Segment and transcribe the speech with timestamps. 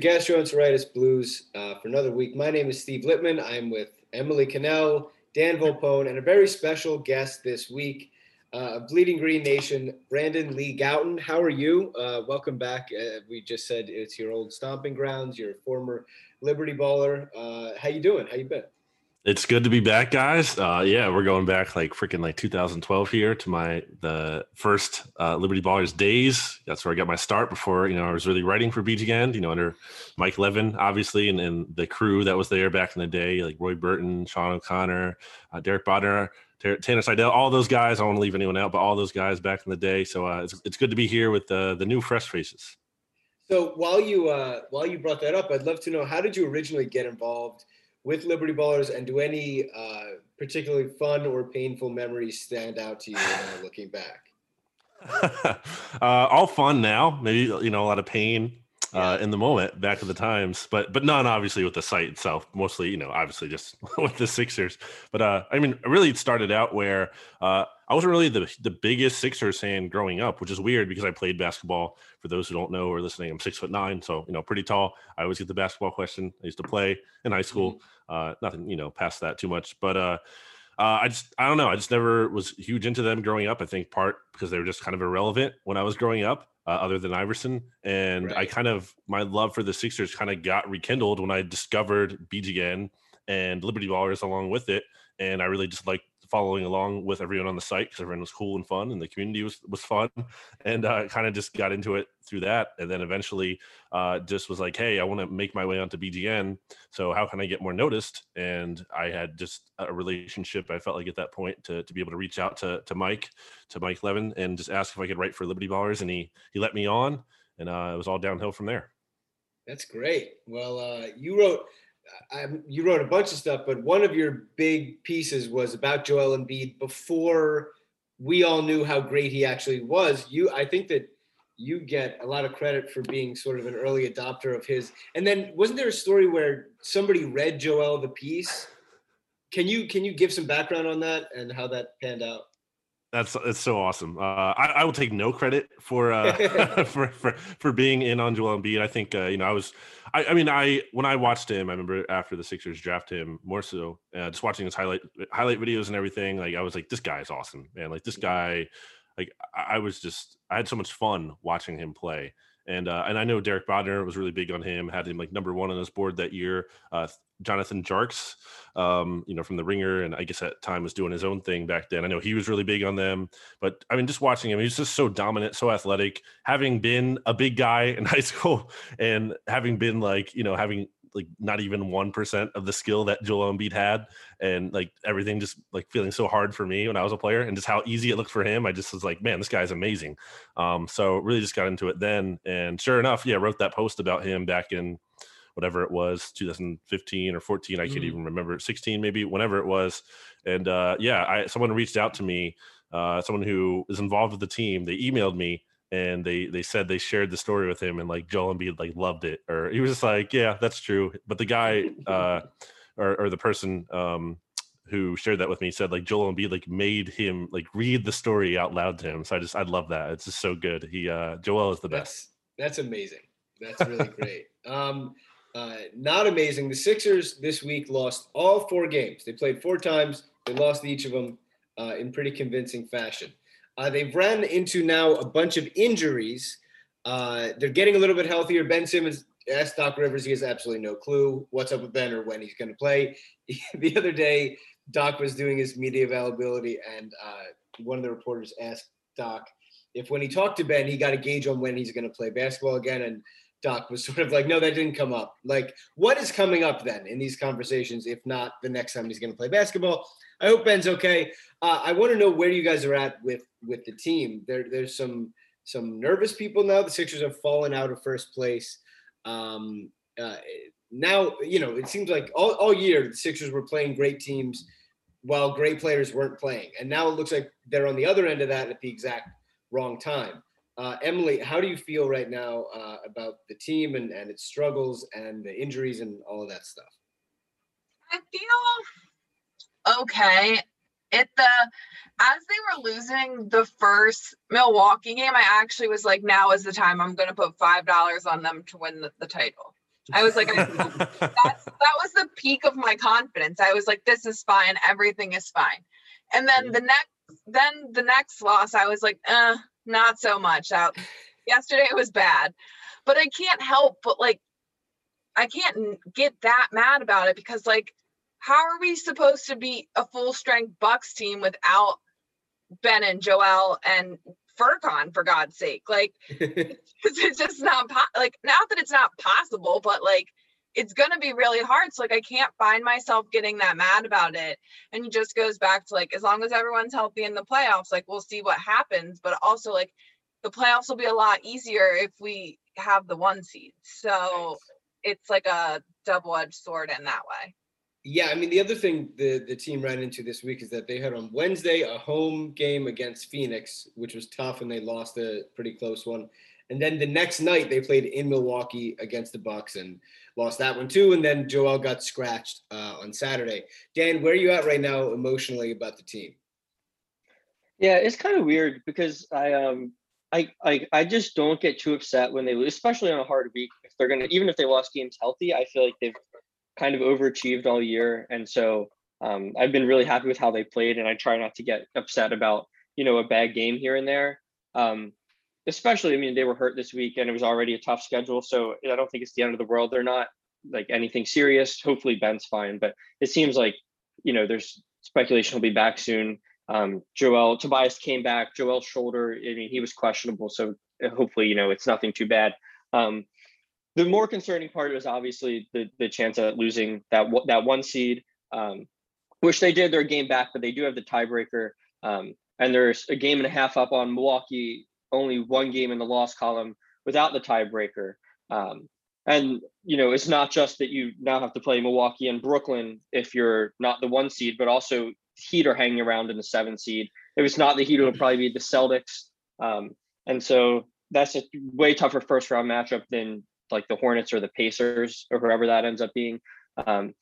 [0.00, 2.34] Gastroenteritis Blues uh, for another week.
[2.34, 3.42] My name is Steve Littman.
[3.44, 8.10] I'm with Emily Cannell, Dan Volpone, and a very special guest this week,
[8.54, 11.20] uh, Bleeding Green Nation, Brandon Lee Gowton.
[11.20, 11.92] How are you?
[11.92, 12.88] Uh, welcome back.
[12.98, 15.38] Uh, we just said it's your old stomping grounds.
[15.38, 16.06] You're former
[16.40, 17.28] Liberty baller.
[17.36, 18.26] Uh, how you doing?
[18.26, 18.64] How you been?
[19.22, 20.58] It's good to be back, guys.
[20.58, 25.36] Uh, yeah, we're going back like freaking like 2012 here to my the first uh,
[25.36, 26.58] Liberty Ballers days.
[26.66, 29.34] That's where I got my start before you know I was really writing for BGN.
[29.34, 29.76] You know, under
[30.16, 33.56] Mike Levin, obviously, and, and the crew that was there back in the day, like
[33.60, 35.18] Roy Burton, Sean O'Connor,
[35.52, 37.98] uh, Derek Bodner, Ter- Tanner Seidel, all those guys.
[37.98, 40.02] I don't want to leave anyone out, but all those guys back in the day.
[40.02, 42.78] So uh, it's it's good to be here with the the new fresh faces.
[43.50, 46.34] So while you uh, while you brought that up, I'd love to know how did
[46.34, 47.66] you originally get involved
[48.04, 50.04] with Liberty Ballers, and do any uh,
[50.38, 54.26] particularly fun or painful memories stand out to you uh, looking back?
[55.22, 55.58] uh,
[56.02, 57.18] all fun now.
[57.22, 58.52] Maybe you know a lot of pain
[58.92, 62.08] uh, in the moment, back of the times, but but none obviously with the site
[62.08, 62.46] itself.
[62.54, 64.78] Mostly, you know, obviously just with the Sixers.
[65.12, 67.10] But uh, I mean, really, it started out where
[67.40, 71.04] uh, I wasn't really the the biggest Sixers fan growing up, which is weird because
[71.04, 71.98] I played basketball.
[72.20, 74.62] For those who don't know or listening, I'm six foot nine, so you know, pretty
[74.62, 74.94] tall.
[75.18, 76.32] I always get the basketball question.
[76.40, 77.82] I used to play in high school.
[78.08, 80.18] Uh, nothing, you know, past that too much, but uh,
[80.78, 81.68] uh, I just I don't know.
[81.68, 83.60] I just never was huge into them growing up.
[83.60, 86.48] I think part because they were just kind of irrelevant when I was growing up,
[86.68, 87.60] uh, other than Iverson.
[87.82, 91.42] And I kind of my love for the Sixers kind of got rekindled when I
[91.42, 92.90] discovered BGN
[93.26, 94.84] and Liberty Ballers along with it.
[95.18, 98.30] And I really just liked following along with everyone on the site because everyone was
[98.30, 100.10] cool and fun, and the community was was fun.
[100.64, 102.68] And uh, kind of just got into it through that.
[102.78, 103.60] And then eventually,
[103.92, 106.58] uh, just was like, hey, I want to make my way onto BGN.
[106.90, 108.24] So how can I get more noticed?
[108.36, 110.70] And I had just a relationship.
[110.70, 112.94] I felt like at that point to, to be able to reach out to to
[112.94, 113.30] Mike,
[113.70, 116.30] to Mike Levin, and just ask if I could write for Liberty Ballers, and he
[116.52, 117.22] he let me on,
[117.58, 118.90] and uh, it was all downhill from there.
[119.66, 120.32] That's great.
[120.46, 121.66] Well, uh, you wrote
[122.32, 126.04] I, you wrote a bunch of stuff, but one of your big pieces was about
[126.04, 127.70] Joel Embiid before
[128.18, 130.26] we all knew how great he actually was.
[130.30, 131.08] You, I think that
[131.56, 134.92] you get a lot of credit for being sort of an early adopter of his.
[135.14, 138.66] And then wasn't there a story where somebody read Joel the piece?
[139.52, 142.42] Can you can you give some background on that and how that panned out?
[143.12, 144.18] That's it's so awesome.
[144.18, 146.32] Uh, I, I will take no credit for uh,
[146.84, 148.80] for, for for being in on Joel Embiid.
[148.80, 149.72] I think uh, you know I was.
[150.12, 153.38] I, I mean, I when I watched him, I remember after the Sixers draft him
[153.44, 155.00] more so, uh, just watching his highlight
[155.32, 156.36] highlight videos and everything.
[156.36, 157.90] Like I was like, this guy is awesome, man.
[157.90, 158.68] Like this guy,
[159.18, 162.34] like I, I was just I had so much fun watching him play.
[162.66, 164.88] And uh, and I know Derek Bodner was really big on him.
[164.88, 166.66] Had him like number one on his board that year.
[166.92, 167.08] Uh,
[167.42, 168.34] Jonathan Tjarks,
[168.76, 171.40] um, you know, from the Ringer, and I guess at time was doing his own
[171.40, 172.04] thing back then.
[172.04, 173.28] I know he was really big on them,
[173.60, 176.22] but I mean, just watching him, he's just so dominant, so athletic.
[176.44, 180.88] Having been a big guy in high school, and having been like, you know, having
[181.12, 184.06] like not even one percent of the skill that Joel Embiid had,
[184.40, 187.42] and like everything just like feeling so hard for me when I was a player,
[187.42, 188.66] and just how easy it looked for him.
[188.66, 190.16] I just was like, man, this guy's amazing.
[190.56, 194.00] Um, so really just got into it then, and sure enough, yeah, wrote that post
[194.00, 194.98] about him back in
[195.54, 198.04] whatever it was 2015 or 14 i can't Mhm.
[198.04, 200.02] even remember 16 maybe whenever it was
[200.46, 202.56] and uh yeah i someone reached out to me
[202.92, 205.62] uh someone who is involved with the team they emailed me
[205.92, 208.92] and they they said they shared the story with him and like Joel Embiid like
[208.94, 212.40] loved it or he was just like yeah that's true but the guy uh
[212.96, 214.36] or, or the person um
[214.86, 218.12] who shared that with me said like Joel Embiid like made him like read the
[218.12, 220.88] story out loud to him so I just I love that it's just so good
[220.90, 223.20] he uh Joel is the best That's that's amazing.
[223.60, 224.46] That's really great.
[224.66, 225.14] Um,
[225.54, 226.68] uh, not amazing.
[226.68, 229.24] The Sixers this week lost all four games.
[229.24, 230.24] They played four times.
[230.46, 231.38] They lost each of them
[231.78, 233.32] uh, in pretty convincing fashion.
[233.78, 236.58] Uh, they've ran into now a bunch of injuries.
[237.04, 238.64] Uh, they're getting a little bit healthier.
[238.64, 240.24] Ben Simmons asked Doc Rivers.
[240.24, 243.16] He has absolutely no clue what's up with Ben or when he's going to play.
[243.74, 244.56] the other day,
[244.90, 247.44] Doc was doing his media availability, and uh,
[247.84, 249.46] one of the reporters asked Doc
[249.94, 252.14] if when he talked to Ben, he got a gauge on when he's going to
[252.14, 253.02] play basketball again.
[253.02, 253.22] And
[253.62, 255.36] Doc was sort of like, no, that didn't come up.
[255.44, 259.18] Like, what is coming up then in these conversations, if not the next time he's
[259.18, 260.08] going to play basketball?
[260.40, 261.32] I hope Ben's okay.
[261.60, 264.42] Uh, I want to know where you guys are at with with the team.
[264.46, 265.32] There, there's some
[265.64, 266.82] some nervous people now.
[266.82, 268.78] The Sixers have fallen out of first place.
[269.24, 270.36] Um, uh,
[270.90, 274.66] now, you know, it seems like all, all year the Sixers were playing great teams
[275.22, 276.70] while great players weren't playing.
[276.80, 279.28] And now it looks like they're on the other end of that at the exact
[279.70, 280.42] wrong time.
[280.80, 284.44] Uh, Emily, how do you feel right now uh, about the team and, and its
[284.44, 286.86] struggles and the injuries and all of that stuff?
[288.10, 290.58] I feel okay.
[291.12, 291.44] It the
[292.18, 296.72] as they were losing the first Milwaukee game, I actually was like, now is the
[296.72, 299.74] time I'm going to put five dollars on them to win the, the title.
[300.14, 303.60] I was like, that's, that was the peak of my confidence.
[303.60, 305.84] I was like, this is fine, everything is fine.
[306.32, 309.56] And then the next, then the next loss, I was like, uh,
[309.86, 310.72] not so much.
[310.72, 310.96] Out
[311.46, 312.54] yesterday it was bad,
[313.04, 314.40] but I can't help but like,
[315.36, 317.94] I can't get that mad about it because like,
[318.38, 321.98] how are we supposed to be a full strength Bucks team without
[322.82, 324.18] Ben and Joel and
[324.58, 325.82] Furkan for God's sake?
[325.88, 330.28] Like, it's just not po- like not that it's not possible, but like
[330.74, 331.92] it's gonna be really hard.
[331.92, 334.58] So like I can't find myself getting that mad about it.
[334.92, 337.92] And it just goes back to like as long as everyone's healthy in the playoffs,
[337.92, 339.20] like we'll see what happens.
[339.22, 339.92] But also like
[340.42, 343.72] the playoffs will be a lot easier if we have the one seed.
[343.82, 344.58] So
[345.02, 347.54] it's like a double-edged sword in that way.
[348.02, 350.86] Yeah, I mean the other thing the the team ran into this week is that
[350.86, 355.18] they had on Wednesday a home game against Phoenix, which was tough, and they lost
[355.18, 356.30] a pretty close one.
[356.70, 360.00] And then the next night they played in Milwaukee against the Bucks and
[360.36, 361.12] lost that one too.
[361.12, 363.64] And then Joel got scratched uh, on Saturday.
[363.94, 366.34] Dan, where are you at right now emotionally about the team?
[367.78, 369.92] Yeah, it's kind of weird because I um
[370.32, 373.50] I, I I just don't get too upset when they lose, especially on a hard
[373.54, 373.70] week.
[373.84, 376.14] If they're gonna even if they lost games healthy, I feel like they've
[376.78, 378.26] kind of overachieved all year.
[378.30, 378.88] And so
[379.20, 381.86] um, I've been really happy with how they played and I try not to get
[381.94, 382.66] upset about,
[382.96, 384.40] you know, a bad game here and there.
[384.74, 385.12] Um,
[385.66, 388.42] especially, I mean, they were hurt this week and it was already a tough schedule.
[388.42, 389.90] So I don't think it's the end of the world.
[389.90, 390.28] They're not
[390.70, 391.80] like anything serious.
[391.82, 393.74] Hopefully Ben's fine, but it seems like,
[394.24, 396.38] you know, there's speculation he'll be back soon.
[396.68, 398.54] Um, Joel Tobias came back.
[398.54, 400.48] Joel's shoulder, I mean, he was questionable.
[400.48, 400.74] So
[401.16, 402.54] hopefully, you know, it's nothing too bad.
[402.92, 403.24] Um,
[403.96, 408.22] the more concerning part was obviously the the chance of losing that that one seed,
[408.52, 408.86] um,
[409.40, 409.92] which they did.
[409.92, 411.70] They're a game back, but they do have the tiebreaker.
[412.02, 415.98] Um, and there's a game and a half up on Milwaukee only one game in
[415.98, 416.76] the loss column
[417.06, 418.14] without the tiebreaker.
[418.50, 418.88] Um,
[419.26, 423.00] and you know, it's not just that you now have to play Milwaukee and Brooklyn
[423.12, 426.76] if you're not the one seed, but also Heat are hanging around in the seven
[426.76, 427.08] seed.
[427.36, 429.24] If it's not the Heat, it'll probably be the Celtics.
[429.62, 429.90] Um,
[430.26, 434.48] and so that's a way tougher first round matchup than like the Hornets or the
[434.48, 436.40] Pacers or whoever that ends up being.
[436.86, 437.14] Um,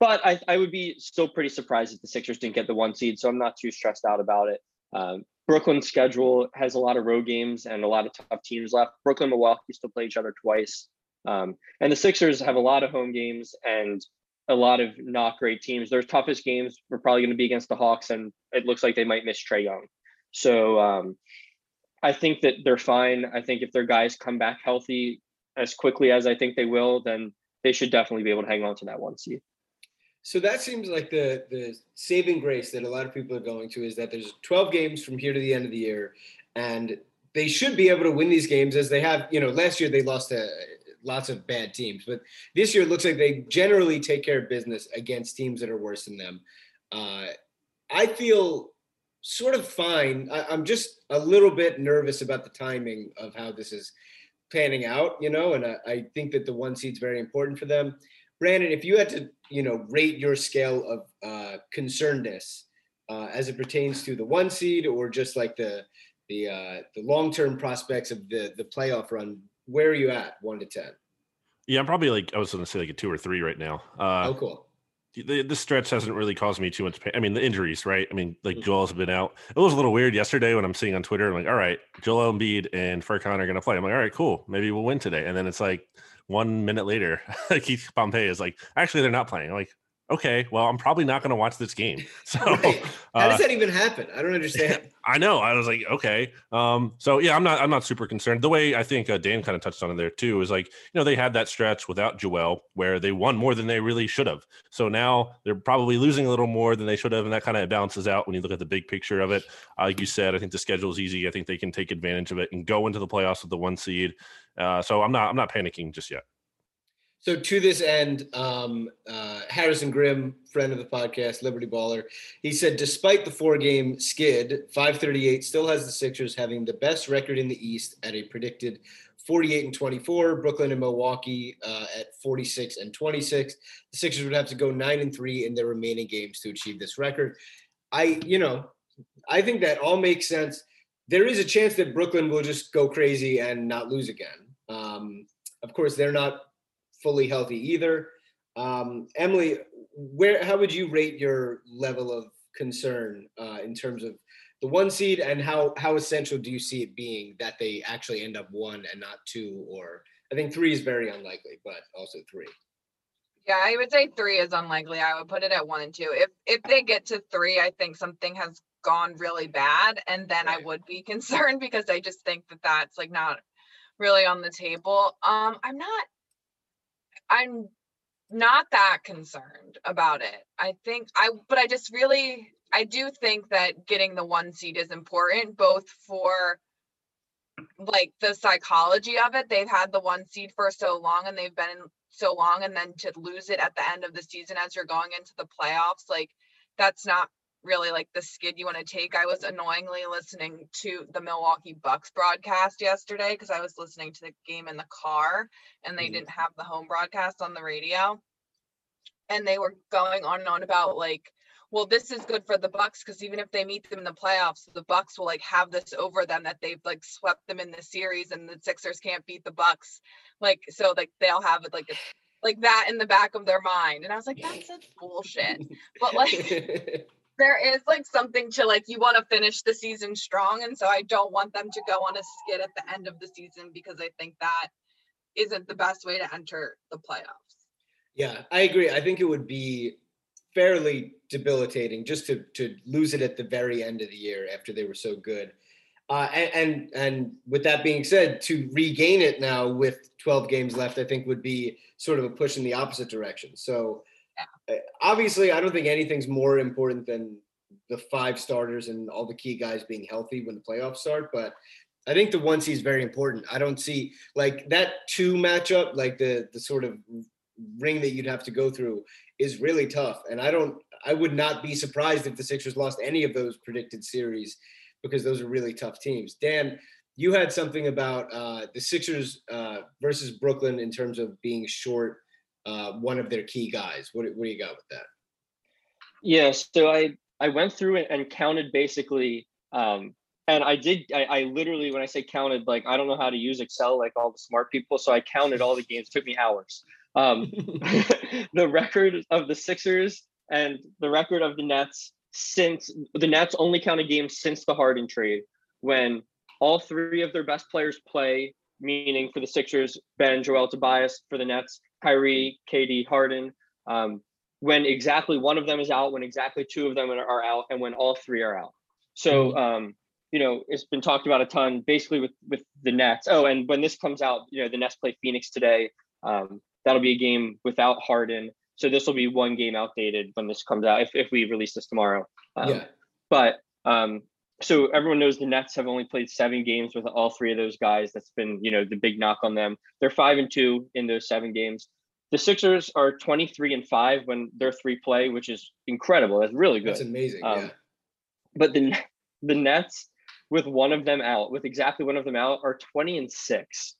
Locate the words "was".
72.38-72.52, 79.60-79.74, 95.52-95.66, 199.26-199.44, 203.60-203.74, 224.16-224.26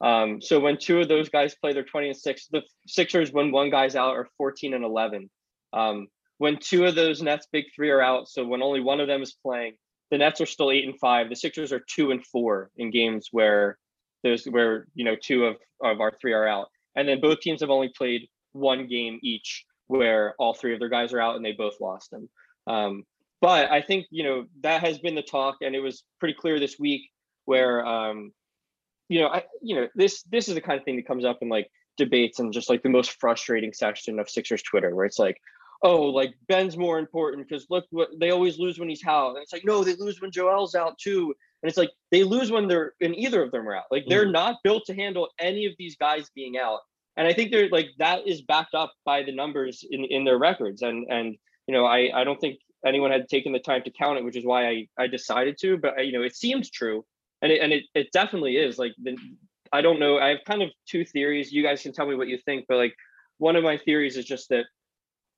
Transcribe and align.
Um, 0.00 0.40
so 0.40 0.60
when 0.60 0.78
two 0.78 1.00
of 1.00 1.08
those 1.08 1.28
guys 1.28 1.54
play, 1.54 1.72
they're 1.72 1.84
20 1.84 2.08
and 2.08 2.16
six. 2.16 2.46
The 2.50 2.62
Sixers, 2.86 3.32
when 3.32 3.50
one 3.52 3.70
guy's 3.70 3.96
out, 3.96 4.14
are 4.14 4.28
14 4.38 4.74
and 4.74 4.84
11. 4.84 5.28
Um, 5.72 6.06
when 6.38 6.58
two 6.58 6.84
of 6.84 6.94
those 6.94 7.20
Nets 7.20 7.48
big 7.52 7.66
three 7.74 7.90
are 7.90 8.00
out, 8.00 8.28
so 8.28 8.44
when 8.44 8.62
only 8.62 8.80
one 8.80 9.00
of 9.00 9.08
them 9.08 9.22
is 9.22 9.36
playing, 9.44 9.74
the 10.10 10.18
Nets 10.18 10.40
are 10.40 10.46
still 10.46 10.70
eight 10.70 10.84
and 10.84 10.98
five. 10.98 11.28
The 11.28 11.36
Sixers 11.36 11.72
are 11.72 11.80
two 11.80 12.10
and 12.10 12.24
four 12.24 12.70
in 12.76 12.90
games 12.90 13.28
where 13.30 13.78
there's 14.22 14.44
where 14.44 14.86
you 14.94 15.04
know 15.04 15.16
two 15.20 15.44
of, 15.44 15.56
of 15.82 16.00
our 16.00 16.12
three 16.20 16.32
are 16.32 16.46
out. 16.46 16.68
And 16.96 17.08
then 17.08 17.20
both 17.20 17.40
teams 17.40 17.60
have 17.60 17.70
only 17.70 17.90
played 17.96 18.28
one 18.52 18.86
game 18.86 19.20
each 19.22 19.64
where 19.86 20.34
all 20.38 20.54
three 20.54 20.74
of 20.74 20.80
their 20.80 20.88
guys 20.88 21.12
are 21.12 21.20
out 21.20 21.36
and 21.36 21.44
they 21.44 21.52
both 21.52 21.80
lost 21.80 22.10
them. 22.10 22.28
Um, 22.66 23.04
but 23.40 23.70
I 23.70 23.82
think 23.82 24.06
you 24.10 24.24
know 24.24 24.46
that 24.62 24.82
has 24.82 24.98
been 24.98 25.14
the 25.14 25.22
talk, 25.22 25.56
and 25.60 25.74
it 25.74 25.80
was 25.80 26.02
pretty 26.18 26.34
clear 26.34 26.58
this 26.58 26.78
week 26.78 27.02
where 27.44 27.84
um, 27.86 28.32
you 29.08 29.20
know, 29.20 29.28
I 29.28 29.44
you 29.62 29.76
know 29.76 29.88
this 29.94 30.22
this 30.24 30.48
is 30.48 30.54
the 30.54 30.60
kind 30.60 30.78
of 30.78 30.84
thing 30.84 30.96
that 30.96 31.06
comes 31.06 31.24
up 31.24 31.38
in 31.40 31.48
like 31.48 31.70
debates 31.96 32.38
and 32.38 32.52
just 32.52 32.70
like 32.70 32.82
the 32.82 32.88
most 32.88 33.18
frustrating 33.20 33.72
section 33.72 34.18
of 34.18 34.30
Sixers 34.30 34.62
Twitter, 34.62 34.94
where 34.94 35.06
it's 35.06 35.18
like, 35.18 35.36
oh, 35.82 36.02
like 36.02 36.34
Ben's 36.48 36.76
more 36.76 36.98
important 36.98 37.48
because 37.48 37.66
look 37.70 37.84
what 37.90 38.08
they 38.20 38.30
always 38.30 38.58
lose 38.58 38.78
when 38.78 38.88
he's 38.88 39.04
out, 39.06 39.30
and 39.34 39.38
it's 39.42 39.52
like 39.52 39.64
no, 39.64 39.84
they 39.84 39.94
lose 39.94 40.20
when 40.20 40.30
Joel's 40.30 40.74
out 40.74 40.98
too, 40.98 41.34
and 41.62 41.68
it's 41.68 41.78
like 41.78 41.90
they 42.10 42.24
lose 42.24 42.50
when 42.50 42.68
they're 42.68 42.94
in 43.00 43.14
either 43.14 43.42
of 43.42 43.50
them 43.52 43.68
are 43.68 43.76
out. 43.76 43.84
Like 43.90 44.04
they're 44.08 44.26
Mhm. 44.26 44.32
not 44.32 44.56
built 44.64 44.84
to 44.86 44.94
handle 44.94 45.28
any 45.38 45.66
of 45.66 45.74
these 45.78 45.96
guys 45.96 46.30
being 46.34 46.58
out, 46.58 46.80
and 47.16 47.26
I 47.26 47.32
think 47.32 47.50
they're 47.52 47.68
like 47.70 47.90
that 47.98 48.26
is 48.26 48.42
backed 48.42 48.74
up 48.74 48.92
by 49.04 49.22
the 49.22 49.32
numbers 49.32 49.84
in 49.88 50.04
in 50.04 50.24
their 50.24 50.38
records, 50.38 50.82
and 50.82 51.06
and 51.10 51.36
you 51.66 51.74
know 51.74 51.84
I 51.84 52.10
I 52.14 52.24
don't 52.24 52.40
think 52.40 52.58
anyone 52.86 53.10
had 53.10 53.28
taken 53.28 53.52
the 53.52 53.58
time 53.58 53.82
to 53.82 53.90
count 53.90 54.18
it, 54.18 54.24
which 54.24 54.36
is 54.36 54.44
why 54.44 54.68
I 54.68 54.88
I 54.98 55.06
decided 55.06 55.56
to, 55.60 55.76
but 55.78 55.98
uh, 55.98 56.02
you 56.02 56.12
know 56.12 56.22
it 56.22 56.36
seems 56.36 56.70
true, 56.70 57.04
and 57.42 57.52
it 57.52 57.60
and 57.60 57.72
it 57.72 57.84
it 57.94 58.12
definitely 58.12 58.56
is 58.56 58.78
like 58.78 58.94
the 59.02 59.16
I 59.72 59.82
don't 59.82 60.00
know. 60.00 60.18
I 60.18 60.28
have 60.28 60.38
kind 60.46 60.62
of 60.62 60.70
two 60.86 61.04
theories. 61.04 61.52
You 61.52 61.62
guys 61.62 61.82
can 61.82 61.92
tell 61.92 62.06
me 62.06 62.14
what 62.14 62.28
you 62.28 62.38
think, 62.38 62.64
but 62.68 62.78
like 62.78 62.94
one 63.38 63.54
of 63.54 63.62
my 63.64 63.76
theories 63.76 64.16
is 64.16 64.24
just 64.24 64.48
that 64.48 64.64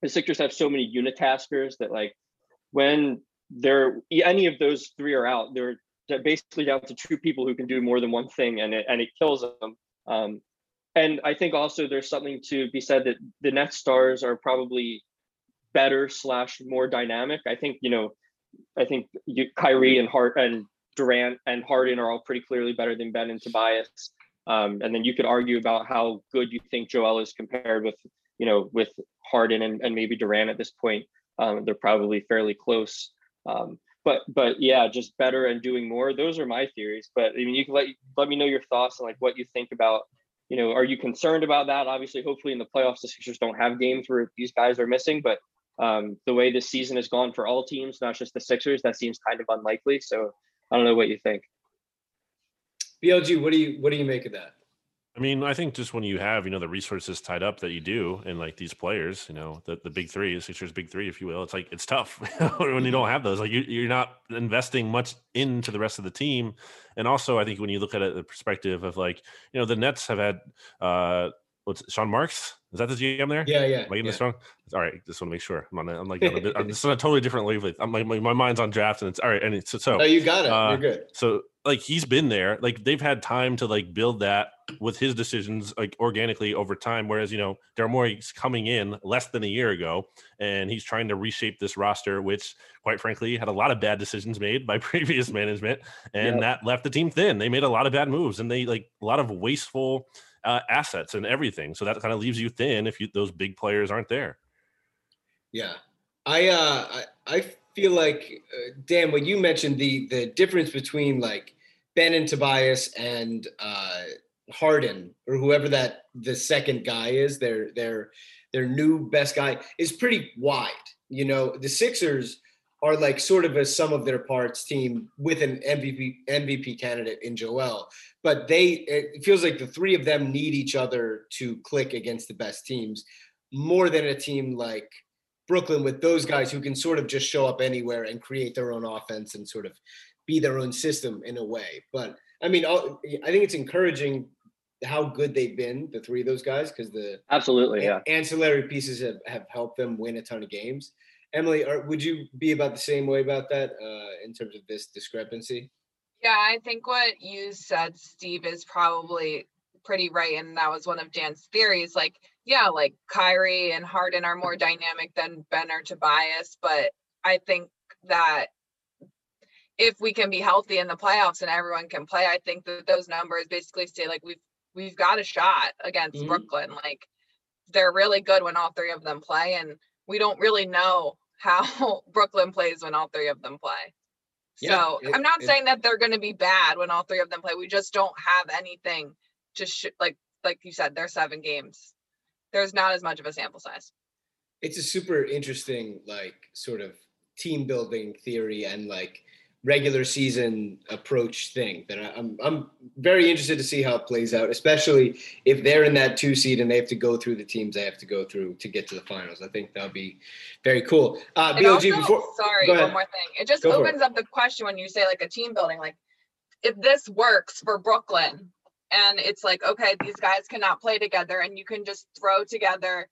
the 0.01 0.09
Sixers 0.09 0.37
have 0.39 0.53
so 0.53 0.69
many 0.69 0.91
unitaskers 0.95 1.77
that 1.79 1.91
like 1.91 2.13
when 2.71 3.21
they're 3.49 3.99
any 4.11 4.47
of 4.47 4.57
those 4.59 4.91
three 4.97 5.13
are 5.13 5.27
out, 5.27 5.53
they're, 5.53 5.75
they're 6.09 6.23
basically 6.23 6.65
down 6.65 6.81
to 6.81 6.95
two 6.95 7.17
people 7.17 7.45
who 7.45 7.55
can 7.55 7.67
do 7.67 7.81
more 7.81 7.99
than 7.99 8.11
one 8.11 8.27
thing, 8.29 8.61
and 8.61 8.73
it 8.73 8.85
and 8.87 9.01
it 9.01 9.09
kills 9.19 9.41
them. 9.41 9.75
Um, 10.07 10.41
and 10.95 11.21
I 11.23 11.33
think 11.33 11.53
also 11.53 11.87
there's 11.87 12.09
something 12.09 12.41
to 12.47 12.69
be 12.71 12.81
said 12.81 13.05
that 13.05 13.15
the 13.41 13.51
Nets 13.51 13.77
stars 13.77 14.23
are 14.23 14.35
probably 14.35 15.03
better 15.73 16.09
slash 16.09 16.61
more 16.65 16.87
dynamic. 16.87 17.41
I 17.47 17.55
think 17.55 17.77
you 17.81 17.89
know, 17.89 18.13
I 18.77 18.85
think 18.85 19.07
you, 19.25 19.45
Kyrie 19.55 19.99
and 19.99 20.09
Hart 20.09 20.37
and 20.37 20.65
Durant 20.95 21.37
and 21.45 21.63
Harden 21.63 21.99
are 21.99 22.11
all 22.11 22.21
pretty 22.25 22.41
clearly 22.41 22.73
better 22.73 22.95
than 22.95 23.11
Ben 23.11 23.29
and 23.29 23.41
Tobias. 23.41 24.11
Um, 24.47 24.81
and 24.83 24.93
then 24.93 25.03
you 25.03 25.13
could 25.13 25.25
argue 25.25 25.57
about 25.57 25.87
how 25.87 26.21
good 26.33 26.51
you 26.51 26.59
think 26.71 26.89
Joel 26.89 27.19
is 27.19 27.33
compared 27.33 27.83
with, 27.83 27.95
you 28.41 28.47
know, 28.47 28.71
with 28.73 28.89
Harden 29.23 29.61
and, 29.61 29.81
and 29.83 29.93
maybe 29.93 30.17
Durant 30.17 30.49
at 30.49 30.57
this 30.57 30.71
point. 30.71 31.05
Um, 31.37 31.63
they're 31.63 31.75
probably 31.75 32.25
fairly 32.27 32.55
close. 32.55 33.11
Um, 33.45 33.77
but 34.03 34.21
but 34.27 34.59
yeah, 34.59 34.87
just 34.87 35.15
better 35.17 35.45
and 35.45 35.61
doing 35.61 35.87
more. 35.87 36.11
Those 36.11 36.39
are 36.39 36.47
my 36.47 36.67
theories. 36.73 37.11
But 37.15 37.33
I 37.33 37.37
mean, 37.37 37.53
you 37.53 37.63
can 37.63 37.75
let 37.75 37.85
let 38.17 38.27
me 38.27 38.35
know 38.35 38.45
your 38.45 38.63
thoughts 38.63 38.99
and 38.99 39.07
like 39.07 39.17
what 39.19 39.37
you 39.37 39.45
think 39.53 39.69
about. 39.71 40.01
You 40.49 40.57
know, 40.57 40.71
are 40.71 40.83
you 40.83 40.97
concerned 40.97 41.43
about 41.43 41.67
that? 41.67 41.85
Obviously, 41.85 42.23
hopefully 42.23 42.51
in 42.51 42.57
the 42.57 42.65
playoffs, 42.75 43.01
the 43.01 43.09
Sixers 43.09 43.37
don't 43.37 43.59
have 43.59 43.79
games 43.79 44.05
where 44.07 44.31
these 44.35 44.51
guys 44.51 44.79
are 44.79 44.87
missing. 44.87 45.21
But 45.23 45.37
um, 45.77 46.17
the 46.25 46.33
way 46.33 46.51
this 46.51 46.67
season 46.67 46.95
has 46.95 47.09
gone 47.09 47.31
for 47.31 47.45
all 47.45 47.63
teams, 47.63 47.99
not 48.01 48.15
just 48.15 48.33
the 48.33 48.41
Sixers, 48.41 48.81
that 48.81 48.97
seems 48.97 49.19
kind 49.19 49.39
of 49.39 49.45
unlikely. 49.49 49.99
So 50.01 50.31
I 50.71 50.77
don't 50.77 50.85
know 50.85 50.95
what 50.95 51.09
you 51.09 51.19
think. 51.21 51.43
BLG, 53.05 53.39
what 53.39 53.53
do 53.53 53.59
you 53.59 53.79
what 53.81 53.91
do 53.91 53.97
you 53.97 54.05
make 54.05 54.25
of 54.25 54.31
that? 54.31 54.55
I 55.15 55.19
mean, 55.19 55.43
I 55.43 55.53
think 55.53 55.73
just 55.73 55.93
when 55.93 56.05
you 56.05 56.19
have, 56.19 56.45
you 56.45 56.51
know, 56.51 56.59
the 56.59 56.69
resources 56.69 57.19
tied 57.19 57.43
up 57.43 57.59
that 57.59 57.71
you 57.71 57.81
do 57.81 58.21
and 58.25 58.39
like 58.39 58.55
these 58.55 58.73
players, 58.73 59.25
you 59.27 59.35
know, 59.35 59.61
the, 59.65 59.77
the 59.83 59.89
big 59.89 60.09
three, 60.09 60.39
Sixers 60.39 60.71
big 60.71 60.89
three, 60.89 61.09
if 61.09 61.19
you 61.19 61.27
will, 61.27 61.43
it's 61.43 61.53
like 61.53 61.67
it's 61.69 61.85
tough 61.85 62.17
when 62.59 62.85
you 62.85 62.91
don't 62.91 63.09
have 63.09 63.21
those. 63.21 63.37
Like 63.37 63.51
you, 63.51 63.59
you're 63.67 63.89
not 63.89 64.19
investing 64.29 64.87
much 64.89 65.15
into 65.33 65.69
the 65.69 65.79
rest 65.79 65.97
of 65.97 66.05
the 66.05 66.11
team. 66.11 66.53
And 66.95 67.09
also, 67.09 67.37
I 67.37 67.43
think 67.43 67.59
when 67.59 67.69
you 67.69 67.79
look 67.79 67.93
at 67.93 68.01
it, 68.01 68.15
the 68.15 68.23
perspective 68.23 68.85
of 68.85 68.95
like, 68.95 69.21
you 69.51 69.59
know, 69.59 69.65
the 69.65 69.75
Nets 69.75 70.07
have 70.07 70.17
had 70.17 70.39
uh 70.79 71.31
what's 71.65 71.83
Sean 71.91 72.09
Marks? 72.09 72.55
Is 72.73 72.79
that 72.79 72.87
the 72.89 72.95
GM 72.95 73.27
there? 73.29 73.43
Yeah, 73.47 73.65
yeah. 73.65 73.77
Am 73.79 73.85
I 73.85 73.87
getting 73.89 74.05
yeah. 74.05 74.11
this 74.11 74.21
wrong? 74.21 74.33
All 74.73 74.79
right, 74.79 74.93
just 75.05 75.19
want 75.21 75.29
to 75.29 75.33
make 75.35 75.41
sure. 75.41 75.67
I'm 75.71 75.79
on. 75.79 75.89
a- 75.89 75.99
I'm 75.99 76.07
like, 76.07 76.21
on 76.23 76.37
a 76.37 76.41
bit- 76.41 76.55
I'm 76.55 76.67
just 76.69 76.85
on 76.85 76.91
a 76.91 76.95
totally 76.95 77.19
different 77.19 77.45
wavelength. 77.45 77.75
I'm 77.79 77.91
like, 77.91 78.05
my, 78.05 78.19
my 78.19 78.33
mind's 78.33 78.59
on 78.61 78.69
draft, 78.69 79.01
and 79.01 79.09
it's 79.09 79.19
all 79.19 79.29
right. 79.29 79.43
And 79.43 79.53
it's 79.53 79.71
so, 79.71 79.77
so 79.77 79.97
No, 79.97 80.05
you 80.05 80.21
got 80.21 80.45
it. 80.45 80.51
Uh, 80.51 80.69
You're 80.69 80.77
good. 80.77 81.03
so 81.13 81.41
like 81.63 81.79
he's 81.79 82.05
been 82.05 82.27
there 82.27 82.57
like 82.61 82.83
they've 82.83 83.01
had 83.01 83.21
time 83.21 83.55
to 83.55 83.67
like 83.67 83.93
build 83.93 84.21
that 84.21 84.47
with 84.79 84.97
his 84.97 85.13
decisions 85.13 85.71
like 85.77 85.95
organically 85.99 86.55
over 86.55 86.73
time 86.75 87.07
whereas 87.07 87.31
you 87.31 87.37
know 87.37 87.55
Daryl 87.77 87.91
Morey's 87.91 88.31
coming 88.31 88.65
in 88.65 88.97
less 89.03 89.27
than 89.27 89.43
a 89.43 89.47
year 89.47 89.69
ago 89.69 90.07
and 90.39 90.71
he's 90.71 90.83
trying 90.83 91.09
to 91.09 91.15
reshape 91.15 91.59
this 91.59 91.77
roster 91.77 92.19
which 92.19 92.55
quite 92.81 92.99
frankly 92.99 93.37
had 93.37 93.47
a 93.47 93.51
lot 93.51 93.69
of 93.69 93.79
bad 93.79 93.99
decisions 93.99 94.39
made 94.39 94.65
by 94.65 94.77
previous 94.79 95.29
management 95.29 95.81
and 96.15 96.37
Yep. 96.37 96.39
that 96.41 96.65
left 96.65 96.83
the 96.83 96.89
team 96.89 97.11
thin 97.11 97.37
they 97.37 97.47
made 97.47 97.61
a 97.61 97.69
lot 97.69 97.85
of 97.85 97.93
bad 97.93 98.09
moves 98.09 98.39
and 98.39 98.49
they 98.49 98.65
like 98.65 98.89
a 98.99 99.05
lot 99.05 99.19
of 99.19 99.29
wasteful 99.29 100.07
uh, 100.43 100.61
assets 100.67 101.13
and 101.13 101.27
everything 101.27 101.75
so 101.75 101.85
that 101.85 101.99
kind 102.01 102.11
of 102.11 102.19
leaves 102.19 102.41
you 102.41 102.49
thin 102.61 102.87
if 102.87 102.99
you, 102.99 103.07
those 103.13 103.31
big 103.31 103.57
players 103.57 103.89
aren't 103.91 104.09
there 104.09 104.37
Yeah, 105.51 105.73
I 106.25 106.49
uh, 106.49 106.87
I, 106.97 107.03
I 107.35 107.45
feel 107.75 107.91
like 107.91 108.43
uh, 108.55 108.71
Dan, 108.85 109.11
what 109.11 109.25
you 109.25 109.37
mentioned 109.37 109.77
the 109.77 110.07
the 110.07 110.27
difference 110.27 110.71
between 110.71 111.19
like 111.19 111.55
Ben 111.95 112.13
and 112.13 112.27
Tobias 112.27 112.93
and 112.93 113.47
uh, 113.59 114.03
Harden 114.51 115.13
or 115.27 115.37
whoever 115.37 115.67
that 115.69 116.05
the 116.15 116.35
second 116.35 116.85
guy 116.85 117.09
is, 117.09 117.39
their 117.39 117.71
their 117.71 118.11
their 118.53 118.67
new 118.67 119.09
best 119.09 119.35
guy 119.35 119.59
is 119.77 119.91
pretty 119.91 120.31
wide. 120.37 120.87
You 121.09 121.25
know, 121.25 121.55
the 121.57 121.69
Sixers 121.69 122.41
are 122.83 122.95
like 122.95 123.19
sort 123.19 123.45
of 123.45 123.55
a 123.57 123.65
sum 123.65 123.93
of 123.93 124.05
their 124.05 124.19
parts 124.19 124.63
team 124.63 125.07
with 125.17 125.41
an 125.41 125.61
MVP 125.67 126.17
MVP 126.29 126.79
candidate 126.79 127.19
in 127.21 127.35
Joel, 127.35 127.87
but 128.23 128.47
they 128.47 128.69
it 128.87 129.23
feels 129.23 129.43
like 129.43 129.59
the 129.59 129.67
three 129.67 129.95
of 129.95 130.05
them 130.05 130.31
need 130.31 130.53
each 130.53 130.75
other 130.75 131.25
to 131.37 131.57
click 131.57 131.93
against 131.93 132.27
the 132.27 132.33
best 132.33 132.65
teams 132.65 133.05
more 133.53 133.89
than 133.89 134.05
a 134.05 134.15
team 134.15 134.55
like 134.55 134.89
Brooklyn 135.47 135.83
with 135.83 136.01
those 136.01 136.25
guys 136.25 136.51
who 136.51 136.61
can 136.61 136.75
sort 136.75 136.97
of 136.97 137.07
just 137.07 137.27
show 137.27 137.45
up 137.45 137.61
anywhere 137.61 138.03
and 138.03 138.21
create 138.21 138.55
their 138.55 138.71
own 138.71 138.85
offense 138.85 139.35
and 139.35 139.47
sort 139.47 139.65
of 139.65 139.73
be 140.25 140.39
their 140.39 140.59
own 140.59 140.71
system 140.71 141.21
in 141.25 141.37
a 141.37 141.43
way. 141.43 141.83
But 141.91 142.17
I 142.41 142.47
mean, 142.47 142.65
I 142.65 142.77
think 143.25 143.43
it's 143.43 143.53
encouraging 143.53 144.27
how 144.83 145.03
good 145.03 145.35
they've 145.35 145.57
been, 145.57 145.89
the 145.91 145.99
three 145.99 146.21
of 146.21 146.27
those 146.27 146.41
guys, 146.41 146.71
because 146.71 146.91
the 146.91 147.19
Absolutely, 147.29 147.83
yeah. 147.83 147.99
ancillary 148.07 148.63
pieces 148.63 149.01
have, 149.01 149.17
have 149.27 149.45
helped 149.49 149.77
them 149.77 149.97
win 149.97 150.17
a 150.17 150.21
ton 150.21 150.41
of 150.41 150.49
games. 150.49 150.93
Emily, 151.33 151.63
are, 151.63 151.81
would 151.81 152.03
you 152.03 152.27
be 152.37 152.51
about 152.51 152.73
the 152.73 152.79
same 152.79 153.07
way 153.07 153.21
about 153.21 153.49
that 153.49 153.71
uh, 153.81 154.25
in 154.25 154.33
terms 154.33 154.55
of 154.55 154.61
this 154.67 154.87
discrepancy? 154.87 155.71
Yeah, 156.21 156.35
I 156.37 156.59
think 156.63 156.85
what 156.87 157.19
you 157.19 157.53
said, 157.53 157.97
Steve, 157.97 158.45
is 158.45 158.65
probably 158.65 159.47
pretty 159.83 160.09
right. 160.09 160.35
And 160.37 160.57
that 160.57 160.69
was 160.69 160.85
one 160.85 160.99
of 160.99 161.11
Dan's 161.11 161.47
theories. 161.51 161.95
Like, 161.95 162.15
yeah, 162.45 162.67
like 162.67 162.93
Kyrie 163.07 163.71
and 163.71 163.85
Harden 163.85 164.25
are 164.25 164.35
more 164.35 164.55
dynamic 164.55 165.13
than 165.15 165.45
Ben 165.49 165.71
or 165.71 165.81
Tobias. 165.81 166.57
But 166.61 166.91
I 167.23 167.39
think 167.45 167.69
that 168.03 168.47
if 169.77 169.95
we 169.99 170.13
can 170.13 170.29
be 170.29 170.39
healthy 170.39 170.77
in 170.77 170.87
the 170.87 170.95
playoffs 170.97 171.41
and 171.41 171.49
everyone 171.49 171.89
can 171.89 172.05
play, 172.05 172.25
I 172.25 172.39
think 172.45 172.65
that 172.65 172.85
those 172.85 173.07
numbers 173.07 173.47
basically 173.49 173.87
say 173.87 174.07
like 174.07 174.23
we've 174.23 174.37
we've 174.75 174.95
got 174.95 175.19
a 175.19 175.23
shot 175.23 175.73
against 175.83 176.21
Mhm. 176.21 176.27
Brooklyn. 176.27 176.71
Like 176.75 177.07
they're 177.69 177.91
really 177.93 178.21
good 178.21 178.43
when 178.43 178.57
all 178.57 178.71
three 178.73 178.91
of 178.91 179.01
them 179.03 179.21
play. 179.21 179.55
And 179.55 179.77
we 180.07 180.19
don't 180.19 180.39
really 180.39 180.65
know 180.67 181.17
how 181.41 182.01
Brooklyn 182.13 182.51
plays 182.51 182.83
when 182.83 182.93
all 182.95 183.07
three 183.09 183.29
of 183.29 183.41
them 183.41 183.57
play. 183.61 183.93
Yeah, 184.61 184.71
So 184.79 184.99
it- 185.01 185.15
I'm 185.15 185.21
not 185.23 185.41
it- 185.41 185.45
saying 185.47 185.65
that 185.65 185.81
they're 185.81 185.97
going 185.97 186.11
to 186.11 186.19
be 186.19 186.33
bad 186.33 186.77
when 186.77 186.91
all 186.91 187.03
three 187.03 187.19
of 187.19 187.29
them 187.29 187.41
play. 187.41 187.53
We 187.57 187.67
just 187.67 187.93
don't 187.93 188.13
have 188.25 188.47
anything 188.57 189.13
to 189.55 189.65
sh- 189.65 189.87
like 189.99 190.17
like 190.43 190.59
you 190.63 190.71
said. 190.71 190.95
There's 190.95 191.13
seven 191.13 191.41
games. 191.41 191.93
There's 192.53 192.73
not 192.73 192.93
as 192.93 193.01
much 193.03 193.19
of 193.19 193.25
a 193.25 193.33
sample 193.33 193.59
size. 193.59 193.91
it's 194.61 194.77
a 194.77 194.83
super 194.83 195.23
interesting 195.23 196.01
like 196.05 196.35
sort 196.53 196.81
of 196.81 196.91
team 197.37 197.65
building 197.65 198.13
theory 198.25 198.65
and 198.65 198.87
like 198.87 199.23
regular 199.63 200.03
season 200.03 200.79
approach 200.89 201.53
thing 201.53 201.85
that 201.87 202.17
I'm 202.17 202.35
I'm 202.43 202.71
very 202.97 203.29
interested 203.29 203.57
to 203.59 203.63
see 203.63 203.83
how 203.83 203.95
it 203.95 204.07
plays 204.07 204.33
out, 204.33 204.49
especially 204.49 205.19
if 205.45 205.63
they're 205.63 205.83
in 205.83 205.93
that 205.93 206.17
two 206.17 206.33
seed 206.33 206.59
and 206.59 206.69
they 206.69 206.77
have 206.77 206.87
to 206.87 206.95
go 206.95 207.15
through 207.15 207.35
the 207.35 207.43
teams 207.43 207.75
they 207.75 207.85
have 207.85 207.97
to 207.99 208.07
go 208.07 208.25
through 208.25 208.55
to 208.55 208.67
get 208.67 208.87
to 208.87 208.95
the 208.95 209.01
finals. 209.01 209.41
I 209.43 209.47
think 209.49 209.73
that 209.73 209.83
would 209.83 209.93
be 209.93 210.17
very 210.63 210.81
cool. 210.81 211.21
Uh, 211.35 211.53
BLG, 211.53 211.65
also- 211.65 212.01
before 212.01 212.23
sorry, 212.35 212.67
one 212.69 212.91
more 212.91 213.05
thing. 213.05 213.39
It 213.39 213.47
just 213.47 213.61
Go 213.61 213.71
it. 213.71 213.87
opens 213.87 214.01
up 214.01 214.15
the 214.15 214.23
question 214.23 214.65
when 214.65 214.79
you 214.79 214.89
say 214.89 215.05
like 215.05 215.21
a 215.21 215.29
team 215.29 215.53
building, 215.53 215.77
like 215.79 215.95
if 216.63 216.75
this 216.81 217.07
works 217.07 217.59
for 217.63 217.77
Brooklyn 217.77 218.51
and 218.91 219.19
it's 219.19 219.43
like, 219.43 219.63
okay, 219.63 219.95
these 220.03 220.15
guys 220.15 220.47
cannot 220.49 220.81
play 220.81 220.97
together 220.97 221.39
and 221.39 221.57
you 221.57 221.65
can 221.65 221.85
just 221.85 222.07
throw 222.19 222.43
together 222.43 223.07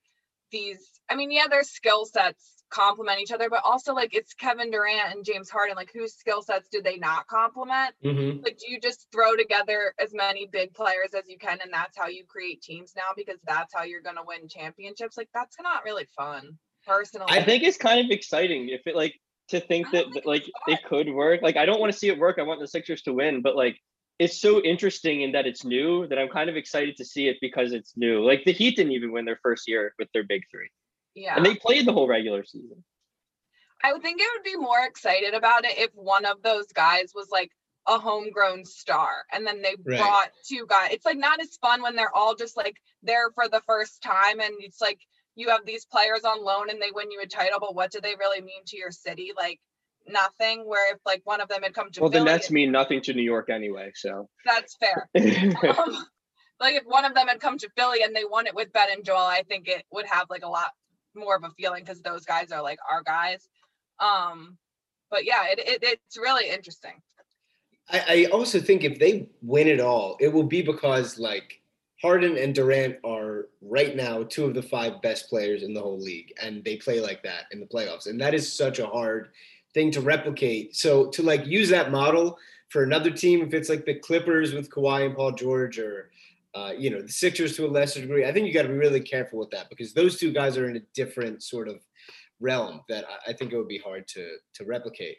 these, 0.52 0.80
I 1.10 1.16
mean, 1.16 1.30
yeah, 1.32 1.48
their 1.48 1.64
skill 1.64 2.06
sets 2.06 2.59
complement 2.70 3.20
each 3.20 3.32
other, 3.32 3.50
but 3.50 3.62
also 3.64 3.94
like 3.94 4.14
it's 4.14 4.34
Kevin 4.34 4.72
Durant 4.72 5.14
and 5.16 5.26
James 5.26 5.50
Harden, 5.50 5.76
like 5.76 5.92
whose 5.94 6.14
skill 6.14 6.42
sets 6.42 6.70
do 6.70 6.82
they 6.82 6.98
not 6.98 7.28
complement? 7.28 7.96
Mhm. 8.04 8.44
Like, 8.44 8.58
do 8.58 8.72
you 8.72 8.80
just 8.80 9.08
throw 9.12 9.36
together 9.36 9.94
as 10.00 10.14
many 10.14 10.48
big 10.48 10.74
players 10.74 11.14
as 11.14 11.24
you 11.28 11.38
can 11.38 11.60
and 11.62 11.74
that's 11.74 11.98
how 11.98 12.08
you 12.08 12.26
create 12.26 12.62
teams 12.62 12.94
now 12.96 13.10
because 13.16 13.40
that's 13.46 13.74
how 13.74 13.84
you're 13.84 14.02
going 14.02 14.16
to 14.16 14.24
win 14.26 14.48
championships? 14.48 15.18
Like, 15.18 15.30
that's 15.34 15.58
not 15.62 15.84
really 15.84 16.06
fun, 16.16 16.58
personally. 16.86 17.28
I 17.30 17.44
think 17.44 17.64
it's 17.64 17.78
kind 17.78 18.04
of 18.04 18.12
exciting 18.12 18.70
if 18.70 18.86
it 18.86 18.96
like 18.96 19.20
to 19.50 19.60
think 19.60 19.88
that 19.92 20.12
think 20.14 20.26
like 20.26 20.46
it 20.68 20.80
could 20.86 21.12
work. 21.12 21.42
Like 21.42 21.58
I 21.58 21.66
don't 21.66 21.80
want 21.80 21.92
to 21.92 21.98
see 21.98 22.08
it 22.08 22.18
work. 22.18 22.38
I 22.40 22.44
want 22.44 22.60
the 22.60 22.68
Sixers 22.68 23.02
to 23.04 23.14
win, 23.14 23.42
but 23.42 23.56
like 23.56 23.78
it's 24.20 24.40
so 24.40 24.62
interesting 24.62 25.22
in 25.22 25.32
that 25.32 25.48
it's 25.48 25.64
new 25.64 26.06
that 26.08 26.20
I'm 26.20 26.30
kind 26.30 26.50
of 26.50 26.58
excited 26.58 26.98
to 26.98 27.06
see 27.06 27.28
it 27.28 27.38
because 27.42 27.72
it's 27.72 27.96
new. 27.96 28.24
Like 28.24 28.44
the 28.46 28.52
Heat 28.52 28.76
didn't 28.76 28.92
even 28.92 29.12
win 29.12 29.26
their 29.26 29.40
first 29.42 29.68
year 29.68 29.94
with 29.98 30.10
their 30.14 30.24
big 30.24 30.44
three, 30.52 30.70
yeah. 31.20 31.36
and 31.36 31.46
they 31.46 31.56
played 31.56 31.86
the 31.86 31.94
whole 31.94 32.08
regular 32.08 32.44
season. 32.44 32.84
I 33.84 33.94
would 33.94 34.02
think 34.02 34.20
it 34.20 34.28
would 34.36 34.44
be 34.44 34.58
more 34.58 34.84
excited 34.86 35.34
about 35.34 35.66
it 35.66 35.78
if 35.78 35.92
one 35.94 36.26
of 36.26 36.42
those 36.44 36.68
guys 36.74 37.12
was 37.16 37.30
like 37.32 37.52
a 37.88 37.98
homegrown 37.98 38.66
star 38.66 39.10
and 39.32 39.48
then 39.48 39.62
they 39.62 39.76
Right. 39.84 40.00
brought 40.00 40.30
two 40.48 40.66
guys 40.68 40.90
it's 40.92 41.06
like 41.06 41.18
not 41.18 41.42
as 41.42 41.58
fun 41.62 41.82
when 41.82 41.96
they're 41.96 42.16
all 42.16 42.36
just 42.36 42.56
like 42.58 42.76
there 43.04 43.32
for 43.34 43.48
the 43.48 43.62
first 43.66 44.04
time 44.04 44.40
and 44.42 44.54
it's 44.60 44.82
like 44.82 45.00
you 45.36 45.50
have 45.50 45.66
these 45.66 45.86
players 45.86 46.24
on 46.26 46.44
loan 46.44 46.70
and 46.70 46.82
they 46.82 46.92
win 46.94 47.10
you 47.10 47.22
a 47.24 47.26
title 47.26 47.60
but 47.60 47.74
what 47.74 47.92
do 47.92 48.00
they 48.02 48.16
really 48.20 48.42
mean 48.42 48.62
to 48.68 48.78
your 48.78 48.92
city 48.92 49.32
like 49.36 49.60
nothing 50.08 50.68
where 50.68 50.94
if 50.94 51.00
like 51.06 51.22
one 51.24 51.42
of 51.42 51.48
them 51.48 51.64
had 51.64 51.74
come 51.74 51.90
to 51.92 52.02
Well, 52.02 52.10
the 52.10 52.24
Nets 52.24 52.52
mean 52.52 52.72
nothing 52.72 53.02
to 53.04 53.14
New 53.14 53.24
York 53.24 53.50
anyway, 53.50 53.92
so. 53.96 54.30
that's 54.46 54.76
fair 54.76 55.10
um, 55.16 56.06
like 56.60 56.76
if 56.76 56.84
one 56.86 57.06
of 57.06 57.14
them 57.16 57.28
had 57.28 57.40
come 57.40 57.58
to 57.58 57.70
Philly 57.78 58.04
and 58.04 58.16
they 58.16 58.26
won 58.26 58.46
it 58.46 58.56
with 58.56 58.74
Ben 58.74 58.88
and 58.92 59.06
Joel, 59.06 59.18
I 59.18 59.44
think 59.48 59.68
it 59.68 59.84
would 59.92 60.06
have 60.08 60.28
like 60.30 60.44
a 60.44 60.50
lot 60.50 60.72
more 61.16 61.36
of 61.36 61.44
a 61.44 61.50
feeling 61.52 61.84
because 61.84 62.02
those 62.02 62.26
guys 62.26 62.52
are 62.52 62.62
like 62.62 62.80
our 62.90 63.04
guys. 63.04 63.48
Um, 64.00 64.58
but 65.12 65.26
yeah, 65.26 65.46
it, 65.50 65.60
it 65.60 65.80
it's 65.82 66.18
really 66.18 66.50
interesting. 66.50 67.02
I, 67.90 68.04
I 68.08 68.26
also 68.32 68.60
think 68.60 68.84
if 68.84 69.00
they 69.00 69.28
win 69.42 69.68
it 69.68 69.80
all, 69.80 70.18
it 70.20 70.30
will 70.30 70.44
be 70.44 70.62
because 70.62 71.18
like 71.18 71.62
Harden 72.02 72.38
and 72.38 72.56
Durant 72.56 72.98
are 73.04 73.48
right 73.62 73.96
now 73.96 74.24
two 74.24 74.46
of 74.46 74.54
the 74.54 74.62
five 74.62 75.02
best 75.02 75.30
players 75.30 75.64
in 75.64 75.74
the 75.74 75.82
whole 75.82 76.00
league, 76.00 76.34
and 76.42 76.64
they 76.64 76.78
play 76.78 77.02
like 77.02 77.24
that 77.24 77.46
in 77.52 77.60
the 77.60 77.66
playoffs, 77.66 78.08
and 78.08 78.22
that 78.22 78.34
is 78.34 78.52
such 78.52 78.80
a 78.80 78.88
hard 78.88 79.30
thing 79.74 79.92
to 79.92 80.02
replicate. 80.02 80.76
So 80.76 81.08
to 81.08 81.24
like 81.24 81.46
use 81.46 81.70
that 81.70 81.92
model 81.92 82.38
for 82.70 82.84
another 82.84 83.12
team, 83.12 83.42
if 83.42 83.54
it's 83.54 83.70
like 83.70 83.86
the 83.86 83.96
Clippers 83.96 84.54
with 84.54 84.70
Kawhi 84.70 85.08
and 85.08 85.16
Paul 85.16 85.32
George, 85.32 85.80
or 85.80 86.12
uh, 86.56 86.74
you 86.78 86.90
know 86.90 87.02
the 87.02 87.10
Sixers 87.10 87.56
to 87.56 87.66
a 87.66 87.68
lesser 87.70 88.02
degree, 88.02 88.26
I 88.26 88.32
think 88.32 88.48
you 88.48 88.54
got 88.54 88.64
to 88.64 88.70
be 88.70 88.74
really 88.76 89.02
careful 89.02 89.40
with 89.40 89.50
that 89.52 89.70
because 89.70 89.94
those 89.94 90.18
two 90.20 90.32
guys 90.32 90.58
are 90.58 90.70
in 90.70 90.78
a 90.78 90.82
different 90.96 91.44
sort 91.44 91.68
of 91.68 91.78
realm 92.40 92.82
that 92.90 93.06
I- 93.06 93.32
I 93.32 93.34
think 93.34 93.52
it 93.52 93.58
would 93.58 93.68
be 93.68 93.78
hard 93.78 94.08
to 94.10 94.38
to 94.56 94.66
replicate. 94.66 95.18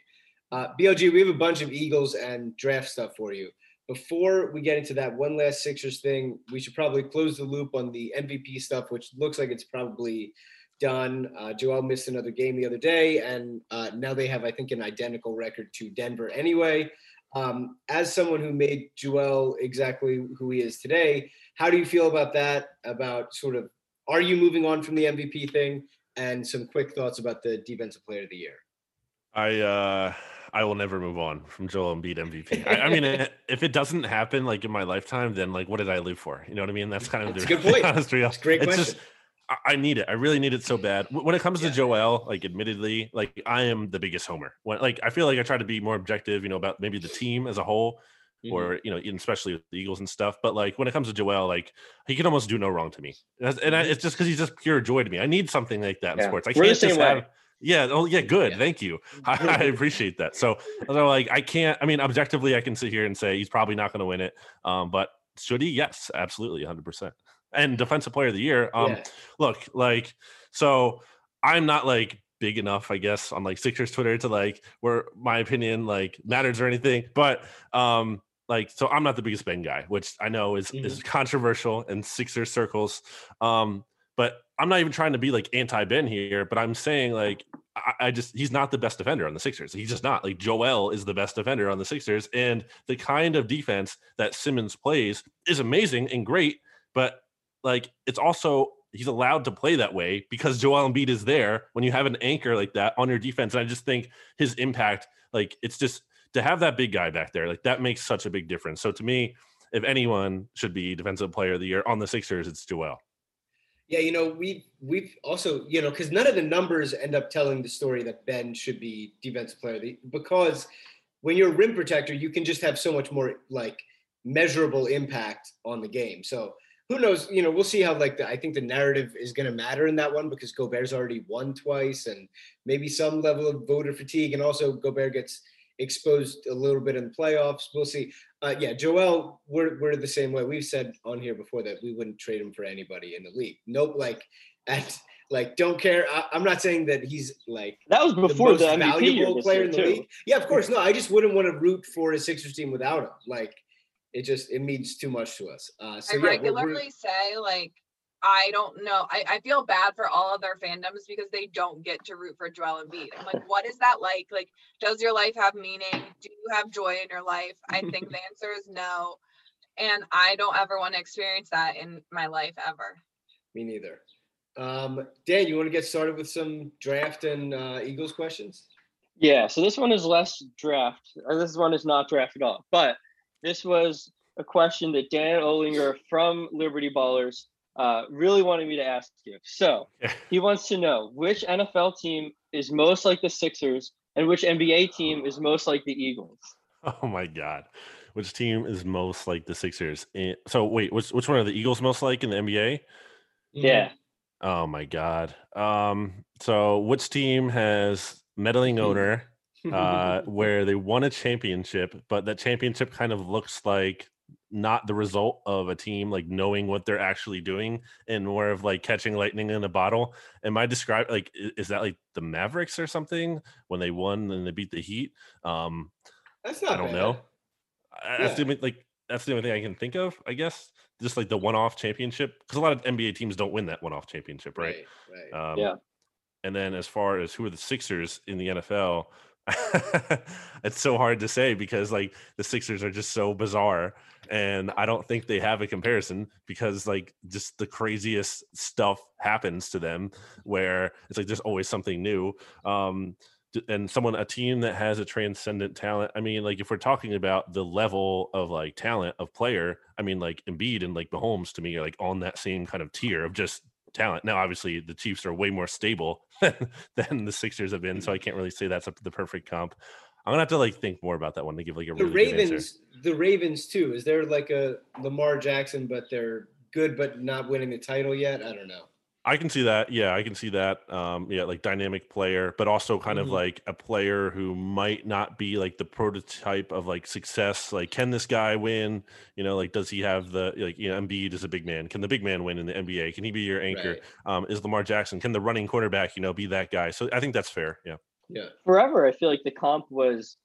Uh, 0.51 0.67
BLG, 0.79 1.11
we 1.13 1.19
have 1.19 1.29
a 1.29 1.33
bunch 1.33 1.61
of 1.61 1.71
Eagles 1.71 2.15
and 2.15 2.55
draft 2.57 2.89
stuff 2.89 3.15
for 3.15 3.31
you. 3.33 3.49
Before 3.87 4.51
we 4.51 4.61
get 4.61 4.77
into 4.77 4.93
that 4.95 5.15
one 5.15 5.37
last 5.37 5.63
Sixers 5.63 6.01
thing, 6.01 6.39
we 6.51 6.59
should 6.59 6.75
probably 6.75 7.03
close 7.03 7.37
the 7.37 7.43
loop 7.45 7.73
on 7.73 7.91
the 7.91 8.13
MVP 8.17 8.59
stuff, 8.61 8.91
which 8.91 9.11
looks 9.17 9.39
like 9.39 9.49
it's 9.49 9.63
probably 9.65 10.33
done. 10.79 11.31
Uh, 11.37 11.53
Joel 11.53 11.81
missed 11.83 12.07
another 12.07 12.31
game 12.31 12.55
the 12.57 12.65
other 12.65 12.77
day, 12.77 13.19
and 13.19 13.61
uh, 13.71 13.91
now 13.95 14.13
they 14.13 14.27
have, 14.27 14.43
I 14.43 14.51
think, 14.51 14.71
an 14.71 14.81
identical 14.81 15.35
record 15.35 15.67
to 15.75 15.89
Denver 15.89 16.29
anyway. 16.31 16.89
Um, 17.33 17.77
as 17.89 18.13
someone 18.13 18.41
who 18.41 18.51
made 18.51 18.89
Joel 18.95 19.55
exactly 19.61 20.25
who 20.37 20.49
he 20.51 20.61
is 20.61 20.79
today, 20.79 21.31
how 21.55 21.69
do 21.69 21.77
you 21.77 21.85
feel 21.85 22.07
about 22.07 22.33
that? 22.33 22.69
About 22.83 23.33
sort 23.33 23.55
of, 23.55 23.69
are 24.07 24.21
you 24.21 24.35
moving 24.35 24.65
on 24.65 24.83
from 24.83 24.95
the 24.95 25.05
MVP 25.05 25.51
thing? 25.51 25.83
And 26.17 26.45
some 26.45 26.67
quick 26.67 26.93
thoughts 26.93 27.19
about 27.19 27.41
the 27.41 27.63
Defensive 27.65 28.05
Player 28.05 28.23
of 28.23 28.29
the 28.29 28.35
Year. 28.35 28.55
I 29.33 29.59
uh 29.61 30.13
I 30.53 30.65
will 30.65 30.75
never 30.75 30.99
move 30.99 31.17
on 31.17 31.45
from 31.45 31.69
Joel 31.69 31.95
Embiid 31.95 32.17
MVP. 32.17 32.67
I, 32.67 32.81
I 32.81 32.89
mean, 32.89 33.05
if 33.47 33.63
it 33.63 33.71
doesn't 33.71 34.03
happen 34.03 34.43
like 34.43 34.65
in 34.65 34.71
my 34.71 34.83
lifetime, 34.83 35.33
then 35.33 35.53
like 35.53 35.69
what 35.69 35.77
did 35.77 35.89
I 35.89 35.99
live 35.99 36.19
for? 36.19 36.45
You 36.49 36.55
know 36.55 36.61
what 36.63 36.69
I 36.69 36.73
mean? 36.73 36.89
That's 36.89 37.07
kind 37.07 37.23
of 37.29 37.33
That's 37.33 37.45
the 37.45 37.53
a 37.53 37.57
good 37.57 37.71
point. 37.71 37.85
honest 37.85 38.11
real- 38.11 38.27
It's 38.27 38.37
a 38.37 38.41
great 38.41 38.61
It's 38.61 38.75
question. 38.75 38.83
just 38.95 38.97
I, 39.65 39.75
need 39.75 39.97
it. 39.97 40.05
I 40.07 40.13
really 40.13 40.39
need 40.39 40.53
it 40.53 40.63
so 40.63 40.77
bad. 40.77 41.07
When 41.11 41.35
it 41.35 41.41
comes 41.41 41.61
Yeah. 41.61 41.69
to 41.69 41.75
Joel, 41.75 42.25
like 42.27 42.45
admittedly, 42.45 43.09
like 43.13 43.41
I 43.45 43.63
am 43.63 43.89
the 43.89 43.99
biggest 43.99 44.27
homer. 44.27 44.53
When 44.63 44.79
like 44.79 44.99
I 45.03 45.09
feel 45.09 45.25
like 45.25 45.39
I 45.39 45.43
try 45.43 45.57
to 45.57 45.65
be 45.65 45.79
more 45.79 45.95
objective, 45.95 46.43
you 46.43 46.49
know, 46.49 46.55
about 46.57 46.79
maybe 46.79 46.99
the 46.99 47.07
team 47.07 47.47
as 47.47 47.57
a 47.57 47.63
whole, 47.63 47.99
Mhm. 48.45 48.51
or 48.53 48.79
you 48.83 48.91
know, 48.91 48.97
especially 49.15 49.53
with 49.53 49.63
the 49.71 49.77
Eagles 49.77 49.99
and 49.99 50.09
stuff. 50.09 50.37
But 50.41 50.55
like 50.55 50.77
when 50.79 50.87
it 50.87 50.91
comes 50.93 51.07
to 51.07 51.13
Joel, 51.13 51.47
like 51.47 51.73
he 52.07 52.15
can 52.15 52.25
almost 52.25 52.49
do 52.49 52.57
no 52.57 52.69
wrong 52.69 52.91
to 52.91 53.01
me, 53.01 53.15
and, 53.39 53.75
I, 53.75 53.83
Mhm. 53.83 53.89
it's 53.91 54.01
just 54.01 54.15
because 54.15 54.27
he's 54.27 54.37
just 54.39 54.55
pure 54.57 54.81
joy 54.81 55.03
to 55.03 55.09
me. 55.09 55.19
I 55.19 55.25
need 55.27 55.49
something 55.49 55.81
like 55.81 55.99
that 56.01 56.13
in 56.13 56.19
Yeah. 56.19 56.27
sports. 56.27 56.47
I 56.47 56.53
We're 56.55 56.65
can't 56.65 56.79
just 56.79 56.97
way. 56.99 57.05
have. 57.05 57.25
Yeah. 57.63 57.87
Oh, 57.91 58.05
yeah. 58.05 58.21
Good. 58.21 58.53
Yeah. 58.53 58.57
Thank 58.57 58.81
you. 58.81 58.97
I, 59.25 59.57
I 59.59 59.63
appreciate 59.65 60.17
that. 60.17 60.35
So, 60.35 60.57
so 60.87 61.07
like, 61.07 61.29
I 61.29 61.41
can't. 61.41 61.77
I 61.79 61.85
mean, 61.85 61.99
objectively, 61.99 62.55
I 62.55 62.61
can 62.61 62.75
sit 62.75 62.91
here 62.91 63.05
and 63.05 63.15
say 63.15 63.37
he's 63.37 63.49
probably 63.49 63.75
not 63.75 63.93
going 63.93 63.99
to 63.99 64.05
win 64.05 64.19
it. 64.21 64.33
Um, 64.65 64.89
but 64.89 65.09
should 65.37 65.61
he? 65.61 65.69
Yes, 65.69 66.09
absolutely, 66.15 66.63
hundred 66.65 66.85
percent. 66.85 67.13
And 67.53 67.77
defensive 67.77 68.13
player 68.13 68.29
of 68.29 68.33
the 68.33 68.41
year. 68.41 68.69
Um, 68.73 68.91
Yeah. 68.91 69.03
look, 69.39 69.67
like, 69.73 70.13
so 70.51 71.01
I'm 71.43 71.65
not 71.65 71.85
like 71.85 72.21
big 72.39 72.57
enough, 72.57 72.91
I 72.91 72.97
guess, 72.97 73.31
on 73.31 73.43
like 73.43 73.57
Sixers 73.57 73.91
Twitter 73.91 74.17
to 74.19 74.27
like 74.27 74.63
where 74.81 75.05
my 75.15 75.39
opinion 75.39 75.85
like 75.85 76.19
matters 76.25 76.59
or 76.59 76.67
anything. 76.67 77.05
But 77.13 77.43
um, 77.73 78.21
like, 78.49 78.69
so 78.69 78.87
I'm 78.87 79.03
not 79.03 79.15
the 79.15 79.21
biggest 79.21 79.45
Ben 79.45 79.61
guy, 79.61 79.85
which 79.87 80.15
I 80.19 80.29
know 80.29 80.55
is 80.55 80.71
is 80.71 81.01
controversial 81.03 81.83
in 81.83 82.03
Sixers 82.03 82.51
circles. 82.51 83.01
Um, 83.39 83.85
but 84.17 84.41
I'm 84.59 84.69
not 84.69 84.79
even 84.79 84.91
trying 84.91 85.13
to 85.13 85.17
be 85.19 85.31
like 85.31 85.49
anti 85.53 85.85
Ben 85.85 86.07
here, 86.07 86.45
but 86.45 86.57
I'm 86.57 86.75
saying 86.75 87.13
like 87.13 87.45
I, 87.75 87.93
I 87.99 88.11
just 88.11 88.37
he's 88.37 88.51
not 88.51 88.71
the 88.71 88.77
best 88.77 88.97
defender 88.97 89.25
on 89.27 89.33
the 89.33 89.39
Sixers. 89.39 89.71
He's 89.71 89.89
just 89.89 90.03
not 90.03 90.23
like 90.23 90.37
Joel 90.37 90.89
is 90.89 91.05
the 91.05 91.13
best 91.13 91.35
defender 91.35 91.69
on 91.69 91.77
the 91.77 91.85
Sixers, 91.85 92.27
and 92.33 92.65
the 92.87 92.95
kind 92.95 93.35
of 93.35 93.47
defense 93.47 93.97
that 94.17 94.35
Simmons 94.35 94.75
plays 94.75 95.23
is 95.47 95.59
amazing 95.59 96.09
and 96.09 96.25
great, 96.25 96.59
but 96.93 97.21
like 97.63 97.91
it's 98.05 98.19
also 98.19 98.71
he's 98.93 99.07
allowed 99.07 99.45
to 99.45 99.51
play 99.51 99.75
that 99.77 99.93
way 99.93 100.25
because 100.29 100.59
Joel 100.59 100.89
Embiid 100.89 101.09
is 101.09 101.23
there 101.23 101.65
when 101.73 101.83
you 101.83 101.91
have 101.91 102.05
an 102.05 102.17
anchor 102.21 102.55
like 102.55 102.73
that 102.73 102.93
on 102.97 103.09
your 103.09 103.19
defense. 103.19 103.53
And 103.53 103.61
I 103.61 103.63
just 103.63 103.85
think 103.85 104.09
his 104.37 104.53
impact, 104.55 105.07
like 105.33 105.57
it's 105.61 105.77
just 105.77 106.03
to 106.33 106.41
have 106.41 106.59
that 106.59 106.77
big 106.77 106.91
guy 106.91 107.09
back 107.09 107.31
there, 107.31 107.47
like 107.47 107.63
that 107.63 107.81
makes 107.81 108.01
such 108.01 108.25
a 108.25 108.29
big 108.29 108.47
difference. 108.47 108.81
So 108.81 108.91
to 108.91 109.03
me, 109.03 109.35
if 109.71 109.83
anyone 109.83 110.47
should 110.53 110.73
be 110.73 110.95
defensive 110.95 111.31
player 111.31 111.53
of 111.53 111.61
the 111.61 111.67
year 111.67 111.83
on 111.85 111.99
the 111.99 112.07
Sixers, 112.07 112.47
it's 112.47 112.65
Joel. 112.65 112.97
Yeah, 113.87 113.99
you 113.99 114.11
know, 114.11 114.29
we 114.29 114.65
we've 114.79 115.15
also, 115.23 115.65
you 115.67 115.81
know, 115.81 115.89
because 115.89 116.11
none 116.11 116.27
of 116.27 116.35
the 116.35 116.41
numbers 116.41 116.93
end 116.93 117.13
up 117.13 117.29
telling 117.29 117.61
the 117.61 117.69
story 117.69 118.03
that 118.03 118.25
Ben 118.25 118.53
should 118.53 118.79
be 118.79 119.15
defensive 119.21 119.59
player 119.59 119.79
the 119.79 119.99
because 120.11 120.67
when 121.21 121.35
you're 121.35 121.49
a 121.49 121.55
rim 121.55 121.75
protector, 121.75 122.13
you 122.13 122.29
can 122.29 122.45
just 122.45 122.61
have 122.61 122.79
so 122.79 122.91
much 122.91 123.11
more 123.11 123.35
like 123.49 123.81
measurable 124.23 124.85
impact 124.85 125.51
on 125.65 125.81
the 125.81 125.87
game. 125.87 126.23
So 126.23 126.53
who 126.91 126.99
knows? 126.99 127.29
You 127.31 127.41
know, 127.41 127.51
we'll 127.51 127.63
see 127.63 127.81
how 127.81 127.97
like 127.97 128.17
the, 128.17 128.27
I 128.27 128.35
think 128.35 128.53
the 128.53 128.61
narrative 128.61 129.15
is 129.17 129.31
going 129.31 129.45
to 129.45 129.55
matter 129.55 129.87
in 129.87 129.95
that 129.95 130.13
one 130.13 130.29
because 130.29 130.51
Gobert's 130.51 130.91
already 130.91 131.23
won 131.27 131.53
twice, 131.53 132.07
and 132.07 132.27
maybe 132.65 132.89
some 132.89 133.21
level 133.21 133.47
of 133.47 133.65
voter 133.65 133.93
fatigue, 133.93 134.33
and 134.33 134.43
also 134.43 134.73
Gobert 134.73 135.13
gets 135.13 135.41
exposed 135.79 136.47
a 136.47 136.53
little 136.53 136.81
bit 136.81 136.97
in 136.97 137.05
the 137.05 137.15
playoffs. 137.17 137.69
We'll 137.73 137.85
see. 137.85 138.11
Uh, 138.41 138.55
yeah, 138.59 138.73
Joel, 138.73 139.41
we're 139.47 139.79
we're 139.79 139.95
the 139.95 140.05
same 140.05 140.33
way. 140.33 140.43
We've 140.43 140.65
said 140.65 140.91
on 141.05 141.21
here 141.21 141.33
before 141.33 141.63
that 141.63 141.77
we 141.81 141.93
wouldn't 141.93 142.19
trade 142.19 142.41
him 142.41 142.51
for 142.51 142.65
anybody 142.65 143.15
in 143.15 143.23
the 143.23 143.31
league. 143.31 143.57
Nope, 143.67 143.93
like 143.95 144.21
at 144.67 144.99
like 145.29 145.55
don't 145.55 145.79
care. 145.79 146.05
I, 146.11 146.25
I'm 146.33 146.43
not 146.43 146.61
saying 146.61 146.87
that 146.87 147.05
he's 147.05 147.31
like 147.47 147.79
That 147.87 148.03
was 148.03 148.15
the 148.15 148.21
before 148.21 148.49
most 148.49 148.59
the, 148.59 148.75
valuable 148.77 149.41
player 149.41 149.63
in 149.63 149.71
the 149.71 149.77
too. 149.77 149.85
league. 149.85 150.07
Yeah, 150.25 150.37
of 150.37 150.47
course. 150.47 150.67
No, 150.67 150.77
I 150.77 150.91
just 150.91 151.09
wouldn't 151.09 151.33
want 151.33 151.47
to 151.47 151.57
root 151.57 151.85
for 151.85 152.11
a 152.11 152.19
Sixers 152.19 152.53
team 152.53 152.69
without 152.69 153.03
him. 153.03 153.09
Like 153.25 153.55
it 154.13 154.23
just 154.23 154.51
it 154.51 154.59
means 154.59 154.97
too 154.97 155.09
much 155.09 155.37
to 155.37 155.49
us. 155.49 155.71
Uh, 155.79 156.01
so 156.01 156.17
I 156.17 156.21
yeah, 156.21 156.29
regularly 156.29 156.73
we're, 156.73 156.89
say 156.89 157.37
like 157.37 157.73
I 158.23 158.49
don't 158.51 158.83
know. 158.83 159.07
I, 159.09 159.23
I 159.27 159.39
feel 159.39 159.65
bad 159.65 159.95
for 159.95 160.07
all 160.07 160.35
of 160.35 160.41
their 160.41 160.57
fandoms 160.57 161.07
because 161.07 161.25
they 161.31 161.47
don't 161.47 161.83
get 161.83 162.03
to 162.05 162.15
root 162.15 162.35
for 162.37 162.49
Joel 162.51 162.83
Embiid. 162.83 163.07
I'm 163.17 163.25
like, 163.25 163.41
what 163.47 163.65
is 163.65 163.77
that 163.79 163.97
like? 163.99 164.27
Like, 164.31 164.49
does 164.79 165.01
your 165.01 165.13
life 165.13 165.33
have 165.35 165.55
meaning? 165.55 166.03
Do 166.21 166.29
you 166.29 166.55
have 166.55 166.69
joy 166.69 166.99
in 167.01 167.07
your 167.09 167.23
life? 167.23 167.57
I 167.69 167.81
think 167.81 168.09
the 168.09 168.19
answer 168.29 168.51
is 168.55 168.67
no. 168.69 169.15
And 169.77 170.03
I 170.11 170.35
don't 170.35 170.55
ever 170.55 170.77
want 170.77 170.93
to 170.93 170.99
experience 170.99 171.49
that 171.51 171.77
in 171.77 172.01
my 172.11 172.27
life 172.27 172.53
ever. 172.67 172.97
me 173.55 173.63
neither. 173.63 174.01
Um, 174.57 175.07
Dan, 175.25 175.47
you 175.47 175.55
want 175.55 175.67
to 175.67 175.71
get 175.71 175.85
started 175.85 176.17
with 176.17 176.29
some 176.29 176.71
draft 176.79 177.23
and 177.23 177.53
uh, 177.53 177.79
Eagles 177.83 178.11
questions? 178.11 178.65
Yeah, 179.17 179.47
so 179.47 179.61
this 179.61 179.77
one 179.77 179.91
is 179.91 180.05
less 180.05 180.43
draft. 180.57 181.09
uh, 181.29 181.35
This 181.35 181.55
one 181.55 181.73
is 181.73 181.85
not 181.85 182.09
draft 182.09 182.35
at 182.35 182.41
all. 182.41 182.65
But 182.69 182.97
this 183.43 183.63
was 183.65 184.11
a 184.37 184.43
question 184.43 184.91
that 184.93 185.09
Dan 185.09 185.41
Olinger 185.41 185.95
from 186.09 186.47
Liberty 186.51 186.89
Ballers 186.93 187.43
uh, 187.77 188.03
really 188.09 188.41
wanted 188.41 188.67
me 188.67 188.75
to 188.77 188.83
ask 188.85 189.11
you. 189.23 189.37
So 189.43 189.87
he 190.29 190.39
wants 190.39 190.67
to 190.69 190.77
know 190.77 191.11
which 191.13 191.43
NFL 191.47 191.97
team 191.99 192.31
is 192.51 192.71
most 192.71 193.05
like 193.05 193.21
the 193.21 193.29
Sixers 193.29 193.91
and 194.15 194.27
which 194.27 194.41
NBA 194.43 194.93
team 194.95 195.25
is 195.25 195.39
most 195.39 195.67
like 195.67 195.83
the 195.85 195.93
Eagles. 195.93 196.39
Oh 196.83 197.07
my 197.07 197.27
god. 197.27 197.65
Which 198.13 198.33
team 198.33 198.65
is 198.65 198.83
most 198.83 199.27
like 199.27 199.45
the 199.45 199.55
Sixers? 199.55 200.07
Eh, 200.15 200.33
So 200.47 200.65
wait, 200.65 200.91
which 200.91 201.11
which 201.11 201.29
one 201.29 201.37
are 201.37 201.43
the 201.43 201.51
Eagles 201.57 201.81
most 201.81 202.01
like 202.01 202.23
in 202.23 202.29
the 202.31 202.37
NBA? 202.37 202.79
Yeah. 203.53 203.91
Oh 204.41 204.65
my 204.67 204.85
god. 204.85 205.35
Um 205.55 206.25
so 206.41 206.79
which 206.79 207.09
team 207.09 207.49
has 207.49 208.21
meddling 208.35 208.79
owner 208.79 209.30
uh 209.71 210.21
where 210.25 210.65
they 210.65 210.75
won 210.75 211.03
a 211.03 211.09
championship, 211.09 212.01
but 212.09 212.25
that 212.25 212.37
championship 212.39 212.91
kind 212.91 213.11
of 213.11 213.27
looks 213.27 213.61
like 213.65 214.07
not 214.49 214.87
the 214.87 214.93
result 214.93 215.41
of 215.45 215.69
a 215.69 215.75
team 215.75 216.09
like 216.09 216.25
knowing 216.27 216.67
what 216.67 216.85
they're 216.85 216.99
actually 216.99 217.41
doing 217.41 217.81
and 218.07 218.25
more 218.25 218.49
of 218.49 218.63
like 218.63 218.81
catching 218.83 219.15
lightning 219.15 219.49
in 219.49 219.63
a 219.63 219.69
bottle. 219.69 220.13
Am 220.43 220.57
I 220.57 220.65
describe 220.65 221.09
like 221.09 221.31
is 221.33 221.67
that 221.69 221.81
like 221.81 221.97
the 222.15 222.21
Mavericks 222.21 222.79
or 222.79 222.87
something 222.87 223.39
when 223.67 223.79
they 223.79 223.91
won 223.91 224.31
and 224.31 224.45
they 224.47 224.51
beat 224.51 224.71
the 224.71 224.81
Heat? 224.81 225.11
Um 225.43 225.91
That's 226.43 226.61
not. 226.61 226.73
I 226.73 226.77
don't 226.77 226.87
bad. 226.87 226.93
know. 226.93 227.17
I- 228.03 228.17
That's 228.19 228.35
the 228.35 228.43
only, 228.43 228.59
like 228.61 228.85
that's 229.09 229.25
the 229.25 229.33
only 229.33 229.43
thing 229.43 229.51
I 229.51 229.61
can 229.61 229.75
think 229.75 229.95
of, 229.95 230.15
I 230.25 230.33
guess. 230.33 230.71
Just 231.01 231.17
like 231.17 231.27
the 231.29 231.37
one-off 231.37 231.75
championship, 231.75 232.35
because 232.41 232.57
a 232.57 232.61
lot 232.61 232.71
of 232.71 232.81
NBA 232.83 233.15
teams 233.15 233.35
don't 233.35 233.51
win 233.51 233.65
that 233.65 233.81
one-off 233.83 234.05
championship, 234.07 234.57
right? 234.57 234.85
Right. 235.11 235.33
Right. 235.33 235.51
Um, 235.53 235.59
Yeah. 235.59 235.73
And 236.43 236.55
then 236.55 236.73
as 236.73 236.87
far 236.87 237.19
as 237.19 237.33
who 237.33 237.43
are 237.45 237.49
the 237.49 237.57
Sixers 237.57 238.21
in 238.27 238.37
the 238.37 238.47
NFL, 238.47 239.05
it's 240.63 240.79
so 240.79 240.97
hard 240.97 241.19
to 241.19 241.27
say 241.27 241.53
because 241.53 241.91
like 241.91 242.13
the 242.37 242.43
Sixers 242.43 242.83
are 242.83 242.91
just 242.91 243.11
so 243.11 243.33
bizarre 243.33 243.93
and 244.29 244.71
I 244.77 244.85
don't 244.85 245.07
think 245.07 245.25
they 245.25 245.39
have 245.39 245.61
a 245.61 245.67
comparison 245.67 246.27
because 246.45 246.85
like 246.85 247.13
just 247.27 247.57
the 247.57 247.65
craziest 247.65 248.43
stuff 248.53 249.01
happens 249.17 249.69
to 249.71 249.79
them 249.79 250.11
where 250.43 250.91
it's 251.09 251.17
like 251.17 251.27
there's 251.27 251.39
always 251.39 251.67
something 251.67 252.01
new. 252.01 252.33
Um 252.65 253.15
and 253.67 253.89
someone 253.89 254.15
a 254.15 254.23
team 254.23 254.61
that 254.61 254.75
has 254.75 254.99
a 254.99 255.05
transcendent 255.05 255.75
talent. 255.75 256.11
I 256.15 256.21
mean, 256.21 256.43
like 256.43 256.61
if 256.61 256.71
we're 256.71 256.77
talking 256.77 257.15
about 257.15 257.51
the 257.51 257.65
level 257.65 258.29
of 258.33 258.49
like 258.49 258.75
talent 258.75 259.15
of 259.19 259.33
player, 259.33 259.79
I 259.97 260.03
mean 260.03 260.19
like 260.19 260.41
Embiid 260.49 260.83
and 260.83 260.93
like 260.93 261.09
Mahomes 261.09 261.51
to 261.53 261.61
me 261.61 261.75
are 261.75 261.81
like 261.81 261.97
on 261.99 262.19
that 262.21 262.37
same 262.37 262.65
kind 262.65 262.81
of 262.81 262.91
tier 262.91 263.25
of 263.25 263.33
just 263.33 263.63
talent. 263.93 264.25
Now, 264.25 264.37
obviously, 264.37 264.79
the 264.79 264.93
Chiefs 264.93 265.25
are 265.25 265.33
way 265.33 265.49
more 265.49 265.67
stable 265.67 266.21
than 266.41 267.25
the 267.25 267.31
Sixers 267.31 267.71
have 267.71 267.81
been, 267.81 268.01
so 268.01 268.11
I 268.11 268.17
can't 268.17 268.35
really 268.35 268.51
say 268.51 268.67
that's 268.67 268.87
the 269.03 269.11
perfect 269.11 269.49
comp. 269.49 269.75
I'm 270.25 270.33
gonna 270.33 270.41
have 270.41 270.49
to 270.49 270.57
like 270.57 270.75
think 270.75 271.01
more 271.01 271.15
about 271.15 271.35
that 271.35 271.45
one 271.45 271.57
to 271.57 271.63
give 271.63 271.77
like 271.77 271.87
a 271.87 271.93
the 271.93 272.05
really 272.05 272.33
Ravens. 272.33 272.79
The 273.03 273.15
Ravens 273.15 273.65
too. 273.67 273.93
Is 273.93 274.03
there 274.03 274.23
like 274.25 274.51
a 274.51 274.77
Lamar 274.99 275.37
Jackson, 275.37 275.87
but 275.87 276.05
they're 276.11 276.49
good 276.73 276.95
but 276.95 277.21
not 277.21 277.49
winning 277.49 277.71
the 277.71 277.79
title 277.79 278.13
yet? 278.13 278.43
I 278.43 278.53
don't 278.53 278.67
know. 278.67 278.83
I 279.23 279.37
can 279.37 279.49
see 279.49 279.63
that. 279.63 279.91
Yeah, 279.91 280.15
I 280.15 280.23
can 280.23 280.33
see 280.33 280.49
that. 280.49 280.91
Um, 280.91 281.27
yeah, 281.29 281.43
like 281.43 281.61
dynamic 281.61 282.09
player, 282.09 282.55
but 282.57 282.67
also 282.67 282.97
kind 282.97 283.19
mm-hmm. 283.19 283.27
of 283.27 283.33
like 283.33 283.61
a 283.67 283.73
player 283.73 284.31
who 284.31 284.55
might 284.55 285.05
not 285.05 285.37
be 285.37 285.57
like 285.57 285.77
the 285.77 285.85
prototype 285.85 286.71
of 286.71 286.87
like 286.87 287.05
success. 287.05 287.71
Like, 287.71 287.91
can 287.91 288.09
this 288.09 288.25
guy 288.25 288.55
win? 288.55 289.03
You 289.35 289.43
know, 289.43 289.55
like, 289.57 289.73
does 289.73 289.89
he 289.89 289.99
have 290.01 290.31
the 290.31 290.53
like? 290.57 290.79
You 290.79 290.89
know, 290.89 290.99
Embiid 290.99 291.33
is 291.33 291.43
a 291.43 291.47
big 291.47 291.67
man. 291.67 291.87
Can 291.87 292.01
the 292.01 292.07
big 292.07 292.23
man 292.23 292.43
win 292.43 292.57
in 292.57 292.65
the 292.65 292.73
NBA? 292.73 293.13
Can 293.13 293.23
he 293.23 293.31
be 293.31 293.41
your 293.41 293.61
anchor? 293.61 293.99
Right. 294.25 294.35
Um, 294.37 294.47
is 294.49 294.63
Lamar 294.63 294.81
Jackson? 294.81 295.19
Can 295.19 295.33
the 295.33 295.41
running 295.41 295.67
quarterback, 295.67 296.15
you 296.15 296.23
know, 296.23 296.33
be 296.33 296.47
that 296.47 296.71
guy? 296.71 296.89
So 296.89 297.07
I 297.13 297.19
think 297.19 297.35
that's 297.35 297.49
fair. 297.49 297.77
Yeah. 297.85 297.97
Yeah. 298.27 298.45
Forever, 298.63 299.05
I 299.05 299.11
feel 299.11 299.29
like 299.29 299.41
the 299.43 299.51
comp 299.51 299.85
was 299.91 300.37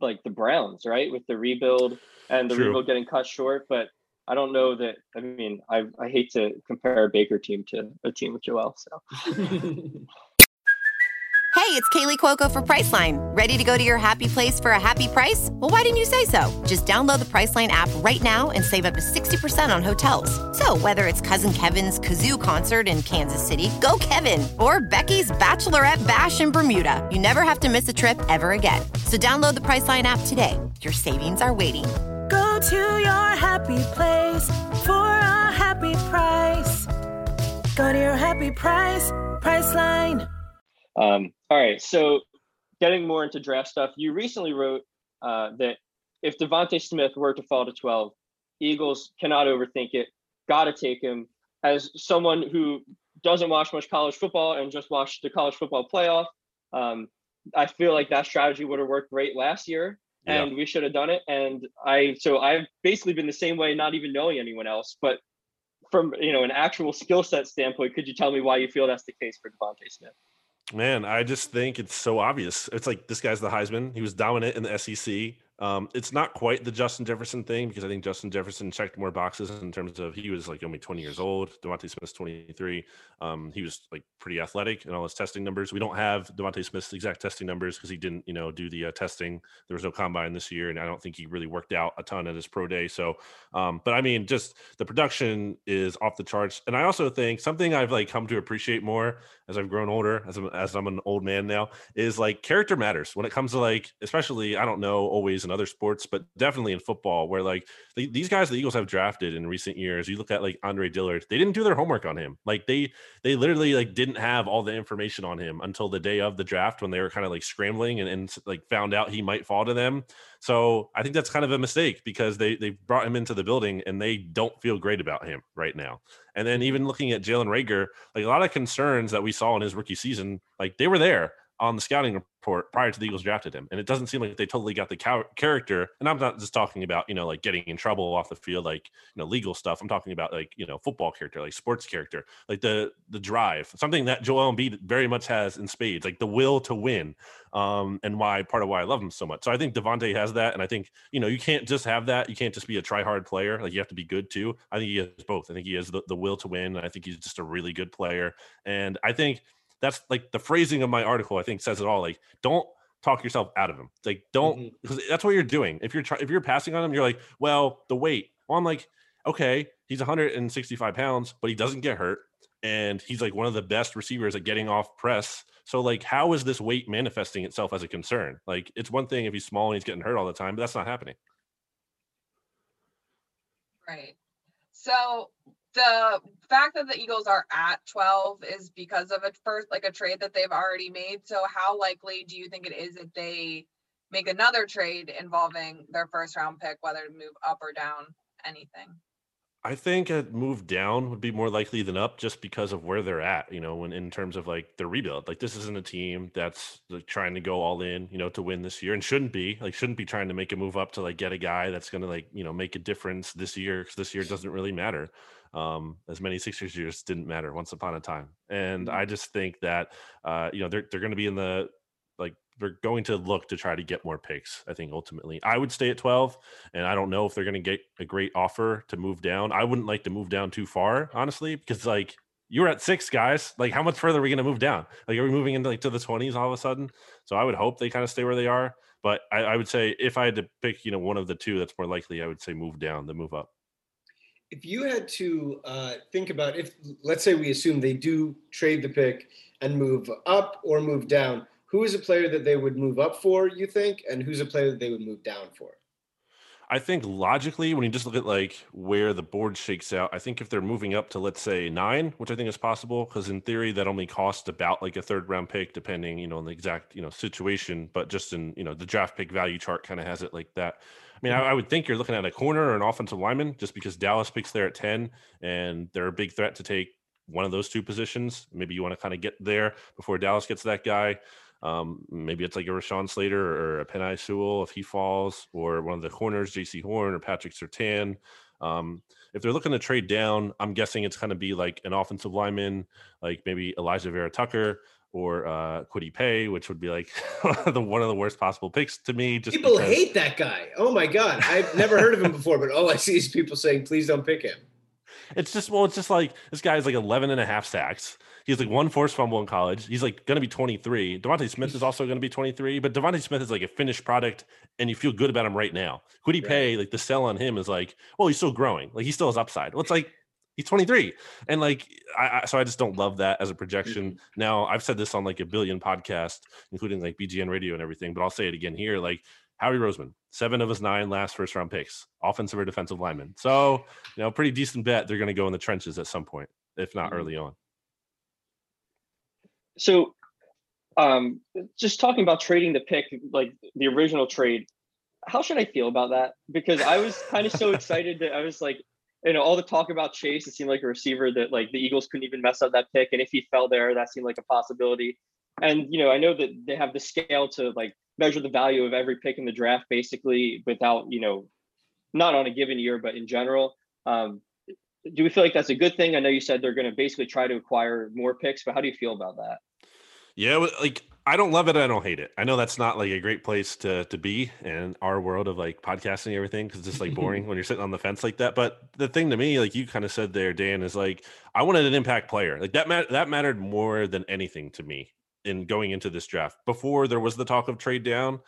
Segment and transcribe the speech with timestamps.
[0.00, 1.98] like the Browns, right, with the rebuild
[2.30, 2.66] and the True.
[2.66, 3.88] rebuild getting cut short, but
[4.26, 4.96] I don't know that.
[5.16, 8.74] I mean, I I hate to compare a Baker team to a team with Joel.
[8.78, 9.00] So.
[11.54, 13.18] hey, it's Kaley Cuoco for Priceline.
[13.36, 15.50] Ready to go to your happy place for a happy price?
[15.52, 16.62] Well, why didn't you say so?
[16.66, 20.30] Just download the Priceline app right now and save up to sixty percent on hotels.
[20.56, 26.06] So whether it's Cousin Kevin's kazoo concert in Kansas City, go Kevin, or Becky's bachelorette
[26.06, 28.80] bash in Bermuda, you never have to miss a trip ever again.
[29.04, 30.58] So download the Priceline app today.
[30.80, 32.13] Your savings are waiting Go
[32.70, 34.48] to your happy place
[34.86, 36.86] for a happy price.
[37.76, 39.10] Go to your happy price,
[39.42, 40.26] Priceline.
[40.96, 41.82] Um, all right.
[41.82, 42.20] So,
[42.80, 44.80] getting more into draft stuff, you recently wrote
[45.20, 45.76] uh, that
[46.22, 48.12] if DeVonta Smith were to fall to 12,
[48.60, 50.06] Eagles cannot overthink it.
[50.48, 51.28] Got to take him.
[51.62, 52.80] As someone who
[53.22, 56.26] doesn't watch much college football and just watched the college football playoff,
[56.72, 57.08] um,
[57.54, 60.56] I feel like that strategy would have worked great last year and yeah.
[60.56, 61.22] we should have done it.
[61.28, 64.96] And I, so I've basically been the same way, not even knowing anyone else.
[65.00, 65.18] But
[65.90, 68.86] from you know an actual skill set standpoint, could you tell me why you feel
[68.86, 70.12] that's the case for DeVonta Smith?
[70.72, 72.70] Man, I just think it's so obvious.
[72.72, 73.94] It's like this guy's the Heisman.
[73.94, 75.34] He was dominant in the SEC.
[75.60, 79.12] Um, it's not quite the Justin Jefferson thing because I think Justin Jefferson checked more
[79.12, 81.50] boxes in terms of he was like only 20 years old.
[81.62, 82.84] DeVonta Smith's 23.
[83.20, 85.72] Um, he was like pretty athletic and all his testing numbers.
[85.72, 88.86] We don't have DeVonta Smith's exact testing numbers because he didn't, you know, do the
[88.86, 89.40] uh, testing.
[89.68, 92.02] There was no combine this year, and I don't think he really worked out a
[92.02, 92.88] ton at his pro day.
[92.88, 93.14] So,
[93.52, 96.62] um, but I mean, just the production is off the charts.
[96.66, 100.24] And I also think something I've like come to appreciate more as I've grown older,
[100.26, 103.52] as I'm, as I'm an old man now, is like character matters when it comes
[103.52, 107.42] to like, especially I don't know always in other sports, but definitely in football, where
[107.42, 110.08] like the, these guys the Eagles have drafted in recent years.
[110.08, 112.38] You look at like Andre Dillard, they didn't do their homework on him.
[112.44, 116.20] Like they they literally like didn't have all the information on him until the day
[116.20, 119.10] of the draft when they were kind of like scrambling and, and like found out
[119.10, 120.04] he might fall to them.
[120.40, 123.44] So I think that's kind of a mistake because they they brought him into the
[123.44, 126.00] building and they don't feel great about him right now.
[126.34, 129.56] And then even looking at Jalen Reagor, like a lot of concerns that we saw
[129.56, 133.06] in his rookie season, like they were there on the scouting report prior to the
[133.06, 133.68] Eagles drafted him.
[133.70, 134.96] And it doesn't seem like they totally got the
[135.36, 135.88] character.
[136.00, 138.64] And I'm not just talking about, you know, like getting in trouble off the field,
[138.64, 139.80] like, you know, legal stuff.
[139.80, 143.72] I'm talking about like, you know, football character, like sports character, like the the drive,
[143.76, 147.14] something that Joel Embiid very much has in spades, like the will to win.
[147.52, 149.44] Um, and why part of why I love him so much.
[149.44, 150.54] So I think DeVonta has that.
[150.54, 152.28] And I think, you know, you can't just have that.
[152.28, 153.62] You can't just be a try hard player.
[153.62, 154.56] Like you have to be good too.
[154.72, 155.50] I think he has both.
[155.50, 156.76] I think he has the, the will to win.
[156.76, 158.34] I think he's just a really good player.
[158.66, 159.40] And I think
[159.84, 161.36] that's like the phrasing of my article.
[161.36, 162.00] I think says it all.
[162.00, 162.66] Like, don't
[163.02, 163.90] talk yourself out of him.
[164.04, 165.10] Like, don't because mm-hmm.
[165.10, 165.78] that's what you're doing.
[165.82, 168.30] If you're try, if you're passing on him, you're like, well, the weight.
[168.48, 168.88] Well, I'm like,
[169.26, 172.20] okay, he's 165 pounds, but he doesn't get hurt,
[172.62, 175.44] and he's like one of the best receivers at getting off press.
[175.64, 178.38] So, like, how is this weight manifesting itself as a concern?
[178.46, 180.60] Like, it's one thing if he's small and he's getting hurt all the time, but
[180.60, 181.14] that's not happening.
[183.88, 184.16] Right.
[184.72, 185.30] So
[185.74, 189.92] the fact that the Eagles are at 12 is because of a first like a
[189.92, 191.20] trade that they've already made.
[191.24, 193.66] So how likely do you think it is that they
[194.10, 198.88] make another trade involving their first round pick, whether to move up or down anything?
[199.66, 203.00] I think a move down would be more likely than up just because of where
[203.00, 205.26] they're at, you know, when in terms of like the rebuild.
[205.26, 208.42] Like this isn't a team that's like, trying to go all in, you know, to
[208.42, 209.58] win this year and shouldn't be.
[209.62, 211.88] Like shouldn't be trying to make a move up to like get a guy that's
[211.88, 214.72] going to like, you know, make a difference this year cuz this year doesn't really
[214.72, 215.08] matter.
[215.54, 218.28] Um, as many Sixers years didn't matter once upon a time.
[218.48, 218.96] And mm-hmm.
[218.96, 219.88] I just think that
[220.24, 221.68] uh, you know, they're they're going to be in the
[222.18, 224.64] like they're going to look to try to get more picks.
[224.66, 226.36] I think ultimately, I would stay at twelve,
[226.72, 229.52] and I don't know if they're going to get a great offer to move down.
[229.52, 232.16] I wouldn't like to move down too far, honestly, because like
[232.48, 233.54] you're at six guys.
[233.58, 234.86] Like, how much further are we going to move down?
[235.08, 236.90] Like, are we moving into like to the 20s all of a sudden?
[237.24, 238.74] So I would hope they kind of stay where they are.
[239.02, 241.34] But I, I would say if I had to pick, you know, one of the
[241.34, 243.50] two that's more likely, I would say move down than move up.
[244.54, 248.82] If you had to uh, think about if, let's say, we assume they do trade
[248.82, 249.28] the pick
[249.60, 253.20] and move up or move down, who is a player that they would move up
[253.20, 253.48] for?
[253.48, 255.72] You think, and who's a player that they would move down for?
[256.70, 260.20] I think logically, when you just look at like where the board shakes out, I
[260.20, 263.28] think if they're moving up to let's say nine, which I think is possible, because
[263.28, 266.44] in theory that only costs about like a third round pick, depending you know on
[266.44, 267.90] the exact you know situation.
[267.92, 270.54] But just in you know the draft pick value chart kind of has it like
[270.54, 270.76] that.
[271.14, 273.54] I mean, I, I, would think you're looking at a corner or an offensive lineman,
[273.56, 276.88] just because Dallas picks there at ten, and they're a big threat to take
[277.26, 278.46] one of those two positions.
[278.52, 281.18] Maybe you want to kind of get there before Dallas gets that guy.
[281.62, 285.80] Um, maybe it's like a Rashawn Slater or a Penei Sewell if he falls, or
[285.82, 288.16] one of the corners, Jaycee Horn or Patrick Surtain.
[288.60, 291.92] Um, if they're looking to trade down, I'm guessing it's going to be like an
[291.92, 292.86] offensive lineman,
[293.22, 294.80] like maybe Alijah Vera-Tucker
[295.14, 297.08] or uh, Kwity Paye, which would be like
[297.66, 299.38] the one of the worst possible picks to me.
[299.38, 299.86] Just people because...
[299.86, 300.68] hate that guy.
[300.76, 303.56] Oh my god, I've never heard of him before, but all I see is people
[303.56, 304.58] saying, "Please don't pick him."
[305.36, 308.18] It's just well, it's just like this guy's like 11 and a half sacks.
[308.44, 309.86] He's like one forced fumble in college.
[309.86, 311.20] He's like going to be 23.
[311.20, 314.04] DeVonta Smith is also going to be 23, but DeVonta Smith is like a finished
[314.04, 314.44] product,
[314.78, 316.02] and you feel good about him right now.
[316.26, 316.48] Kwity right.
[316.48, 318.90] Paye, like the sell on him is like, well, he's still growing.
[318.92, 319.74] Like he still has upside.
[319.74, 320.12] Well, it's like
[320.56, 321.12] he's 23
[321.48, 321.88] and like
[322.18, 324.40] I, I, so i just don't love that as a projection mm-hmm.
[324.40, 326.40] now i've said this on like a billion podcasts
[326.72, 329.22] including like bgn radio and everything but i'll say it again here like
[329.56, 333.84] howie roseman seven of his nine last first round picks offensive or defensive lineman so
[334.16, 336.48] you know pretty decent bet they're going to go in the trenches at some point
[336.76, 337.20] if not mm-hmm.
[337.20, 337.52] early on
[339.78, 340.14] so
[340.96, 341.40] um,
[341.78, 344.66] just talking about trading the pick, like the original trade,
[345.26, 346.34] how should I feel about that?
[346.50, 348.80] Because I was kind of so excited that I was like,
[349.24, 351.78] you know, all the talk about Chase, it seemed like a receiver that like the
[351.78, 353.08] Eagles couldn't even mess up that pick.
[353.12, 355.18] And if he fell there, that seemed like a possibility.
[355.62, 358.84] And, you know, I know that they have the scale to like measure the value
[358.84, 361.46] of every pick in the draft basically without, you know,
[362.12, 363.74] not on a given year, but in general.
[364.04, 364.42] Um,
[365.14, 366.16] do we feel like that's a good thing?
[366.16, 368.80] I know you said they're going to basically try to acquire more picks, but how
[368.80, 369.58] do you feel about that?
[370.36, 371.76] Yeah, like I don't love it.
[371.76, 372.32] I don't hate it.
[372.36, 375.56] I know that's not like a great place to to be in our world of
[375.56, 378.22] like podcasting and everything because it's just like boring when you're sitting on the fence
[378.22, 378.54] like that.
[378.54, 381.62] But the thing to me, like you kind of said there, Dan, is like I
[381.62, 382.60] wanted an impact player.
[382.60, 385.14] Like that mat- that mattered more than anything to me
[385.46, 386.58] in going into this draft.
[386.66, 388.40] Before there was the talk of trade down,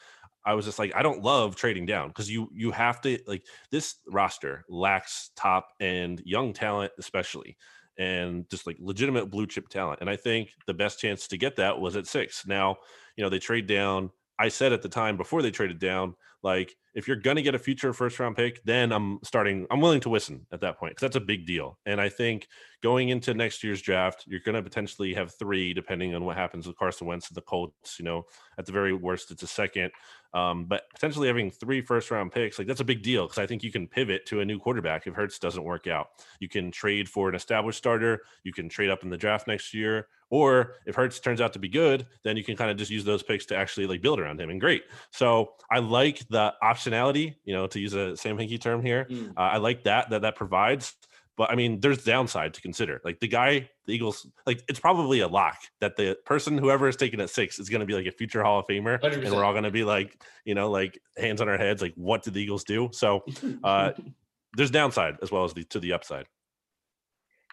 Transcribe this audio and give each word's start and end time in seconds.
I 0.44 0.54
was 0.54 0.64
just 0.64 0.78
like, 0.78 0.94
I 0.94 1.02
don't 1.02 1.22
love 1.22 1.56
trading 1.56 1.86
down 1.86 2.08
because 2.08 2.30
you 2.30 2.50
you 2.54 2.70
have 2.72 3.00
to 3.02 3.18
like 3.26 3.44
this 3.70 3.96
roster 4.06 4.66
lacks 4.68 5.30
top 5.34 5.68
and 5.80 6.20
young 6.26 6.52
talent, 6.52 6.92
especially, 6.98 7.56
and 7.98 8.48
just 8.50 8.66
like 8.66 8.76
legitimate 8.80 9.30
blue 9.30 9.46
chip 9.46 9.68
talent. 9.68 10.00
And 10.00 10.10
I 10.10 10.16
think 10.16 10.50
the 10.66 10.74
best 10.74 10.98
chance 10.98 11.26
to 11.28 11.38
get 11.38 11.56
that 11.56 11.78
was 11.80 11.96
at 11.96 12.06
six. 12.06 12.46
Now, 12.46 12.76
you 13.16 13.24
know, 13.24 13.30
they 13.30 13.38
trade 13.38 13.66
down. 13.66 14.10
I 14.38 14.48
said 14.48 14.72
at 14.72 14.82
the 14.82 14.88
time 14.88 15.16
before 15.16 15.42
they 15.42 15.50
traded 15.50 15.78
down, 15.78 16.14
like 16.42 16.76
if 16.96 17.06
you're 17.06 17.16
gonna 17.16 17.42
get 17.42 17.54
a 17.54 17.58
future 17.58 17.92
first 17.92 18.18
round 18.18 18.36
pick, 18.36 18.64
then 18.64 18.90
I'm 18.90 19.18
starting. 19.22 19.66
I'm 19.70 19.82
willing 19.82 20.00
to 20.00 20.08
listen 20.08 20.46
at 20.50 20.62
that 20.62 20.78
point 20.78 20.92
because 20.92 21.02
that's 21.02 21.16
a 21.16 21.20
big 21.20 21.46
deal. 21.46 21.78
And 21.84 22.00
I 22.00 22.08
think 22.08 22.48
going 22.82 23.10
into 23.10 23.34
next 23.34 23.62
year's 23.62 23.82
draft, 23.82 24.24
you're 24.26 24.40
gonna 24.40 24.62
potentially 24.62 25.12
have 25.12 25.34
three, 25.38 25.74
depending 25.74 26.14
on 26.14 26.24
what 26.24 26.38
happens 26.38 26.66
with 26.66 26.78
Carson 26.78 27.06
Wentz 27.06 27.28
and 27.28 27.36
the 27.36 27.42
Colts. 27.42 27.98
You 27.98 28.06
know, 28.06 28.24
at 28.58 28.64
the 28.64 28.72
very 28.72 28.94
worst, 28.94 29.30
it's 29.30 29.42
a 29.42 29.46
second. 29.46 29.92
Um, 30.32 30.64
but 30.66 30.82
potentially 30.92 31.28
having 31.28 31.50
three 31.50 31.80
first 31.80 32.10
round 32.10 32.32
picks, 32.32 32.58
like 32.58 32.66
that's 32.66 32.80
a 32.80 32.84
big 32.84 33.02
deal 33.02 33.26
because 33.26 33.38
I 33.38 33.46
think 33.46 33.62
you 33.62 33.72
can 33.72 33.86
pivot 33.86 34.26
to 34.26 34.40
a 34.40 34.44
new 34.44 34.58
quarterback 34.58 35.06
if 35.06 35.14
Hurts 35.14 35.38
doesn't 35.38 35.64
work 35.64 35.86
out. 35.86 36.08
You 36.40 36.48
can 36.48 36.70
trade 36.70 37.08
for 37.08 37.28
an 37.28 37.34
established 37.34 37.78
starter. 37.78 38.22
You 38.42 38.52
can 38.52 38.68
trade 38.68 38.90
up 38.90 39.02
in 39.02 39.10
the 39.10 39.16
draft 39.16 39.46
next 39.46 39.72
year, 39.72 40.08
or 40.28 40.74
if 40.86 40.94
Hurts 40.94 41.20
turns 41.20 41.40
out 41.40 41.52
to 41.54 41.58
be 41.58 41.68
good, 41.68 42.06
then 42.24 42.36
you 42.36 42.44
can 42.44 42.56
kind 42.56 42.70
of 42.70 42.76
just 42.76 42.90
use 42.90 43.04
those 43.04 43.22
picks 43.22 43.46
to 43.46 43.56
actually 43.56 43.86
like 43.86 44.02
build 44.02 44.20
around 44.20 44.40
him. 44.40 44.50
And 44.50 44.60
great. 44.60 44.84
So 45.10 45.52
I 45.70 45.78
like 45.78 46.26
the 46.28 46.52
option 46.60 46.85
optionality, 46.86 47.34
you 47.44 47.54
know, 47.54 47.66
to 47.66 47.80
use 47.80 47.94
a 47.94 48.16
Sam 48.16 48.36
Hinkie 48.36 48.60
term 48.60 48.82
here. 48.82 49.06
Mm. 49.10 49.30
Uh, 49.36 49.40
I 49.40 49.56
like 49.58 49.84
that 49.84 50.10
that 50.10 50.22
that 50.22 50.36
provides. 50.36 50.94
But 51.36 51.50
I 51.50 51.54
mean, 51.54 51.80
there's 51.80 52.02
downside 52.02 52.54
to 52.54 52.62
consider. 52.62 53.00
Like 53.04 53.20
the 53.20 53.28
guy, 53.28 53.68
the 53.84 53.92
Eagles, 53.92 54.26
like 54.46 54.62
it's 54.68 54.80
probably 54.80 55.20
a 55.20 55.28
lock 55.28 55.58
that 55.80 55.94
the 55.96 56.16
person, 56.24 56.56
whoever 56.56 56.88
is 56.88 56.96
taking 56.96 57.20
at 57.20 57.28
six, 57.28 57.58
is 57.58 57.68
going 57.68 57.80
to 57.80 57.86
be 57.86 57.92
like 57.92 58.06
a 58.06 58.10
future 58.10 58.42
Hall 58.42 58.60
of 58.60 58.66
Famer, 58.66 58.98
100%. 59.00 59.24
and 59.24 59.34
we're 59.34 59.44
all 59.44 59.52
going 59.52 59.64
to 59.64 59.70
be 59.70 59.84
like, 59.84 60.22
you 60.46 60.54
know, 60.54 60.70
like 60.70 60.98
hands 61.18 61.42
on 61.42 61.48
our 61.48 61.58
heads, 61.58 61.82
like 61.82 61.92
what 61.94 62.22
did 62.22 62.32
the 62.32 62.40
Eagles 62.40 62.64
do? 62.64 62.88
So 62.92 63.22
uh, 63.62 63.92
there's 64.56 64.70
downside 64.70 65.18
as 65.20 65.30
well 65.30 65.44
as 65.44 65.52
the 65.52 65.64
to 65.64 65.78
the 65.78 65.92
upside. 65.92 66.26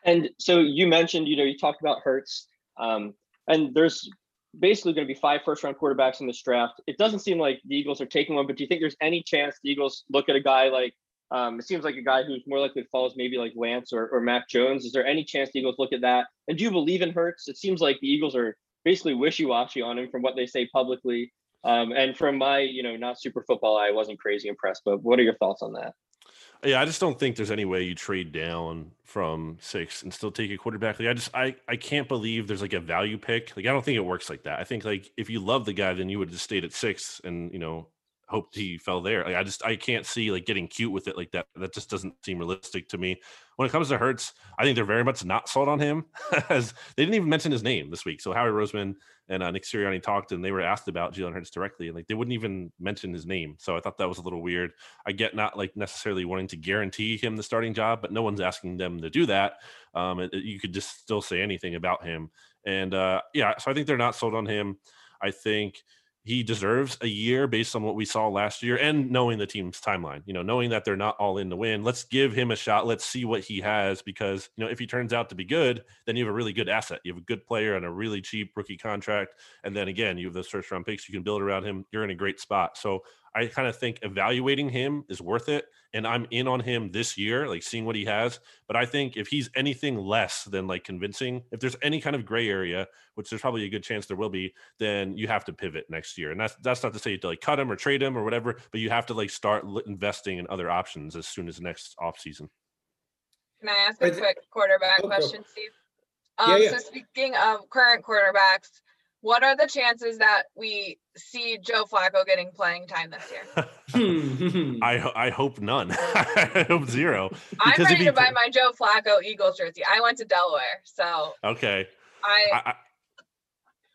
And 0.06 0.30
so 0.40 0.60
you 0.60 0.88
mentioned, 0.88 1.28
you 1.28 1.36
know, 1.36 1.44
you 1.44 1.58
talked 1.58 1.82
about 1.82 2.00
Hurts, 2.04 2.48
um, 2.78 3.14
and 3.50 3.76
there's 3.76 4.10
basically 4.60 4.94
going 4.94 5.08
to 5.08 5.14
be 5.14 5.20
five 5.20 5.42
first 5.44 5.64
round 5.64 5.78
quarterbacks 5.78 6.22
in 6.22 6.28
this 6.28 6.42
draft. 6.42 6.82
It 6.88 6.98
doesn't 6.98 7.20
seem 7.20 7.40
like 7.40 7.62
the 7.66 7.76
Eagles 7.76 8.02
are 8.02 8.06
taking 8.06 8.36
one, 8.36 8.48
but 8.48 8.58
do 8.58 8.64
you 8.64 8.68
think 8.68 8.82
there's 8.82 8.96
any 9.02 9.24
chance 9.24 9.58
the 9.64 9.72
Eagles 9.72 10.04
look 10.12 10.30
at 10.30 10.36
a 10.36 10.42
guy 10.42 10.70
like, 10.70 10.94
um, 11.32 11.60
it 11.60 11.66
seems 11.66 11.84
like 11.84 11.96
a 11.96 12.02
guy 12.02 12.24
who's 12.24 12.44
more 12.46 12.60
likely 12.60 12.84
to 12.84 12.88
fall 12.90 13.08
is 13.08 13.14
maybe 13.16 13.38
like 13.38 13.54
Lance 13.56 13.92
or, 13.92 14.08
or 14.10 14.22
Mac 14.22 14.48
Jones. 14.48 14.86
Is 14.86 14.92
there 14.92 15.06
any 15.06 15.24
chance 15.24 15.50
the 15.52 15.60
Eagles 15.60 15.76
look 15.80 15.92
at 15.92 16.02
that? 16.02 16.28
And 16.48 16.58
do 16.58 16.64
you 16.64 16.70
believe 16.70 17.02
in 17.02 17.12
Hurts? 17.12 17.48
It 17.48 17.58
seems 17.58 17.82
like 17.82 18.00
the 18.00 18.08
Eagles 18.08 18.36
are 18.36 18.56
basically 18.86 19.16
wishy 19.16 19.46
washy 19.46 19.82
on 19.82 19.98
him 19.98 20.10
from 20.10 20.22
what 20.22 20.36
they 20.36 20.46
say 20.46 20.68
publicly. 20.68 21.34
Um, 21.64 21.92
and 21.94 22.16
from 22.16 22.38
my, 22.38 22.60
you 22.60 22.84
know, 22.84 22.98
not 22.98 23.20
super 23.20 23.44
football, 23.48 23.78
I 23.78 23.90
wasn't 23.90 24.20
crazy 24.20 24.50
impressed. 24.50 24.84
But 24.86 25.02
what 25.02 25.18
are 25.18 25.24
your 25.24 25.38
thoughts 25.38 25.64
on 25.64 25.74
that? 25.74 25.94
Yeah, 26.64 26.80
I 26.80 26.86
just 26.86 27.02
don't 27.02 27.20
think 27.20 27.36
there's 27.36 27.52
any 27.52 27.66
way 27.66 27.84
you 27.84 27.94
trade 27.94 28.32
down 28.32 28.92
from 29.04 29.58
six 29.60 30.02
and 30.02 30.14
still 30.14 30.32
take 30.32 30.50
a 30.50 30.58
quarterback. 30.58 30.98
Like 31.00 31.10
I 31.10 31.14
just 31.14 31.30
I 31.34 31.56
I 31.68 31.76
can't 31.76 32.08
believe 32.08 32.48
there's 32.48 32.62
like 32.62 32.74
a 32.74 32.80
value 32.80 33.18
pick. 33.18 33.56
Like 33.58 33.66
I 33.66 33.70
don't 33.70 33.84
think 33.84 33.98
it 33.98 34.06
works 34.06 34.30
like 34.30 34.44
that. 34.44 34.60
I 34.60 34.64
think 34.64 34.86
like 34.86 35.12
if 35.18 35.30
you 35.30 35.40
love 35.40 35.66
the 35.66 35.74
guy, 35.74 35.94
then 35.94 36.08
you 36.10 36.20
would 36.20 36.30
have 36.30 36.34
just 36.34 36.46
stayed 36.46 36.64
at 36.64 36.72
six 36.74 37.20
and 37.24 37.52
you 37.52 37.60
know 37.60 37.88
hoped 38.34 38.56
he 38.56 38.80
fell 38.80 39.00
there. 39.00 39.24
Like 39.24 39.36
I 39.36 39.44
just 39.44 39.64
I 39.64 39.76
can't 39.76 40.08
see 40.08 40.32
like 40.32 40.46
getting 40.46 40.68
cute 40.68 40.92
with 40.92 41.08
it 41.08 41.16
like 41.16 41.32
that. 41.32 41.46
That 41.56 41.72
just 41.72 41.90
doesn't 41.90 42.16
seem 42.26 42.40
realistic 42.40 42.90
to 42.90 42.98
me. 42.98 43.22
When 43.58 43.68
it 43.68 43.72
comes 43.72 43.90
to 43.90 43.98
Hurts, 44.00 44.34
I 44.58 44.64
think 44.64 44.76
they're 44.76 44.86
very 44.86 45.04
much 45.04 45.24
not 45.24 45.48
sold 45.48 45.70
on 45.70 45.80
him. 45.80 46.06
As 46.50 46.74
they 46.98 47.04
didn't 47.04 47.14
even 47.14 47.30
mention 47.30 47.52
his 47.52 47.62
name 47.62 47.92
this 47.92 48.06
week. 48.06 48.22
So 48.22 48.34
Howie 48.34 48.50
Roseman 48.50 48.96
and 49.30 49.44
uh, 49.44 49.52
Nick 49.52 49.64
Sirianni 49.64 50.02
talked, 50.02 50.32
and 50.32 50.44
they 50.44 50.52
were 50.52 50.62
asked 50.62 50.88
about 50.88 51.14
Jalen 51.14 51.34
Hurts 51.34 51.52
directly, 51.52 51.88
and 51.88 51.96
like 51.96 52.08
they 52.08 52.16
wouldn't 52.16 52.34
even 52.34 52.72
mention 52.80 53.14
his 53.14 53.28
name. 53.28 53.56
So 53.60 53.78
I 53.78 53.80
thought 53.80 54.00
that 54.00 54.10
was 54.10 54.18
a 54.18 54.24
little 54.24 54.42
weird. 54.42 54.72
I 55.06 55.12
get 55.12 55.36
not 55.36 55.56
like 55.56 55.78
necessarily 55.78 56.26
wanting 56.26 56.48
to 56.48 56.58
guarantee 56.58 57.18
him 57.18 57.36
the 57.36 57.44
starting 57.44 57.76
job, 57.76 58.02
but 58.02 58.12
no 58.12 58.24
one's 58.24 58.42
asking 58.42 58.78
them 58.78 59.00
to 59.02 59.12
do 59.12 59.28
that. 59.28 59.54
Um, 59.94 60.20
it, 60.20 60.34
it, 60.34 60.44
you 60.44 60.60
could 60.60 60.74
just 60.74 61.02
still 61.02 61.22
say 61.22 61.42
anything 61.44 61.76
about 61.76 62.04
him, 62.04 62.32
and 62.66 62.96
uh, 62.96 63.22
yeah, 63.36 63.56
so 63.60 63.70
I 63.70 63.76
think 63.76 63.86
they're 63.86 63.98
not 63.98 64.16
sold 64.16 64.34
on 64.34 64.48
him. 64.48 64.80
I 65.22 65.30
think 65.30 65.84
he 66.26 66.42
deserves 66.42 66.98
a 67.02 67.08
year 67.08 67.48
based 67.48 67.76
on 67.76 67.84
what 67.84 67.96
we 67.96 68.06
saw 68.06 68.30
last 68.30 68.64
year 68.64 68.78
and 68.78 69.12
knowing 69.12 69.38
the 69.38 69.46
team's 69.46 69.82
timeline, 69.82 70.22
you 70.26 70.34
know, 70.34 70.42
knowing 70.42 70.70
that 70.70 70.86
they're 70.86 70.96
not 70.96 71.18
all 71.18 71.38
in 71.38 71.50
to 71.50 71.56
win. 71.56 71.84
Let's 71.84 72.06
give 72.06 72.34
him 72.34 72.52
a 72.52 72.56
shot. 72.56 72.88
Let's 72.88 73.04
see 73.04 73.26
what 73.26 73.44
he 73.44 73.60
has 73.60 74.02
because, 74.02 74.50
you 74.56 74.64
know, 74.64 74.72
if 74.72 74.80
he 74.80 74.88
turns 74.88 75.12
out 75.12 75.28
to 75.30 75.36
be 75.36 75.44
good, 75.44 75.84
then 76.06 76.16
you 76.16 76.24
have 76.24 76.32
a 76.32 76.36
really 76.36 76.54
good 76.54 76.70
asset. 76.70 77.02
You 77.04 77.14
have 77.14 77.22
a 77.22 77.26
good 77.26 77.46
player 77.46 77.76
and 77.76 77.86
a 77.86 77.92
really 77.92 78.22
cheap 78.22 78.54
rookie 78.56 78.78
contract. 78.78 79.36
And 79.66 79.76
then 79.76 79.90
again, 79.90 80.18
you 80.18 80.28
have 80.28 80.34
those 80.34 80.48
first 80.48 80.72
round 80.72 80.86
picks 80.86 81.10
you 81.10 81.14
can 81.14 81.24
build 81.24 81.42
around 81.42 81.66
him. 81.66 81.86
You're 81.92 82.06
in 82.06 82.12
a 82.12 82.16
great 82.16 82.40
spot. 82.40 82.78
So 82.78 83.04
I 83.36 83.48
kind 83.48 83.68
of 83.68 83.76
think 83.76 84.00
evaluating 84.04 84.70
him 84.70 85.06
is 85.10 85.22
worth 85.22 85.50
it. 85.50 85.66
And 85.96 86.08
I'm 86.08 86.26
in 86.32 86.48
on 86.48 86.60
him 86.60 86.92
this 86.92 87.18
year, 87.18 87.48
like 87.48 87.62
seeing 87.64 87.86
what 87.86 87.96
he 87.96 88.06
has. 88.06 88.40
But 88.68 88.76
I 88.76 88.86
think 88.86 89.16
if 89.16 89.28
he's 89.28 89.50
anything 89.56 89.98
less 89.98 90.44
than 90.44 90.66
like 90.66 90.84
convincing, 90.84 91.44
if 91.52 91.60
there's 91.60 91.76
any 91.82 92.02
kind 92.02 92.16
of 92.16 92.26
gray 92.26 92.50
area, 92.50 92.88
which 93.16 93.30
there's 93.30 93.42
probably 93.42 93.66
a 93.66 93.70
good 93.70 93.84
chance 93.84 94.06
there 94.08 94.18
will 94.18 94.30
be, 94.30 94.54
then 94.80 95.16
you 95.16 95.28
have 95.28 95.46
to 95.46 95.54
pivot 95.54 95.86
next 95.90 96.18
year. 96.18 96.32
And 96.32 96.40
that's 96.40 96.56
that's 96.62 96.82
not 96.84 96.94
to 96.94 97.00
say 97.00 97.12
you 97.12 97.18
to 97.20 97.28
like 97.28 97.42
cut 97.42 97.60
him 97.60 97.72
or 97.72 97.76
trade 97.76 98.02
him 98.02 98.18
or 98.18 98.24
whatever, 98.24 98.58
but 98.72 98.82
you 98.82 98.90
have 98.90 99.06
to 99.08 99.14
like 99.14 99.30
start 99.30 99.66
investing 99.86 100.40
in 100.40 100.48
other 100.50 100.70
options 100.70 101.16
as 101.16 101.28
soon 101.28 101.48
as 101.48 101.62
next 101.62 101.96
offseason. 102.00 102.50
Can 103.60 103.70
I 103.70 103.88
ask 103.88 104.02
a 104.02 104.12
quick 104.12 104.38
quarterback 104.52 105.00
Oh, 105.04 105.08
question, 105.08 105.44
Steve? 105.52 105.70
Yeah, 106.40 106.56
Um, 106.56 106.62
yeah. 106.62 106.72
So 106.72 106.78
speaking 106.80 107.36
of 107.36 107.70
current 107.70 108.04
quarterbacks, 108.04 108.82
what 109.24 109.42
are 109.42 109.56
the 109.56 109.68
chances 109.68 110.18
that 110.18 110.44
we 110.54 111.00
see 111.16 111.58
Joe 111.58 111.86
Flacco 111.86 112.26
getting 112.26 112.52
playing 112.52 112.88
time 112.88 113.10
this 113.10 113.32
year? 113.32 113.66
Hmm. 113.94 114.78
I 114.82 115.12
I 115.28 115.30
hope 115.30 115.60
none. 115.60 115.92
I 116.00 116.66
hope 116.68 116.90
zero. 116.90 117.30
I'm 117.60 117.80
ready 117.84 117.98
he 117.98 118.06
to 118.06 118.14
buy 118.14 118.32
my 118.34 118.50
Joe 118.50 118.72
Flacco 118.72 119.22
Eagles 119.24 119.58
jersey. 119.58 119.84
I 119.88 120.02
went 120.02 120.18
to 120.18 120.26
Delaware, 120.26 120.82
so 120.84 121.34
Okay. 121.44 121.88
I, 122.24 122.46
I, 122.54 122.58
I 122.70 122.74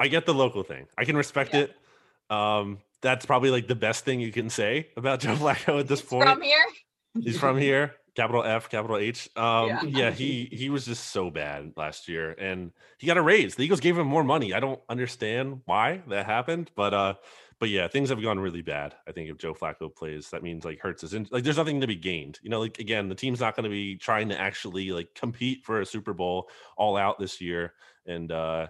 I 0.00 0.08
get 0.08 0.24
the 0.26 0.34
local 0.34 0.62
thing. 0.62 0.86
I 0.96 1.04
can 1.04 1.16
respect 1.16 1.52
Yeah. 1.54 1.62
it. 1.62 1.76
Um, 2.30 2.78
that's 3.00 3.26
probably 3.26 3.50
like 3.50 3.66
the 3.66 3.74
best 3.74 4.04
thing 4.04 4.20
you 4.20 4.30
can 4.30 4.50
say 4.50 4.88
about 4.96 5.18
Joe 5.20 5.34
Flacco 5.34 5.80
at 5.80 5.88
this 5.88 6.00
he's 6.00 6.08
point. 6.08 6.28
from 6.28 6.42
here. 6.42 6.64
He's 7.20 7.38
from 7.38 7.56
here, 7.56 7.94
capital 8.18 8.42
F, 8.42 8.68
capital 8.68 8.96
H. 8.96 9.30
Um, 9.36 9.68
Yeah. 9.68 9.82
yeah. 9.84 10.10
he 10.22 10.48
he 10.50 10.70
was 10.70 10.84
just 10.84 11.10
so 11.10 11.30
bad 11.30 11.72
last 11.76 12.08
year, 12.08 12.32
and 12.32 12.72
he 12.98 13.06
got 13.06 13.16
a 13.16 13.22
raise. 13.22 13.54
The 13.54 13.62
Eagles 13.62 13.80
gave 13.80 13.96
him 13.96 14.08
more 14.08 14.24
money. 14.24 14.52
I 14.52 14.60
don't 14.60 14.80
understand 14.88 15.62
why 15.66 16.02
that 16.08 16.26
happened, 16.26 16.72
but 16.74 16.92
uh, 16.92 17.14
but 17.60 17.68
yeah, 17.68 17.86
things 17.86 18.08
have 18.08 18.20
gone 18.20 18.40
really 18.40 18.62
bad. 18.62 18.96
I 19.06 19.12
think 19.12 19.30
if 19.30 19.38
Joe 19.38 19.54
Flacco 19.54 19.94
plays, 19.94 20.30
that 20.30 20.42
means 20.42 20.64
like 20.64 20.80
Hurts 20.80 21.04
is 21.04 21.14
in. 21.14 21.28
Like, 21.30 21.44
there's 21.44 21.56
nothing 21.56 21.80
to 21.80 21.86
be 21.86 21.96
gained. 21.96 22.40
You 22.42 22.50
know, 22.50 22.60
like 22.60 22.80
again, 22.80 23.08
the 23.08 23.14
team's 23.14 23.40
not 23.40 23.54
going 23.54 23.64
to 23.64 23.70
be 23.70 23.96
trying 23.96 24.28
to 24.30 24.40
actually 24.40 24.90
like 24.90 25.14
compete 25.14 25.64
for 25.64 25.80
a 25.80 25.86
Super 25.86 26.12
Bowl 26.12 26.50
all 26.76 26.96
out 26.96 27.18
this 27.18 27.40
year, 27.40 27.74
and 28.04 28.30
uh. 28.32 28.66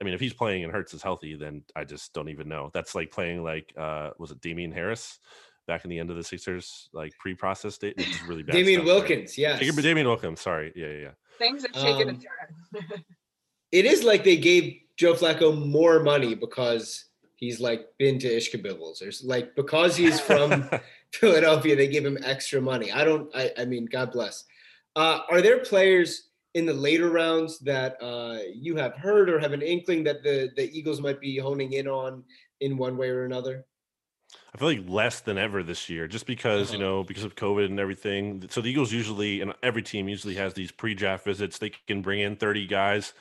I 0.00 0.04
mean, 0.04 0.14
if 0.14 0.20
he's 0.20 0.34
playing 0.34 0.64
and 0.64 0.72
Hurts 0.72 0.94
is 0.94 1.02
healthy, 1.02 1.36
then 1.36 1.62
I 1.76 1.84
just 1.84 2.12
don't 2.12 2.28
even 2.28 2.48
know. 2.48 2.72
That's 2.74 2.96
like 2.96 3.12
playing 3.12 3.44
like 3.44 3.72
uh 3.78 4.10
was 4.18 4.32
it 4.32 4.40
Damian 4.40 4.72
Harris 4.72 5.20
back 5.66 5.84
in 5.84 5.90
the 5.90 5.98
end 5.98 6.10
of 6.10 6.16
the 6.16 6.22
Sixers 6.24 6.88
like 6.92 7.12
pre-process 7.18 7.78
date? 7.78 7.94
It's 7.96 8.22
really 8.24 8.42
bad. 8.42 8.52
Damian 8.52 8.80
stuff, 8.80 8.88
right? 8.88 8.94
Wilkins, 9.08 9.38
yes. 9.38 9.60
Jacob- 9.60 9.82
Damian 9.82 10.06
Wilkins, 10.06 10.40
sorry. 10.40 10.72
Yeah, 10.76 10.86
yeah, 10.88 10.98
yeah. 10.98 11.10
Things 11.38 11.62
have 11.62 11.72
taken 11.72 12.08
Um, 12.10 12.18
a 12.74 12.78
turn. 12.80 13.04
It 13.72 13.86
is 13.86 14.04
like 14.04 14.22
they 14.22 14.36
gave 14.36 14.80
Joe 14.98 15.14
Flacco 15.14 15.56
more 15.66 16.02
money 16.02 16.34
because 16.34 17.06
he's 17.36 17.58
like 17.58 17.86
been 17.98 18.18
to 18.18 18.28
Ishkabibbles. 18.28 18.98
There's 18.98 19.24
like 19.24 19.56
because 19.56 19.96
he's 19.96 20.20
from 20.20 20.68
Philadelphia, 21.14 21.74
they 21.74 21.88
give 21.88 22.04
him 22.04 22.18
extra 22.22 22.60
money. 22.60 22.92
I 22.92 23.02
don't. 23.04 23.34
I, 23.34 23.50
I 23.56 23.64
mean, 23.64 23.86
God 23.86 24.12
bless. 24.12 24.44
Uh, 24.94 25.20
are 25.30 25.40
there 25.40 25.60
players 25.60 26.28
in 26.52 26.66
the 26.66 26.74
later 26.74 27.08
rounds 27.08 27.58
that 27.60 27.96
uh, 28.02 28.40
you 28.54 28.76
have 28.76 28.92
heard 28.94 29.30
or 29.30 29.38
have 29.38 29.54
an 29.54 29.62
inkling 29.62 30.04
that 30.04 30.22
the 30.22 30.50
the 30.54 30.70
Eagles 30.76 31.00
might 31.00 31.18
be 31.18 31.38
honing 31.38 31.72
in 31.72 31.88
on 31.88 32.22
in 32.60 32.76
one 32.76 32.98
way 32.98 33.08
or 33.08 33.24
another? 33.24 33.64
I 34.54 34.58
feel 34.58 34.68
like 34.68 34.88
less 34.88 35.20
than 35.20 35.38
ever 35.38 35.62
this 35.62 35.88
year, 35.88 36.06
just 36.06 36.26
because 36.26 36.72
you 36.72 36.78
Uh-huh. 36.78 36.84
know 36.84 37.04
because 37.04 37.24
of 37.24 37.34
COVID 37.36 37.66
and 37.66 37.80
everything. 37.80 38.48
So 38.50 38.60
the 38.60 38.68
Eagles 38.70 38.92
usually 38.92 39.40
and 39.40 39.54
every 39.62 39.82
team 39.82 40.08
usually 40.08 40.34
has 40.34 40.52
these 40.54 40.70
pre-draft 40.70 41.24
visits. 41.24 41.58
They 41.58 41.70
can 41.70 42.02
bring 42.02 42.20
in 42.20 42.36
thirty 42.36 42.66
guys. 42.66 43.14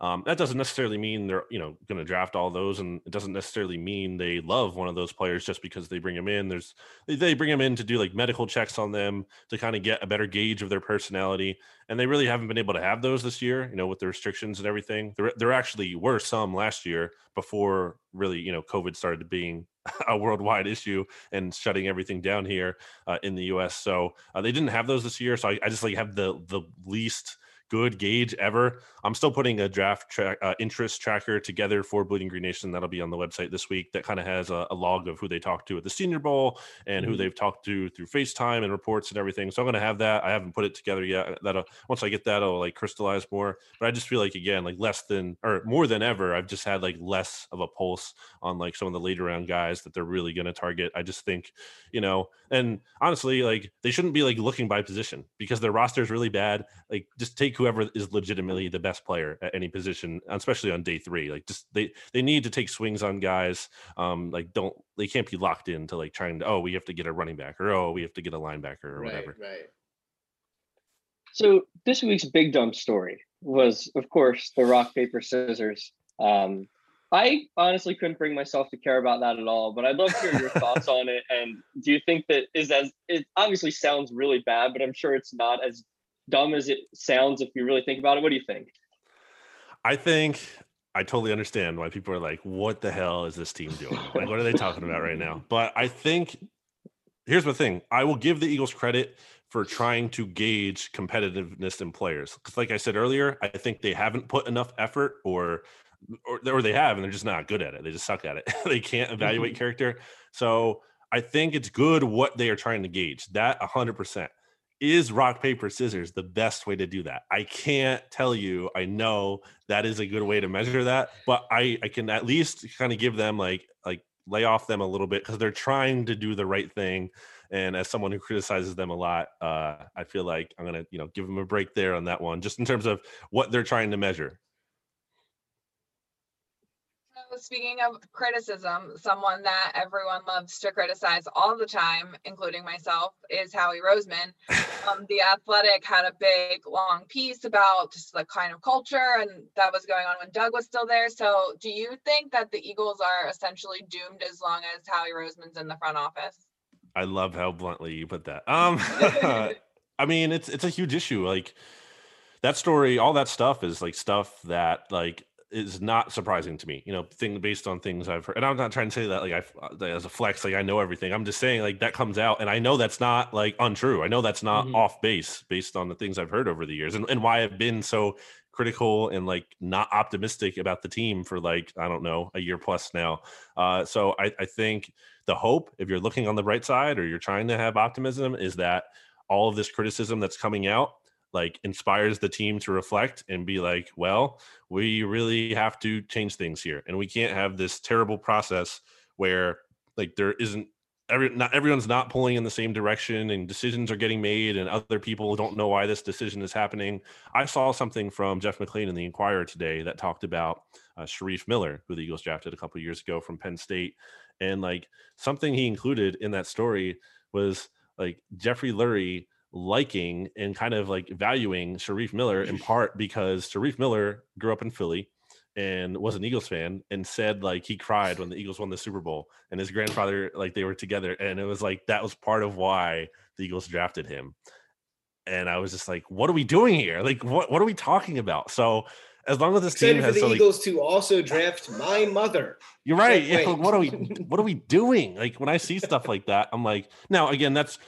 Um, 0.00 0.22
that 0.26 0.38
doesn't 0.38 0.56
necessarily 0.56 0.96
mean 0.96 1.26
they're 1.26 1.44
you 1.50 1.58
know 1.58 1.76
going 1.88 1.98
to 1.98 2.04
draft 2.04 2.36
all 2.36 2.50
those, 2.50 2.78
and 2.78 3.02
it 3.04 3.10
doesn't 3.10 3.32
necessarily 3.34 3.76
mean 3.76 4.16
they 4.16 4.40
love 4.40 4.76
one 4.76 4.88
of 4.88 4.94
those 4.94 5.12
players 5.12 5.44
just 5.44 5.60
because 5.60 5.88
they 5.88 5.98
bring 5.98 6.14
them 6.14 6.28
in. 6.28 6.48
There's 6.48 6.74
they, 7.06 7.16
they 7.16 7.34
bring 7.34 7.50
them 7.50 7.60
in 7.60 7.76
to 7.76 7.84
do 7.84 7.98
like 7.98 8.14
medical 8.14 8.46
checks 8.46 8.78
on 8.78 8.92
them 8.92 9.26
to 9.50 9.58
kind 9.58 9.76
of 9.76 9.82
get 9.82 10.02
a 10.02 10.06
better 10.06 10.26
gauge 10.26 10.62
of 10.62 10.70
their 10.70 10.80
personality, 10.80 11.58
and 11.88 11.98
they 11.98 12.06
really 12.06 12.26
haven't 12.26 12.48
been 12.48 12.58
able 12.58 12.74
to 12.74 12.80
have 12.82 13.02
those 13.02 13.22
this 13.22 13.42
year. 13.42 13.68
You 13.68 13.76
know, 13.76 13.88
with 13.88 13.98
the 13.98 14.06
restrictions 14.06 14.58
and 14.58 14.66
everything, 14.68 15.14
there 15.16 15.32
there 15.36 15.52
actually 15.52 15.94
were 15.96 16.18
some 16.18 16.54
last 16.54 16.86
year 16.86 17.12
before 17.34 17.96
really 18.12 18.38
you 18.40 18.52
know 18.52 18.62
COVID 18.62 18.96
started 18.96 19.28
being 19.28 19.66
a 20.08 20.16
worldwide 20.16 20.66
issue 20.66 21.04
and 21.32 21.54
shutting 21.54 21.88
everything 21.88 22.20
down 22.20 22.44
here 22.44 22.76
uh, 23.06 23.18
in 23.22 23.34
the 23.34 23.44
U.S. 23.44 23.74
So 23.74 24.14
uh, 24.34 24.40
they 24.40 24.52
didn't 24.52 24.68
have 24.68 24.86
those 24.86 25.04
this 25.04 25.20
year. 25.20 25.36
So 25.36 25.48
I, 25.48 25.58
I 25.62 25.68
just 25.68 25.82
like 25.82 25.96
have 25.96 26.14
the 26.14 26.40
the 26.46 26.62
least 26.86 27.36
good 27.68 27.98
gauge 27.98 28.34
ever. 28.34 28.80
I'm 29.04 29.14
still 29.14 29.30
putting 29.30 29.60
a 29.60 29.68
draft 29.68 30.10
track 30.10 30.38
uh, 30.42 30.54
interest 30.58 31.00
tracker 31.00 31.38
together 31.40 31.82
for 31.82 32.04
Bleeding 32.04 32.28
Green 32.28 32.42
Nation. 32.42 32.72
That'll 32.72 32.88
be 32.88 33.00
on 33.00 33.10
the 33.10 33.16
website 33.16 33.50
this 33.50 33.68
week. 33.70 33.92
That 33.92 34.02
kind 34.04 34.18
of 34.18 34.26
has 34.26 34.50
a, 34.50 34.66
a 34.70 34.74
log 34.74 35.06
of 35.08 35.18
who 35.18 35.28
they 35.28 35.38
talked 35.38 35.68
to 35.68 35.76
at 35.78 35.84
the 35.84 35.90
Senior 35.90 36.18
Bowl 36.18 36.58
and 36.86 37.04
who 37.04 37.12
Mhm. 37.14 37.18
they've 37.18 37.34
talked 37.34 37.64
to 37.66 37.88
through 37.90 38.06
FaceTime 38.06 38.62
and 38.64 38.72
reports 38.72 39.10
and 39.10 39.18
everything. 39.18 39.50
So 39.50 39.62
I'm 39.62 39.66
gonna 39.66 39.80
have 39.80 39.98
that. 39.98 40.24
I 40.24 40.30
haven't 40.30 40.54
put 40.54 40.64
it 40.64 40.74
together 40.74 41.04
yet. 41.04 41.38
That'll 41.42 41.64
once 41.88 42.02
I 42.02 42.08
get 42.08 42.24
that, 42.24 42.42
I'll 42.42 42.58
like 42.58 42.74
crystallize 42.74 43.26
more. 43.30 43.58
But 43.78 43.86
I 43.86 43.90
just 43.90 44.08
feel 44.08 44.18
like 44.20 44.34
again, 44.34 44.64
like 44.64 44.76
less 44.78 45.02
than 45.02 45.36
or 45.42 45.62
more 45.64 45.86
than 45.86 46.02
ever, 46.02 46.34
I've 46.34 46.46
just 46.48 46.64
had 46.64 46.82
like 46.82 46.96
less 46.98 47.46
of 47.52 47.60
a 47.60 47.68
pulse 47.68 48.14
on 48.42 48.58
like 48.58 48.74
some 48.76 48.86
of 48.88 48.92
the 48.94 49.00
later 49.00 49.24
round 49.24 49.46
guys 49.48 49.82
that 49.82 49.94
they're 49.94 50.04
really 50.04 50.32
gonna 50.32 50.52
target. 50.52 50.90
I 50.94 51.02
just 51.02 51.24
think, 51.24 51.52
you 51.92 52.00
know, 52.00 52.28
and 52.50 52.80
honestly, 53.00 53.42
like 53.42 53.72
they 53.82 53.90
shouldn't 53.90 54.14
be 54.14 54.22
like 54.22 54.38
looking 54.38 54.68
by 54.68 54.82
position 54.82 55.24
because 55.38 55.60
their 55.60 55.72
roster 55.72 56.02
is 56.02 56.10
really 56.10 56.28
bad. 56.28 56.64
Like 56.90 57.06
just 57.18 57.36
take 57.38 57.57
whoever 57.58 57.88
is 57.94 58.12
legitimately 58.12 58.68
the 58.68 58.78
best 58.78 59.04
player 59.04 59.36
at 59.42 59.54
any 59.54 59.68
position, 59.68 60.20
especially 60.28 60.70
on 60.70 60.82
day 60.82 60.98
three. 60.98 61.30
Like 61.30 61.44
just 61.46 61.66
they 61.72 61.92
they 62.12 62.22
need 62.22 62.44
to 62.44 62.50
take 62.50 62.68
swings 62.68 63.02
on 63.02 63.18
guys. 63.18 63.68
Um, 63.96 64.30
like 64.30 64.52
don't 64.52 64.74
they 64.96 65.08
can't 65.08 65.28
be 65.28 65.36
locked 65.36 65.68
into 65.68 65.96
like 65.96 66.12
trying 66.12 66.38
to 66.38 66.46
oh 66.46 66.60
we 66.60 66.72
have 66.74 66.84
to 66.84 66.92
get 66.92 67.06
a 67.06 67.12
running 67.12 67.36
back 67.36 67.60
or 67.60 67.70
oh 67.70 67.90
we 67.90 68.02
have 68.02 68.14
to 68.14 68.22
get 68.22 68.32
a 68.32 68.38
linebacker 68.38 68.84
or 68.84 69.00
right, 69.00 69.12
whatever. 69.12 69.36
right. 69.40 69.66
So 71.32 71.62
this 71.84 72.02
week's 72.02 72.24
big 72.24 72.52
dump 72.52 72.74
story 72.74 73.20
was, 73.42 73.90
of 73.94 74.08
course, 74.08 74.52
the 74.56 74.64
rock 74.64 74.94
paper 74.94 75.20
scissors. 75.20 75.92
Um, 76.18 76.68
I 77.10 77.42
honestly 77.56 77.94
couldn't 77.94 78.18
bring 78.18 78.34
myself 78.34 78.68
to 78.70 78.76
care 78.76 78.98
about 78.98 79.20
that 79.20 79.38
at 79.38 79.46
all, 79.46 79.72
but 79.72 79.84
I'd 79.84 79.96
love 79.96 80.12
to 80.14 80.20
hear 80.20 80.40
your 80.40 80.48
thoughts 80.60 80.88
on 80.88 81.08
it. 81.08 81.22
And 81.30 81.58
do 81.82 81.92
you 81.92 82.00
think 82.06 82.26
that 82.28 82.44
is 82.54 82.70
as 82.70 82.90
it 83.08 83.26
obviously 83.36 83.70
sounds 83.70 84.12
really 84.12 84.40
bad, 84.40 84.72
but 84.72 84.82
I'm 84.82 84.92
sure 84.92 85.14
it's 85.14 85.32
not 85.32 85.64
as 85.64 85.84
dumb 86.28 86.54
as 86.54 86.68
it 86.68 86.78
sounds 86.94 87.40
if 87.40 87.50
you 87.54 87.64
really 87.64 87.82
think 87.82 87.98
about 87.98 88.16
it. 88.16 88.22
What 88.22 88.30
do 88.30 88.36
you 88.36 88.44
think? 88.46 88.68
I 89.84 89.96
think 89.96 90.40
I 90.94 91.02
totally 91.02 91.32
understand 91.32 91.78
why 91.78 91.88
people 91.88 92.12
are 92.14 92.18
like, 92.18 92.40
what 92.42 92.80
the 92.80 92.90
hell 92.90 93.24
is 93.24 93.34
this 93.34 93.52
team 93.52 93.70
doing? 93.72 93.98
Like, 94.14 94.28
what 94.28 94.38
are 94.38 94.42
they 94.42 94.52
talking 94.52 94.84
about 94.84 95.02
right 95.02 95.18
now? 95.18 95.42
But 95.48 95.72
I 95.76 95.88
think 95.88 96.36
here's 97.26 97.44
the 97.44 97.54
thing 97.54 97.82
I 97.90 98.04
will 98.04 98.16
give 98.16 98.40
the 98.40 98.46
Eagles 98.46 98.74
credit 98.74 99.16
for 99.50 99.64
trying 99.64 100.10
to 100.10 100.26
gauge 100.26 100.92
competitiveness 100.92 101.80
in 101.80 101.92
players. 101.92 102.34
Because, 102.34 102.56
like 102.56 102.70
I 102.70 102.76
said 102.76 102.96
earlier, 102.96 103.38
I 103.40 103.48
think 103.48 103.80
they 103.80 103.94
haven't 103.94 104.28
put 104.28 104.46
enough 104.46 104.72
effort 104.78 105.16
or 105.24 105.62
or, 106.26 106.40
or 106.46 106.62
they 106.62 106.72
have 106.72 106.96
and 106.96 107.04
they're 107.04 107.10
just 107.10 107.24
not 107.24 107.48
good 107.48 107.62
at 107.62 107.74
it. 107.74 107.82
They 107.82 107.90
just 107.90 108.06
suck 108.06 108.24
at 108.24 108.36
it. 108.36 108.52
they 108.64 108.80
can't 108.80 109.10
evaluate 109.10 109.52
mm-hmm. 109.52 109.58
character. 109.58 109.98
So 110.32 110.82
I 111.10 111.20
think 111.20 111.54
it's 111.54 111.70
good 111.70 112.04
what 112.04 112.36
they 112.36 112.50
are 112.50 112.56
trying 112.56 112.82
to 112.82 112.88
gauge. 112.88 113.26
That 113.28 113.60
100% 113.60 114.28
is 114.80 115.10
rock 115.10 115.42
paper 115.42 115.70
scissors 115.70 116.12
the 116.12 116.22
best 116.22 116.66
way 116.66 116.76
to 116.76 116.86
do 116.86 117.02
that? 117.02 117.22
I 117.30 117.42
can't 117.42 118.02
tell 118.10 118.34
you 118.34 118.70
i 118.74 118.84
know 118.84 119.40
that 119.68 119.86
is 119.86 120.00
a 120.00 120.06
good 120.06 120.22
way 120.22 120.40
to 120.40 120.48
measure 120.48 120.84
that 120.84 121.10
but 121.26 121.44
i 121.50 121.78
i 121.82 121.88
can 121.88 122.08
at 122.10 122.26
least 122.26 122.66
kind 122.76 122.92
of 122.92 122.98
give 122.98 123.16
them 123.16 123.38
like 123.38 123.66
like 123.84 124.02
lay 124.26 124.44
off 124.44 124.66
them 124.66 124.80
a 124.80 124.86
little 124.86 125.06
bit 125.06 125.22
because 125.22 125.38
they're 125.38 125.50
trying 125.50 126.04
to 126.06 126.14
do 126.14 126.34
the 126.34 126.44
right 126.44 126.72
thing 126.74 127.08
and 127.50 127.76
as 127.76 127.88
someone 127.88 128.12
who 128.12 128.18
criticizes 128.18 128.74
them 128.74 128.90
a 128.90 128.94
lot 128.94 129.28
uh 129.40 129.76
i 129.96 130.04
feel 130.04 130.24
like 130.24 130.52
i'm 130.58 130.64
gonna 130.64 130.84
you 130.90 130.98
know 130.98 131.08
give 131.14 131.26
them 131.26 131.38
a 131.38 131.44
break 131.44 131.74
there 131.74 131.94
on 131.94 132.04
that 132.04 132.20
one 132.20 132.40
just 132.40 132.58
in 132.58 132.64
terms 132.64 132.86
of 132.86 133.00
what 133.30 133.50
they're 133.50 133.62
trying 133.62 133.90
to 133.90 133.96
measure 133.96 134.38
speaking 137.40 137.78
of 137.86 137.96
criticism, 138.12 138.92
someone 138.96 139.42
that 139.42 139.72
everyone 139.74 140.22
loves 140.26 140.58
to 140.60 140.72
criticize 140.72 141.24
all 141.34 141.56
the 141.56 141.66
time, 141.66 142.16
including 142.24 142.64
myself, 142.64 143.14
is 143.30 143.54
Howie 143.54 143.80
Roseman. 143.80 144.32
Um, 144.88 145.04
the 145.10 145.20
Athletic 145.20 145.84
had 145.84 146.06
a 146.06 146.12
big 146.18 146.66
long 146.66 147.02
piece 147.08 147.44
about 147.44 147.92
just 147.92 148.14
the 148.14 148.24
kind 148.24 148.54
of 148.54 148.62
culture 148.62 149.16
and 149.20 149.42
that 149.54 149.70
was 149.70 149.84
going 149.84 150.06
on 150.06 150.14
when 150.18 150.30
Doug 150.32 150.54
was 150.54 150.64
still 150.64 150.86
there. 150.86 151.10
So 151.10 151.52
do 151.60 151.68
you 151.68 151.96
think 152.06 152.32
that 152.32 152.50
the 152.52 152.66
Eagles 152.66 152.98
are 153.00 153.28
essentially 153.28 153.84
doomed 153.86 154.22
as 154.22 154.40
long 154.40 154.62
as 154.74 154.86
Howie 154.88 155.10
Roseman's 155.14 155.58
in 155.58 155.68
the 155.68 155.76
front 155.76 155.98
office? 155.98 156.46
I 156.96 157.04
love 157.04 157.34
how 157.34 157.52
bluntly 157.52 157.94
you 157.94 158.06
put 158.06 158.24
that. 158.26 158.48
Um, 158.48 158.78
I 159.98 160.06
mean, 160.06 160.32
it's 160.32 160.48
it's 160.48 160.64
a 160.64 160.70
huge 160.70 160.94
issue. 160.94 161.26
Like 161.26 161.54
that 162.42 162.56
story, 162.56 162.98
all 162.98 163.12
that 163.14 163.28
stuff 163.28 163.64
is 163.64 163.82
like 163.82 163.94
stuff 163.94 164.40
that 164.44 164.90
like 164.90 165.26
is 165.50 165.80
not 165.80 166.12
surprising 166.12 166.58
to 166.58 166.66
me. 166.66 166.82
You 166.86 166.92
know, 166.92 167.04
thing 167.04 167.40
based 167.40 167.66
on 167.66 167.80
things 167.80 168.08
I've 168.08 168.26
heard, 168.26 168.36
and 168.36 168.44
I'm 168.44 168.56
not 168.56 168.72
trying 168.72 168.88
to 168.88 168.92
say 168.92 169.06
that 169.06 169.22
like 169.22 169.32
I 169.32 169.84
as 169.86 170.04
a 170.04 170.08
flex, 170.08 170.44
like 170.44 170.54
I 170.54 170.62
know 170.62 170.80
everything. 170.80 171.12
I'm 171.12 171.24
just 171.24 171.38
saying 171.40 171.62
like 171.62 171.80
that 171.80 171.92
comes 171.94 172.18
out, 172.18 172.40
and 172.40 172.50
I 172.50 172.58
know 172.58 172.76
that's 172.76 173.00
not 173.00 173.32
like 173.32 173.56
untrue. 173.58 174.02
I 174.02 174.08
know 174.08 174.20
that's 174.22 174.42
not 174.42 174.66
Mhm. 174.66 174.74
off 174.74 175.00
base 175.00 175.42
based 175.48 175.76
on 175.76 175.88
the 175.88 175.94
things 175.94 176.18
I've 176.18 176.30
heard 176.30 176.48
over 176.48 176.66
the 176.66 176.74
years, 176.74 176.94
and 176.94 177.08
and 177.08 177.22
why 177.22 177.42
I've 177.42 177.58
been 177.58 177.82
so 177.82 178.18
critical 178.52 179.08
and 179.10 179.24
like 179.26 179.56
not 179.60 179.88
optimistic 179.92 180.56
about 180.58 180.82
the 180.82 180.88
team 180.88 181.24
for 181.24 181.40
like 181.40 181.72
I 181.78 181.88
don't 181.88 182.02
know 182.02 182.30
a 182.34 182.40
year 182.40 182.58
plus 182.58 182.92
now. 182.92 183.20
Uh, 183.56 183.84
so 183.84 184.14
I, 184.18 184.32
I 184.38 184.46
think 184.46 184.92
the 185.26 185.34
hope, 185.34 185.70
if 185.78 185.88
you're 185.88 186.00
looking 186.00 186.26
on 186.26 186.34
the 186.34 186.42
bright 186.42 186.64
side 186.64 186.98
or 186.98 187.06
you're 187.06 187.18
trying 187.18 187.48
to 187.48 187.56
have 187.56 187.76
optimism, 187.76 188.34
is 188.34 188.56
that 188.56 188.84
all 189.28 189.48
of 189.48 189.56
this 189.56 189.70
criticism 189.70 190.20
that's 190.20 190.36
coming 190.36 190.66
out 190.66 190.94
like 191.32 191.60
inspires 191.64 192.18
the 192.18 192.28
team 192.28 192.58
to 192.60 192.72
reflect 192.72 193.24
and 193.28 193.46
be 193.46 193.60
like, 193.60 193.90
well, 193.96 194.40
we 194.68 195.02
really 195.02 195.54
have 195.54 195.78
to 195.80 196.02
change 196.02 196.36
things 196.36 196.62
here, 196.62 196.82
and 196.86 196.96
we 196.96 197.06
can't 197.06 197.34
have 197.34 197.56
this 197.56 197.80
terrible 197.80 198.18
process 198.18 198.80
where 199.16 199.58
like 199.96 200.14
there 200.16 200.32
isn't 200.34 200.68
every 201.10 201.30
not 201.30 201.54
everyone's 201.54 201.88
not 201.88 202.10
pulling 202.10 202.36
in 202.36 202.44
the 202.44 202.50
same 202.50 202.72
direction 202.72 203.30
and 203.30 203.48
decisions 203.48 203.90
are 203.90 203.96
getting 203.96 204.20
made 204.20 204.56
and 204.56 204.68
other 204.68 204.98
people 204.98 205.34
don't 205.36 205.56
know 205.56 205.68
why 205.68 205.86
this 205.86 206.02
decision 206.02 206.42
is 206.42 206.52
happening. 206.52 207.00
I 207.34 207.46
saw 207.46 207.72
something 207.72 208.10
from 208.10 208.40
Jeff 208.40 208.58
McLane 208.58 208.88
in 208.88 208.94
the 208.94 209.04
Inquirer 209.04 209.44
today 209.44 209.82
that 209.82 209.98
talked 209.98 210.24
about 210.24 210.62
uh, 210.96 211.02
Shareef 211.02 211.48
Miller, 211.48 211.82
who 211.88 211.94
the 211.94 212.02
Eagles 212.02 212.22
drafted 212.22 212.52
a 212.52 212.56
couple 212.56 212.80
years 212.80 213.00
ago 213.00 213.20
from 213.20 213.38
Penn 213.38 213.56
State, 213.56 213.94
and 214.40 214.60
like 214.60 214.88
something 215.16 215.54
he 215.54 215.66
included 215.66 216.16
in 216.20 216.30
that 216.32 216.46
story 216.46 216.98
was 217.32 217.68
like 217.98 218.20
Jeffrey 218.36 218.72
Lurie 218.72 219.26
liking 219.52 220.28
and 220.36 220.54
kind 220.54 220.74
of 220.74 220.88
like 220.88 221.08
valuing 221.10 221.76
Shareef 221.76 222.12
Miller 222.12 222.42
in 222.42 222.58
part 222.58 222.96
because 222.96 223.46
Shareef 223.48 223.78
Miller 223.78 224.24
grew 224.38 224.52
up 224.52 224.62
in 224.62 224.70
Philly 224.70 225.08
and 225.56 225.96
was 225.96 226.14
an 226.14 226.24
Eagles 226.24 226.46
fan 226.46 226.82
and 226.90 227.06
said 227.06 227.42
like 227.42 227.64
he 227.64 227.76
cried 227.76 228.18
when 228.18 228.28
the 228.28 228.36
Eagles 228.36 228.60
won 228.60 228.70
the 228.70 228.76
Super 228.76 229.00
Bowl 229.00 229.28
and 229.50 229.58
his 229.58 229.70
grandfather 229.70 230.30
like 230.34 230.54
they 230.54 230.64
were 230.64 230.74
together 230.74 231.12
and 231.14 231.40
it 231.40 231.44
was 231.44 231.62
like 231.62 231.84
that 231.86 232.02
was 232.02 232.14
part 232.14 232.42
of 232.42 232.56
why 232.56 233.08
the 233.36 233.44
Eagles 233.44 233.66
drafted 233.66 234.06
him. 234.06 234.34
And 235.26 235.48
I 235.48 235.58
was 235.58 235.72
just 235.72 235.88
like, 235.88 236.10
what 236.10 236.30
are 236.30 236.32
we 236.32 236.44
doing 236.44 236.74
here? 236.74 237.02
Like 237.02 237.24
what 237.24 237.50
what 237.50 237.60
are 237.60 237.64
we 237.64 237.74
talking 237.74 238.18
about? 238.18 238.50
So 238.50 238.84
as 239.26 239.38
long 239.38 239.54
as 239.54 239.62
this 239.62 239.74
team 239.74 239.96
Excited 239.96 240.00
for 240.00 240.06
has 240.06 240.14
the 240.14 240.20
so, 240.20 240.26
like, 240.28 240.36
Eagles 240.36 240.64
to 240.64 240.80
also 240.80 241.20
draft 241.20 241.70
my 241.72 242.06
mother. 242.06 242.58
you're 242.84 242.96
right. 242.96 243.22
Yeah, 243.22 243.52
what 243.52 243.74
are 243.74 243.80
we 243.80 243.88
what 243.88 244.40
are 244.40 244.44
we 244.44 244.54
doing? 244.54 245.16
Like 245.16 245.36
when 245.36 245.48
I 245.48 245.58
see 245.58 245.78
stuff 245.78 246.08
like 246.08 246.26
that, 246.26 246.48
I'm 246.52 246.64
like, 246.64 246.88
now 247.10 247.28
again, 247.28 247.52
that's 247.52 247.78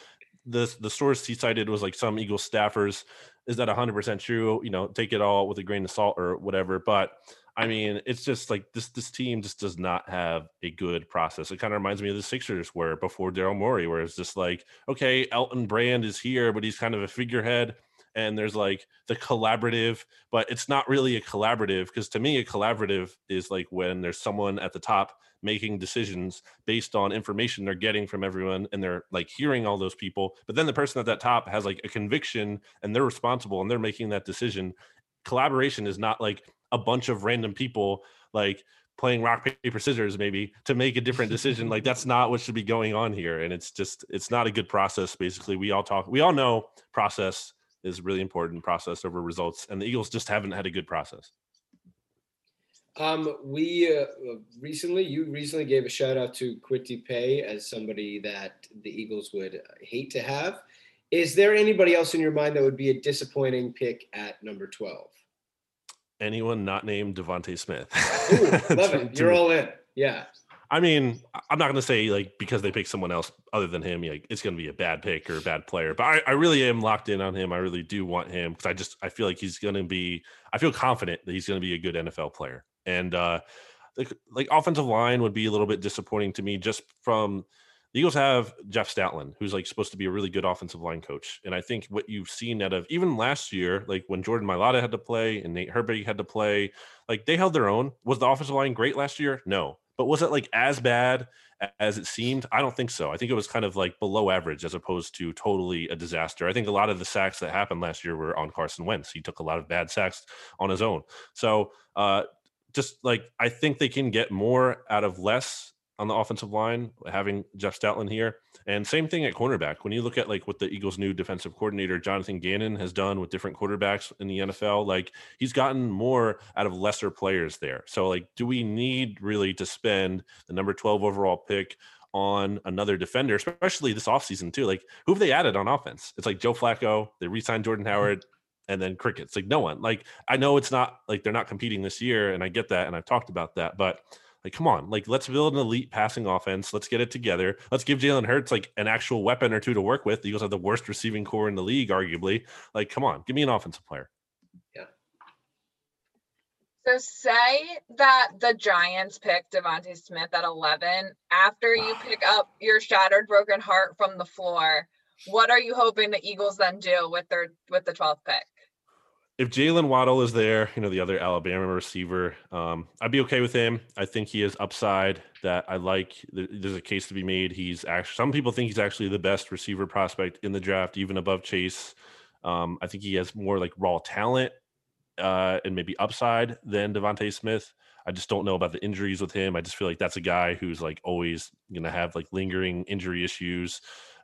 the 0.47 0.75
the 0.81 0.91
source 0.91 1.27
he 1.27 1.35
cited 1.35 1.69
was 1.69 1.83
like 1.83 1.95
some 1.95 2.19
Eagles 2.19 2.49
staffers. 2.49 3.05
Is 3.47 3.57
that 3.57 3.69
100 3.69 3.93
percent 3.93 4.21
true? 4.21 4.61
You 4.63 4.71
know, 4.71 4.87
take 4.87 5.13
it 5.13 5.21
all 5.21 5.49
with 5.49 5.59
a 5.59 5.63
grain 5.63 5.85
of 5.85 5.91
salt 5.91 6.15
or 6.19 6.37
whatever. 6.37 6.79
But 6.79 7.13
I 7.57 7.67
mean, 7.67 8.01
it's 8.07 8.25
just 8.25 8.49
like 8.49 8.65
this 8.73 8.89
this 8.89 9.11
team 9.11 9.43
just 9.43 9.61
does 9.61 9.79
not 9.79 10.09
have 10.09 10.49
a 10.63 10.71
good 10.71 11.09
process. 11.09 11.51
It 11.51 11.59
kind 11.59 11.75
of 11.75 11.81
reminds 11.81 12.01
me 12.01 12.11
of 12.11 12.17
the 12.17 12.23
Sixers 12.23 12.69
where 12.69 12.97
before 12.97 13.31
Daryl 13.31 13.57
Morey, 13.57 13.87
where 13.87 14.01
it's 14.01 14.17
just 14.17 14.37
like, 14.37 14.65
okay, 14.89 15.27
Elton 15.31 15.67
Brand 15.67 16.05
is 16.05 16.19
here, 16.19 16.53
but 16.53 16.65
he's 16.65 16.79
kind 16.79 16.95
of 16.95 17.03
a 17.03 17.09
figurehead. 17.09 17.75
And 18.15 18.37
there's 18.37 18.57
like 18.57 18.87
the 19.07 19.17
collaborative, 19.17 20.05
but 20.33 20.51
it's 20.51 20.69
not 20.69 20.89
really 20.89 21.17
a 21.17 21.21
collaborative 21.21 21.87
because 21.87 22.09
to 22.11 22.21
me, 22.21 22.39
a 22.39 22.45
collaborative 22.45 23.13
is 23.29 23.51
like 23.51 23.67
when 23.71 24.01
there's 24.01 24.19
someone 24.19 24.59
at 24.59 24.73
the 24.73 24.81
top 24.81 25.13
making 25.43 25.79
decisions 25.79 26.43
based 26.67 26.95
on 26.95 27.13
information 27.13 27.65
they're 27.65 27.75
getting 27.75 28.07
from 28.07 28.23
everyone 28.23 28.67
and 28.73 28.83
they're 28.83 29.05
like 29.11 29.29
hearing 29.29 29.67
all 29.67 29.79
those 29.79 29.95
people. 29.95 30.37
But 30.47 30.57
then 30.57 30.67
the 30.67 30.73
person 30.73 31.01
at 31.01 31.07
that 31.07 31.21
top 31.21 31.49
has 31.49 31.65
like 31.65 31.81
a 31.85 31.89
conviction 31.89 32.61
and 32.83 32.95
they're 32.95 33.05
responsible 33.05 33.61
and 33.61 33.71
they're 33.71 33.79
making 33.79 34.11
that 34.11 34.25
decision. 34.25 34.75
Collaboration 35.25 35.87
is 35.87 35.99
not 35.99 36.21
like 36.21 36.45
a 36.73 36.79
bunch 36.79 37.09
of 37.09 37.25
random 37.25 37.55
people 37.55 38.05
like 38.33 38.65
playing 39.01 39.23
rock 39.23 39.49
paper 39.63 39.79
scissors 39.79 40.19
maybe 40.19 40.53
to 40.67 40.75
make 40.75 40.95
a 40.97 41.01
different 41.01 41.31
decision 41.31 41.71
like 41.71 41.83
that's 41.83 42.05
not 42.05 42.29
what 42.29 42.39
should 42.39 42.55
be 42.55 42.63
going 42.63 42.95
on 42.95 43.15
here 43.15 43.41
and 43.41 43.51
it's 43.51 43.71
just 43.71 44.05
it's 44.11 44.31
not 44.31 44.47
a 44.47 44.51
good 44.51 44.69
process 44.69 45.17
basically 45.17 45.57
we 45.57 45.71
all 45.71 45.83
talk 45.83 46.07
we 46.07 46.21
all 46.21 46.35
know 46.35 46.67
process 46.93 47.55
is 47.83 48.01
really 48.01 48.21
important 48.21 48.63
process 48.63 49.05
over 49.05 49.23
results 49.23 49.67
and 49.71 49.81
the 49.81 49.87
eagles 49.87 50.09
just 50.09 50.29
haven't 50.29 50.53
had 50.53 50.67
a 50.67 50.71
good 50.71 50.87
process 50.87 51.33
Um, 52.97 53.37
we 53.45 53.89
uh, 53.97 54.03
uh, 54.03 54.39
recently, 54.61 55.05
you 55.05 55.25
recently 55.25 55.65
gave 55.65 55.85
a 55.87 55.89
shout 55.89 56.17
out 56.17 56.35
to 56.35 56.57
Quinty 56.57 56.99
Pay 56.99 57.41
as 57.41 57.71
somebody 57.71 58.19
that 58.19 58.67
the 58.83 58.91
Eagles 58.91 59.31
would 59.33 59.55
uh, 59.55 59.75
hate 59.81 60.11
to 60.11 60.21
have. 60.21 60.63
Is 61.11 61.35
there 61.37 61.55
anybody 61.55 61.95
else 61.95 62.15
in 62.15 62.21
your 62.21 62.33
mind 62.33 62.57
that 62.57 62.65
would 62.65 62.77
be 62.77 62.91
a 62.91 63.01
disappointing 63.01 63.73
pick 63.73 64.07
at 64.13 64.43
number 64.43 64.67
12? 64.67 65.07
anyone 66.21 66.65
not 66.65 66.85
named 66.85 67.17
DeVonta 67.17 67.59
Smith 67.59 67.89
Ooh, 68.33 68.75
love 68.75 68.95
it. 69.01 69.19
You're 69.19 69.33
all 69.33 69.51
in. 69.51 69.69
Yeah. 69.95 70.25
I 70.71 70.79
mean, 70.79 71.21
I'm 71.35 71.59
not 71.59 71.67
going 71.67 71.75
to 71.75 71.83
say 71.83 72.11
like 72.11 72.35
because 72.39 72.63
they 72.63 72.71
pick 72.71 72.87
someone 72.87 73.11
else 73.11 73.33
other 73.53 73.67
than 73.67 73.83
him, 73.83 74.03
like 74.03 74.27
it's 74.31 74.41
going 74.41 74.57
to 74.57 74.63
be 74.63 74.69
a 74.69 74.73
bad 74.73 75.03
pick 75.03 75.29
or 75.29 75.37
a 75.37 75.41
bad 75.41 75.67
player. 75.67 75.95
But 75.95 76.05
I, 76.05 76.23
I 76.29 76.31
really 76.33 76.63
am 76.65 76.81
locked 76.81 77.09
in 77.09 77.21
on 77.21 77.35
him. 77.35 77.53
I 77.53 77.57
really 77.57 77.83
do 77.83 78.07
want 78.07 78.31
him 78.31 78.53
because 78.53 78.67
I 78.67 78.73
just 78.73 78.97
I 79.03 79.09
feel 79.09 79.27
like 79.27 79.39
he's 79.39 79.59
going 79.59 79.75
to 79.75 79.83
be. 79.83 80.23
I 80.53 80.59
feel 80.59 80.73
confident 80.73 81.23
that 81.27 81.33
he's 81.33 81.49
going 81.49 81.61
to 81.61 81.67
be 81.67 81.75
a 81.75 81.79
good 81.79 81.97
NFL 81.97 82.35
player. 82.35 82.65
And 82.87 83.15
uh, 83.15 83.41
like 83.97 84.13
like 84.33 84.49
offensive 84.51 84.87
line 84.87 85.23
would 85.23 85.35
be 85.35 85.47
a 85.47 85.51
little 85.51 85.67
bit 85.67 85.81
disappointing 85.81 86.33
to 86.35 86.43
me 86.43 86.57
just 86.57 86.83
from 87.03 87.45
the 87.93 87.99
Eagles 87.99 88.15
have 88.15 88.55
Jeff 88.69 88.95
Stoutland, 88.95 89.35
who's 89.41 89.53
like 89.53 89.67
supposed 89.67 89.91
to 89.91 89.97
be 89.97 90.05
a 90.05 90.11
really 90.11 90.31
good 90.31 90.45
offensive 90.45 90.81
line 90.81 91.01
coach. 91.01 91.41
And 91.45 91.53
I 91.53 91.61
think 91.61 91.87
what 91.91 92.09
you've 92.09 92.31
seen 92.31 92.63
out 92.63 92.73
of 92.73 92.87
even 92.89 93.17
last 93.17 93.53
year, 93.53 93.85
like 93.89 94.05
when 94.07 94.23
Jordan 94.23 94.47
Mailata 94.47 94.81
had 94.81 94.93
to 94.93 94.99
play 94.99 95.43
and 95.43 95.53
Nate 95.53 95.71
Herbig 95.71 96.07
had 96.07 96.19
to 96.19 96.25
play, 96.25 96.73
like 97.09 97.27
they 97.27 97.37
held 97.37 97.53
their 97.53 97.69
own. 97.69 97.91
Was 98.05 98.21
the 98.21 98.29
offensive 98.29 98.55
line 98.55 98.75
great 98.75 98.97
last 98.97 99.19
year? 99.19 99.43
No. 99.45 99.79
But 100.01 100.07
was 100.07 100.23
it 100.23 100.31
like 100.31 100.49
as 100.55 100.81
bad 100.81 101.29
as 101.79 101.99
it 101.99 102.07
seemed? 102.07 102.47
I 102.51 102.63
don't 102.63 102.75
think 102.75 102.91
so. 102.91 103.13
I 103.13 103.19
think 103.19 103.31
it 103.31 103.35
was 103.35 103.47
kind 103.47 103.67
of 103.67 103.77
like 103.77 104.01
below 104.01 104.31
average 104.31 104.65
as 104.65 104.73
opposed 104.73 105.15
to 105.19 105.35
totally 105.35 105.89
a 105.89 105.95
disaster. 105.95 106.49
I 106.49 106.55
think 106.55 106.69
a 106.69 106.71
lot 106.71 106.89
of 106.89 106.99
the 106.99 107.05
sacks 107.05 107.39
that 107.41 107.51
happened 107.51 107.83
last 107.83 108.03
year 108.03 108.17
were 108.17 108.35
on 108.35 108.49
Carson 108.49 108.87
Wentz. 108.87 109.13
He 109.13 109.21
took 109.21 109.41
a 109.41 109.43
lot 109.43 109.59
of 109.59 109.69
bad 109.69 109.91
sacks 109.91 110.25
on 110.59 110.71
his 110.71 110.81
own. 110.81 111.03
So 111.35 111.73
uh 111.97 112.23
just 112.73 112.95
like 113.03 113.25
I 113.39 113.51
think 113.51 113.77
they 113.77 113.91
can 113.91 114.11
get 114.11 114.31
more 114.31 114.85
out 114.89 115.05
of 115.05 115.19
less 115.19 115.75
on 116.01 116.09
the 116.09 116.15
offensive 116.15 116.51
line, 116.51 116.91
having 117.13 117.45
Jeff 117.59 117.79
Stoutland 117.79 118.11
here. 118.11 118.37
And 118.67 118.87
same 118.87 119.07
thing 119.07 119.27
at 119.27 119.35
cornerback. 119.35 119.77
When 119.83 119.93
you 119.93 120.01
look 120.01 120.17
at 120.17 120.31
like 120.31 120.47
what 120.47 120.59
the 120.59 120.71
Eagles' 120.71 120.97
new 120.97 121.13
defensive 121.13 121.55
coordinator, 121.55 121.99
Jonathan 121.99 122.41
Gannon, 122.41 122.75
has 122.77 122.91
done 122.91 123.21
with 123.21 123.29
different 123.29 123.59
quarterbacks 123.59 124.11
in 124.19 124.27
the 124.27 124.39
NFL, 124.39 124.87
like 124.87 125.13
he's 125.39 125.53
gotten 125.53 125.91
more 125.91 126.41
out 126.57 126.67
of 126.67 126.75
lesser 126.75 127.11
players 127.11 127.59
there. 127.59 127.85
So, 127.87 128.09
like, 128.09 128.29
do 128.35 128.47
we 128.47 128.65
need 128.65 129.19
really 129.21 129.53
to 129.55 129.67
spend 129.67 130.25
the 130.47 130.55
number 130.55 130.73
12 130.73 131.05
overall 131.05 131.37
pick 131.37 131.77
on 132.15 132.61
another 132.65 132.97
defender, 132.97 133.35
especially 133.35 133.93
this 133.93 134.07
offseason, 134.07 134.55
too? 134.55 134.65
Like, 134.65 134.83
who 135.05 135.13
have 135.13 135.21
they 135.21 135.33
added 135.33 135.55
on 135.55 135.69
offense? 135.69 136.15
It's 136.17 136.27
like 136.27 136.41
Joe 136.41 136.55
Flacco, 136.55 137.11
they 137.21 137.29
re 137.29 137.43
signed 137.43 137.65
Jordan 137.65 137.85
mm-hmm. 137.85 137.93
Howard. 137.93 138.25
And 138.69 138.81
then 138.81 138.95
crickets, 138.95 139.35
like 139.35 139.49
no 139.49 139.59
one. 139.59 139.83
Like 139.83 140.07
I 140.29 140.37
know 140.37 140.57
it's 140.57 140.71
not 140.71 141.01
like 141.09 141.25
they're 141.25 141.33
not 141.33 141.49
competing 141.49 141.83
this 141.83 142.01
year, 142.01 142.33
and 142.33 142.45
I 142.45 142.49
get 142.49 142.69
that, 142.69 142.87
and 142.87 142.95
I've 142.95 143.05
talked 143.05 143.29
about 143.29 143.57
that. 143.57 143.77
But 143.77 143.99
like, 144.45 144.55
come 144.55 144.67
on, 144.67 144.89
like 144.89 145.07
let's 145.07 145.29
build 145.29 145.55
an 145.55 145.61
elite 145.61 145.91
passing 145.91 146.27
offense. 146.27 146.73
Let's 146.73 146.89
get 146.89 147.01
it 147.01 147.11
together. 147.11 147.59
Let's 147.71 147.85
give 147.85 147.99
Jalen 147.99 148.27
Hurts 148.27 148.51
like 148.51 148.73
an 148.77 148.89
actual 148.89 149.23
weapon 149.23 149.53
or 149.53 149.61
two 149.61 149.75
to 149.75 149.83
work 149.83 150.07
with. 150.07 150.23
The 150.23 150.29
Eagles 150.29 150.43
have 150.43 150.51
the 150.51 150.59
worst 150.59 150.89
receiving 150.89 151.25
core 151.25 151.49
in 151.49 151.55
the 151.55 151.63
league, 151.63 151.91
arguably. 151.91 152.45
Like, 152.75 152.89
come 152.89 153.05
on, 153.05 153.23
give 153.27 153.37
me 153.37 153.43
an 153.43 153.51
offensive 153.51 153.87
player. 153.87 154.09
Yeah. 154.75 154.85
So 156.87 156.97
say 156.99 157.61
that 157.99 158.29
the 158.39 158.55
Giants 158.55 159.19
pick 159.19 159.51
DeVonta 159.51 159.97
Smith 159.97 160.33
at 160.33 160.45
11 160.45 161.11
after 161.31 161.75
you 161.75 161.95
pick 162.03 162.23
up 162.27 162.51
your 162.61 162.81
shattered 162.81 163.29
broken 163.29 163.61
heart 163.61 163.97
from 163.99 164.17
the 164.17 164.25
floor. 164.25 164.89
What 165.27 165.51
are 165.51 165.61
you 165.61 165.75
hoping 165.75 166.11
the 166.11 166.27
Eagles 166.27 166.57
then 166.57 166.79
do 166.79 167.11
with 167.11 167.29
their 167.29 167.49
with 167.69 167.85
the 167.85 167.93
12th 167.93 168.25
pick? 168.27 168.47
If 169.41 169.49
Jaylen 169.49 169.89
Waddle 169.89 170.21
is 170.21 170.35
there, 170.35 170.69
you 170.77 170.83
know, 170.83 170.91
the 170.91 171.01
other 171.01 171.19
Alabama 171.19 171.67
receiver, 171.67 172.37
um, 172.53 172.89
I'd 173.01 173.11
be 173.11 173.23
okay 173.23 173.41
with 173.41 173.55
him. 173.55 173.81
I 173.97 174.05
think 174.05 174.29
he 174.29 174.43
has 174.43 174.55
upside 174.61 175.23
that 175.43 175.65
I 175.67 175.77
like. 175.77 176.13
There's 176.31 176.77
a 176.77 176.81
case 176.83 177.09
to 177.09 177.15
be 177.15 177.25
made. 177.25 177.51
He's 177.51 177.87
actually, 177.87 178.17
some 178.17 178.33
people 178.33 178.53
think 178.53 178.67
he's 178.67 178.79
actually 178.79 179.09
the 179.09 179.19
best 179.19 179.51
receiver 179.51 179.87
prospect 179.87 180.41
in 180.43 180.53
the 180.53 180.61
draft, 180.61 180.99
even 180.99 181.17
above 181.17 181.43
Chase. 181.43 181.95
Um, 182.45 182.77
I 182.83 182.87
think 182.87 183.03
he 183.03 183.15
has 183.15 183.35
more 183.35 183.59
like 183.59 183.73
raw 183.79 184.01
talent 184.05 184.53
uh, 185.17 185.59
and 185.65 185.75
maybe 185.75 185.99
upside 185.99 186.59
than 186.63 186.93
DeVonta 186.93 187.33
Smith. 187.33 187.73
I 188.07 188.13
just 188.13 188.29
don't 188.29 188.45
know 188.45 188.57
about 188.57 188.73
the 188.73 188.85
injuries 188.85 189.23
with 189.23 189.33
him. 189.33 189.57
I 189.57 189.63
just 189.63 189.77
feel 189.77 189.89
like 189.89 189.99
that's 189.99 190.19
a 190.19 190.21
guy 190.21 190.53
who's 190.53 190.83
like 190.83 191.01
always 191.03 191.51
going 191.73 191.85
to 191.85 191.91
have 191.91 192.15
like 192.15 192.27
lingering 192.31 192.85
injury 192.85 193.25
issues. 193.25 193.81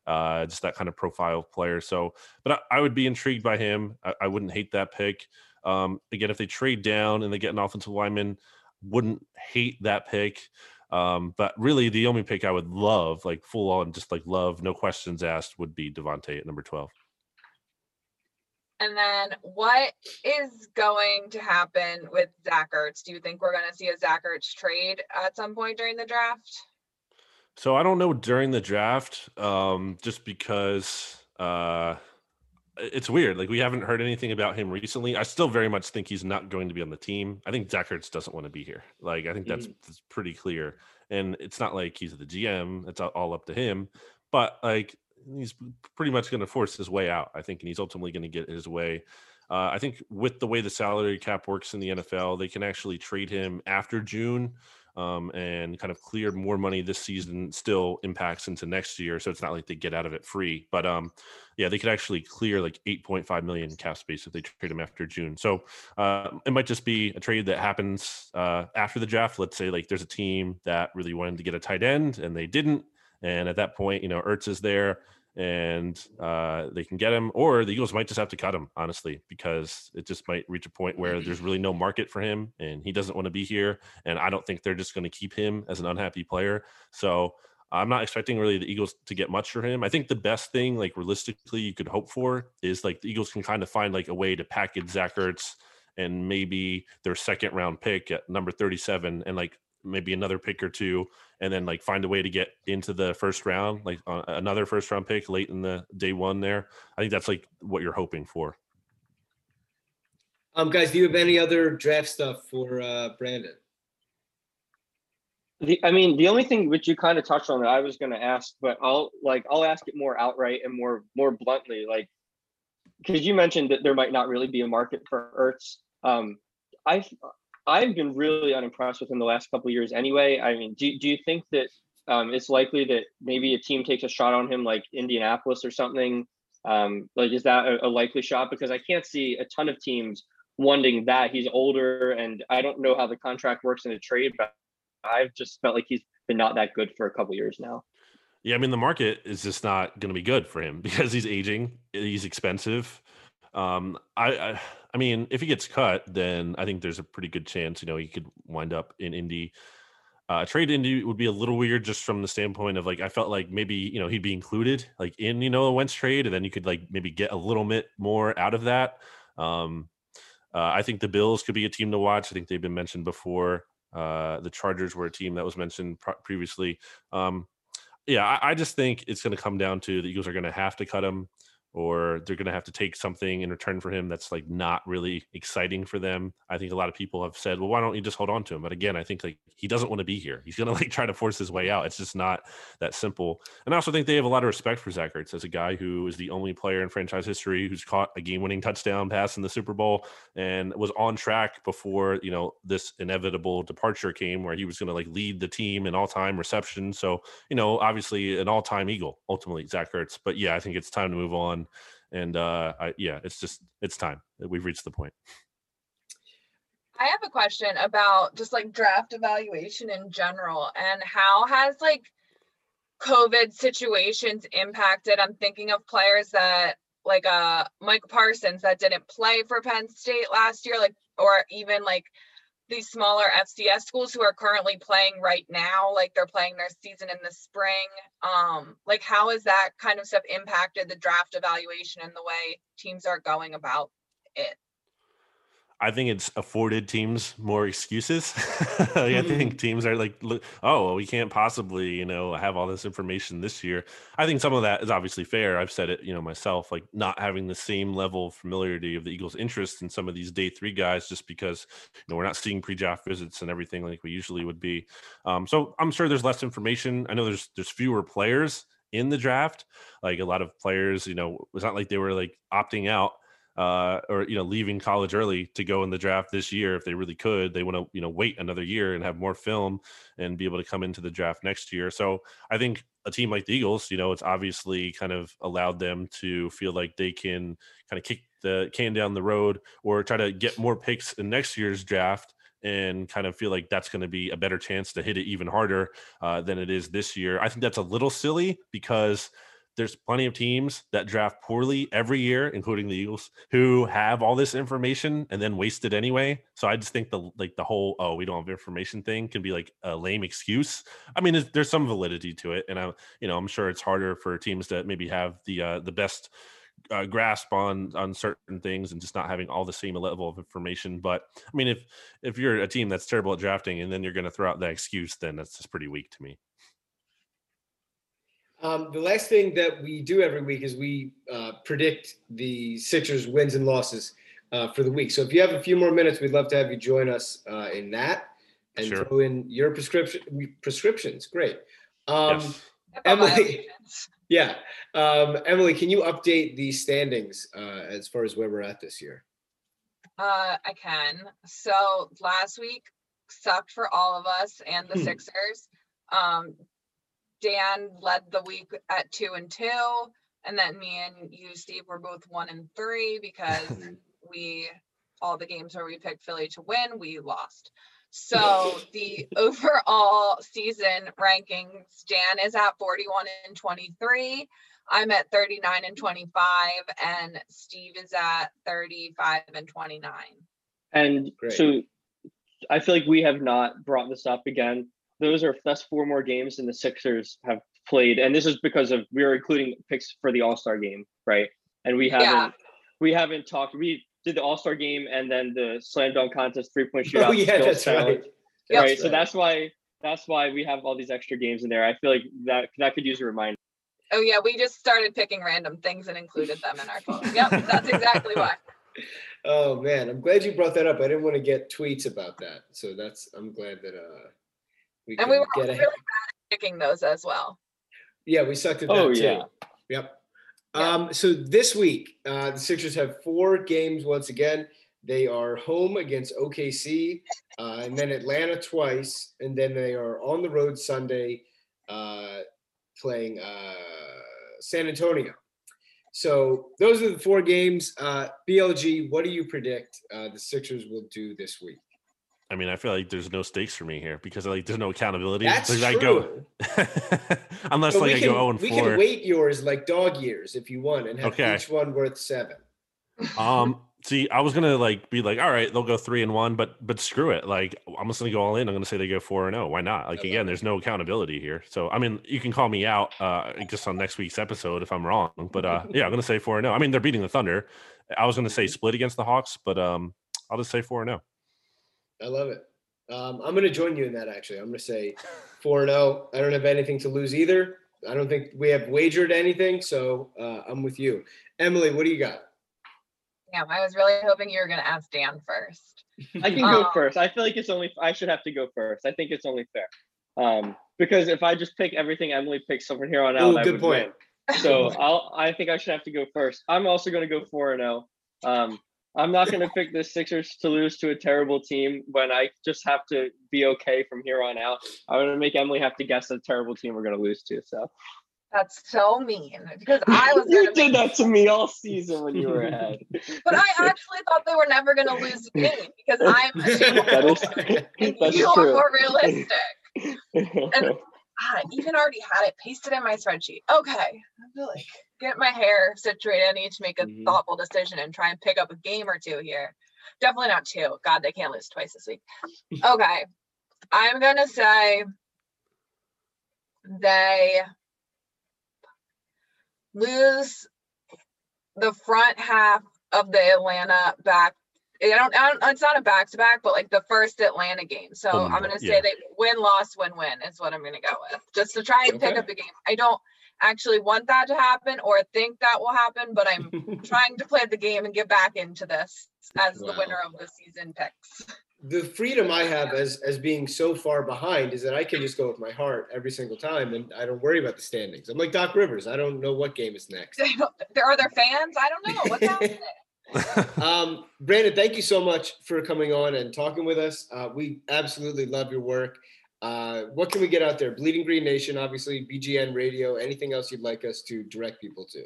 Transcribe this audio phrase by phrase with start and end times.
[0.07, 1.81] Uh, just that kind of profile player.
[1.81, 3.97] So, but I, I would be intrigued by him.
[4.05, 5.27] I, I wouldn't hate that pick.
[5.65, 8.39] Um, again, if they trade down and they get an offensive lineman,
[8.83, 10.39] wouldn't hate that pick.
[10.93, 14.63] Um, but really, the only pick I would love, like full on, just like love,
[14.63, 16.93] no questions asked, would be DeVonta at number twelve.
[18.79, 19.93] And then what
[20.23, 23.03] is going to happen with Zach Ertz?
[23.03, 25.97] Do you think we're going to see a Zach Ertz trade at some point during
[25.97, 26.49] the draft?
[27.57, 31.97] So I don't know during the draft, um, just because uh,
[32.77, 33.39] it's weird.
[33.39, 35.17] Like we haven't heard anything about him recently.
[35.17, 37.41] I still very much think he's not going to be on the team.
[37.47, 38.85] I think Zach Ertz doesn't want to be here.
[39.01, 39.75] Like I think that's, Mm.
[39.87, 40.77] that's pretty clear.
[41.09, 42.89] And it's not like he's the GM.
[42.89, 43.89] It's all- all up to him.
[44.33, 44.95] But like
[45.27, 45.55] he's
[45.97, 47.31] pretty much going to force his way out.
[47.35, 49.05] I think, and he's ultimately going to get his way.
[49.49, 52.63] Uh, I think with the way the salary cap works in the NFL, they can
[52.65, 54.55] actually trade him after June
[54.97, 59.21] um, and kind of cleared more money this season still impacts into next year.
[59.21, 60.67] So it's not like they get out of it free.
[60.71, 61.13] But um,
[61.57, 65.07] yeah, they could actually clear like 8.5 million cap space if they trade him after
[65.07, 65.37] June.
[65.37, 65.65] So
[65.99, 69.39] uh, it might just be a trade that happens uh, after the draft.
[69.39, 72.35] Let's say like there's a team that really wanted to get a tight end and
[72.35, 72.85] they didn't.
[73.23, 75.01] And at that point, you know, Ertz is there
[75.37, 78.71] and uh, they can get him, or the Eagles might just have to cut him,
[78.77, 82.53] honestly, because it just might reach a point where there's really no market for him
[82.59, 83.79] and he doesn't want to be here.
[84.07, 86.65] And I don't think they're just going to keep him as an unhappy player.
[86.91, 87.35] So
[87.71, 89.85] I'm not expecting really the Eagles to get much for him.
[89.85, 93.31] I think the best thing, like realistically, you could hope for is like the Eagles
[93.31, 95.55] can kind of find like a way to package Zach Ertz
[95.99, 100.69] and maybe their second round pick at number 37 and like maybe another pick or
[100.69, 101.07] two
[101.41, 104.67] and then like find a way to get into the first round like uh, another
[104.67, 106.69] first round pick late in the day one there
[106.99, 108.57] i think that's like what you're hoping for
[110.57, 113.53] Um, guys, do you have any other draft stuff for uh, Brandon?
[115.61, 117.99] The, I mean, the only thing which you kind of touched on that I was
[117.99, 121.85] going to ask, but I'll like I'll ask it more outright and more more bluntly,
[121.89, 122.09] like
[122.99, 125.77] because you mentioned that there might not really be a market for Ertz.
[126.09, 126.39] Um,
[126.87, 127.09] I've
[127.67, 129.93] I've been really unimpressed with him the last couple years.
[129.93, 131.69] Anyway, I mean, do do you think that
[132.09, 135.71] um, it's likely that maybe a team takes a shot on him, like Indianapolis or
[135.71, 136.27] something?
[136.65, 138.51] Um, like, is that a, a likely shot?
[138.51, 140.25] Because I can't see a ton of teams
[140.59, 141.31] wanting that.
[141.31, 144.53] He's older, and I don't know how the contract works in a trade, but
[145.05, 147.83] I've just felt like he's been not that good for a couple years now.
[148.43, 151.13] yeah i mean the market is just not going to be good for him because
[151.13, 153.03] he's aging he's expensive
[153.57, 154.61] um I, I
[154.95, 157.87] i mean if he gets cut then i think there's a pretty good chance you
[157.87, 159.53] know he could wind up in indy
[160.29, 163.09] uh, trade Indy would be a little weird just from the standpoint of like I
[163.09, 166.27] felt like maybe you know he'd be included like in you know a Wentz trade
[166.27, 168.99] and then you could like maybe get a little bit more out of that.
[169.39, 169.89] Um,
[170.53, 172.33] uh, I think the Bills could be a team to watch.
[172.33, 173.67] I think they've been mentioned before.
[173.93, 176.79] Uh, the Chargers were a team that was mentioned pr- previously.
[177.13, 177.47] Um,
[178.07, 180.45] yeah, I, I just think it's going to come down to the Eagles are going
[180.45, 181.29] to have to cut him,
[181.77, 184.81] or they're going to have to take something in return for him that's like not
[184.87, 186.33] really exciting for them.
[186.49, 188.45] I think a lot of people have said, "Well, why don't you just hold on
[188.45, 190.41] to him?" But again, I think like he doesn't want to be here.
[190.47, 191.85] He's going to like try to force his way out.
[191.85, 192.41] It's just not
[192.81, 193.43] that simple.
[193.67, 195.49] And I also think they have a lot of respect for Zach Ertz as a
[195.49, 199.37] guy who is the only player in franchise history who's caught a game-winning touchdown pass
[199.37, 204.43] in the Super Bowl and was on track before you know this inevitable departure came,
[204.45, 206.95] where he was going to like lead the team in all-time reception.
[206.95, 207.21] So
[207.51, 210.19] you know, obviously an all-time Eagle, ultimately Zach Ertz.
[210.25, 211.66] But yeah, I think it's time to move on.
[212.13, 214.21] And uh, I, yeah, it's just it's time.
[214.39, 215.13] We've reached the point.
[216.99, 222.05] I have a question about just like draft evaluation in general and how has like
[223.03, 225.19] COVID situations impacted?
[225.19, 230.27] I'm thinking of players that like uh Micah Parsons that didn't play for Penn State
[230.33, 232.05] last year, like or even like
[232.69, 237.09] these smaller FCS schools who are currently playing right now, like they're playing their season
[237.11, 237.87] in the spring.
[238.23, 242.59] Um, like how has that kind of stuff impacted the draft evaluation and the way
[242.79, 243.91] teams are going about
[244.35, 244.57] it?
[245.79, 248.35] I think it's afforded teams more excuses.
[248.97, 250.39] Like, I think teams are like, oh,
[250.87, 253.85] well, we can't possibly, you know, have all this information this year.
[254.17, 255.59] I think some of that is obviously fair.
[255.59, 259.05] I've said it, you know, myself, like not having the same level of familiarity of
[259.05, 262.25] the Eagles' interest in some of these day three guys, just because you know we're
[262.25, 264.87] not seeing pre-draft visits and everything like we usually would be.
[265.27, 267.07] Um, so I'm sure there's less information.
[267.09, 269.65] I know there's there's fewer players in the draft.
[270.03, 273.13] Like a lot of players, you know, it's not like they were like opting out
[273.57, 276.85] uh, or you know leaving college early to go in the draft this year if
[276.85, 277.55] they really could.
[277.55, 279.81] They want to you know wait another year and have more film
[280.19, 281.91] and be able to come into the draft next year.
[281.91, 285.79] So i think a team like the eagles you know it's obviously kind of allowed
[285.79, 287.57] them to feel like they can
[287.89, 291.31] kind of kick the can down the road or try to get more picks in
[291.31, 294.93] next year's draft and kind of feel like that's going to be a better chance
[294.93, 295.89] to hit it even harder
[296.21, 297.39] uh, than it is this year.
[297.41, 299.31] I think that's a little silly because
[299.77, 304.35] there's plenty of teams that draft poorly every year, including the Eagles, who have all
[304.35, 306.43] this information and then waste it anyway.
[306.55, 309.43] So I just think the like the whole oh we don't have information thing can
[309.43, 310.85] be like a lame excuse.
[311.15, 314.15] I mean, there's, some validity to it, and I you know I'm sure it's harder
[314.17, 316.31] for teams that maybe have the uh, the best
[316.91, 320.39] uh, grasp on on certain things and just not having all the same level of
[320.39, 321.01] information.
[321.01, 321.85] But I mean, if
[322.23, 324.61] if you're a team that's terrible at drafting and then you're going to throw out
[324.61, 326.39] that excuse, then that's just pretty weak to me.
[328.63, 333.27] Um, the last thing that we do every week is we uh, predict the Sixers
[333.27, 334.15] wins and losses
[334.53, 335.11] uh, for the week.
[335.11, 337.43] So if you have a few more minutes, we'd love to have you join us
[337.51, 338.29] uh, in that
[338.77, 339.05] and Sure.
[339.05, 340.21] throw in your prescription
[340.63, 341.27] prescriptions.
[341.27, 341.59] Great.
[342.09, 342.63] Um, Yes.
[343.05, 343.67] Emily,
[344.31, 344.55] yeah.
[344.95, 349.03] Um, Emily, can you update the standings uh, as far as where we're at this
[349.03, 349.23] year?
[350.19, 351.21] Uh, I can.
[351.45, 352.85] So last week
[353.29, 355.05] sucked for all of us and the Hmm.
[355.05, 355.69] Sixers.
[356.11, 356.55] Um,
[357.41, 360.13] Dan led the week at two and two,
[360.45, 363.69] and then me and you, Steve, were both one and three because
[364.31, 364.69] we
[365.23, 367.71] all the games where we picked Philly to win, we lost.
[368.11, 374.49] So the overall season rankings, Dan is at 41 and 23.
[374.89, 376.43] I'm at 39 and 25,
[377.05, 380.13] and Steve is at 35 and 29.
[380.93, 381.53] And Great.
[381.53, 381.83] so
[382.71, 384.89] I feel like we have not brought this up again.
[385.21, 388.19] Those are that's four more games than the Sixers have played.
[388.19, 391.49] And this is because of we are including picks for the All-Star game, right?
[391.85, 392.51] And we haven't Yeah.
[393.01, 393.75] we haven't talked.
[393.75, 397.29] We did the All-Star game and then the slam dunk contest three-point shootout.
[397.29, 398.25] Oh yeah, that's sound, right.
[398.71, 398.83] Yep.
[398.83, 398.99] Right.
[398.99, 399.71] So that's why
[400.03, 401.85] that's why we have all these extra games in there.
[401.85, 403.57] I feel like that that could use a reminder.
[404.13, 407.35] Oh yeah, we just started picking random things and included them in our phone.
[407.35, 408.53] Yep, that's exactly why.
[409.45, 410.97] Oh man, I'm glad you brought that up.
[411.01, 414.29] I didn't want to get tweets about that, so that's I'm glad that uh
[415.07, 415.87] we And we can were get really ahead.
[415.87, 417.59] bad at picking those as well.
[418.25, 419.21] Yeah, we sucked at that Oh, too.
[419.23, 419.43] yeah.
[419.89, 420.13] Yep.
[420.75, 420.81] Yeah.
[420.93, 424.67] Um, so this week, uh, the Sixers have four games once again.
[425.05, 427.23] They are home against OKC,
[427.59, 431.43] uh, and then Atlanta twice, and then they are on the road Sunday,
[431.89, 432.41] uh,
[433.01, 433.75] playing uh,
[434.61, 435.33] San Antonio.
[436.13, 437.95] So those are the four games.
[437.99, 441.79] Uh, BLG, what do you predict uh, the Sixers will do this week?
[442.51, 444.91] I mean, I feel like there's no stakes for me here because like there's no
[444.91, 445.47] accountability.
[445.47, 446.25] That's Like, true.
[446.67, 450.19] I go unless like I can, go 0 and we can weight yours like dog
[450.19, 451.57] years if you want, and have Okay.
[451.57, 452.57] each one worth seven.
[453.37, 456.55] Um, see, I was gonna like be like, all right, they'll go three and one,
[456.55, 457.49] but but screw it.
[457.49, 458.69] Like I'm just gonna go all in.
[458.69, 459.67] I'm gonna say they go four and zero.
[459.67, 460.07] Why not?
[460.07, 461.65] Like again, there's no accountability here.
[461.69, 464.93] So I mean, you can call me out uh just on next week's episode if
[464.93, 465.31] I'm wrong.
[465.53, 466.75] But uh yeah, I'm gonna say four and zero.
[466.75, 467.67] I mean, they're beating the Thunder.
[468.17, 468.55] I was gonna Mm-hmm.
[468.55, 470.15] say split against the Hawks, but um,
[470.49, 471.23] I'll just say four and oh.
[472.23, 472.33] Zero.
[472.35, 472.63] I love it.
[473.09, 474.29] Um, I'm going to join you in that.
[474.29, 475.15] Actually, I'm going to say
[475.63, 476.29] four and zero.
[476.35, 477.77] I don't have anything to lose either.
[478.09, 481.25] I don't think we have wagered anything, so uh, I'm with you.
[481.59, 482.41] Emily, what do you got?
[483.53, 486.05] Damn, I was really hoping you were gonna ask Dan first.
[486.43, 487.17] I can go Um, first.
[487.17, 489.07] I feel like it's only I should have to go first.
[489.07, 489.87] I think it's only fair.
[490.37, 493.63] Um, because if I just pick everything Emily picks from here on out, Ooh, I
[493.65, 494.13] good would point.
[494.51, 494.59] win.
[494.59, 496.65] So I'll I think I should have to go first.
[496.69, 498.09] I'm also gonna go four and zero.
[498.45, 498.79] Um,
[499.17, 502.87] I'm not gonna pick the Sixers to lose to a terrible team when I just
[502.87, 504.79] have to be okay from here on out.
[505.09, 507.63] I'm gonna make Emily have to guess a terrible team we're gonna lose to.
[507.65, 507.91] So
[508.53, 512.49] That's so mean because I was you did that to me all season when you
[512.49, 512.99] were ahead.
[513.45, 517.87] but I actually thought they were never gonna lose the game because I'm that is
[517.99, 519.49] and that's you are more realistic.
[521.39, 523.63] I even already had it pasted in my spreadsheet.
[523.71, 523.93] Okay.
[523.93, 524.87] I feel like
[525.21, 526.49] get my hair situated.
[526.49, 527.25] I need to make a Mhm.
[527.25, 529.75] thoughtful decision and try and pick up a game or two here.
[530.21, 530.99] Definitely not two.
[531.05, 532.23] God, they can't lose twice this week.
[532.85, 533.27] Okay.
[533.93, 535.05] I'm gonna say
[536.85, 537.63] they
[539.95, 540.67] lose
[541.77, 542.83] the front half
[543.13, 544.55] of the Atlanta back.
[545.03, 547.85] I don't, I don't it's not a back to back, but like the first Atlanta
[547.85, 548.15] game.
[548.15, 549.01] So Home I'm gonna say yeah.
[549.03, 551.41] they win, loss, win, win is what I'm gonna go with.
[551.55, 552.67] Just to try and pick up a game.
[552.89, 553.21] I don't
[553.63, 557.63] actually want that to happen or think that will happen, but I'm trying to play
[557.71, 559.29] the game and get back into this
[559.59, 561.43] as the winner of the season picks.
[561.83, 565.37] the freedom I have as as being so far behind is that I can just
[565.37, 568.29] go with my heart every single time, and I don't worry about the standings.
[568.29, 569.07] I'm like Doc Rivers.
[569.07, 570.41] I don't know what game is next.
[570.95, 571.77] There are there fans?
[571.79, 572.23] I don't know.
[572.31, 572.79] What's happening?
[573.83, 577.27] Um, Brandon, thank you so much for coming on and talking with us.
[577.33, 579.19] Uh, we absolutely love your work.
[579.63, 580.93] Uh, what can we get out there?
[580.93, 583.17] Bleeding Green Nation, obviously, BGN Radio.
[583.17, 585.25] Anything else you'd like us to direct people to?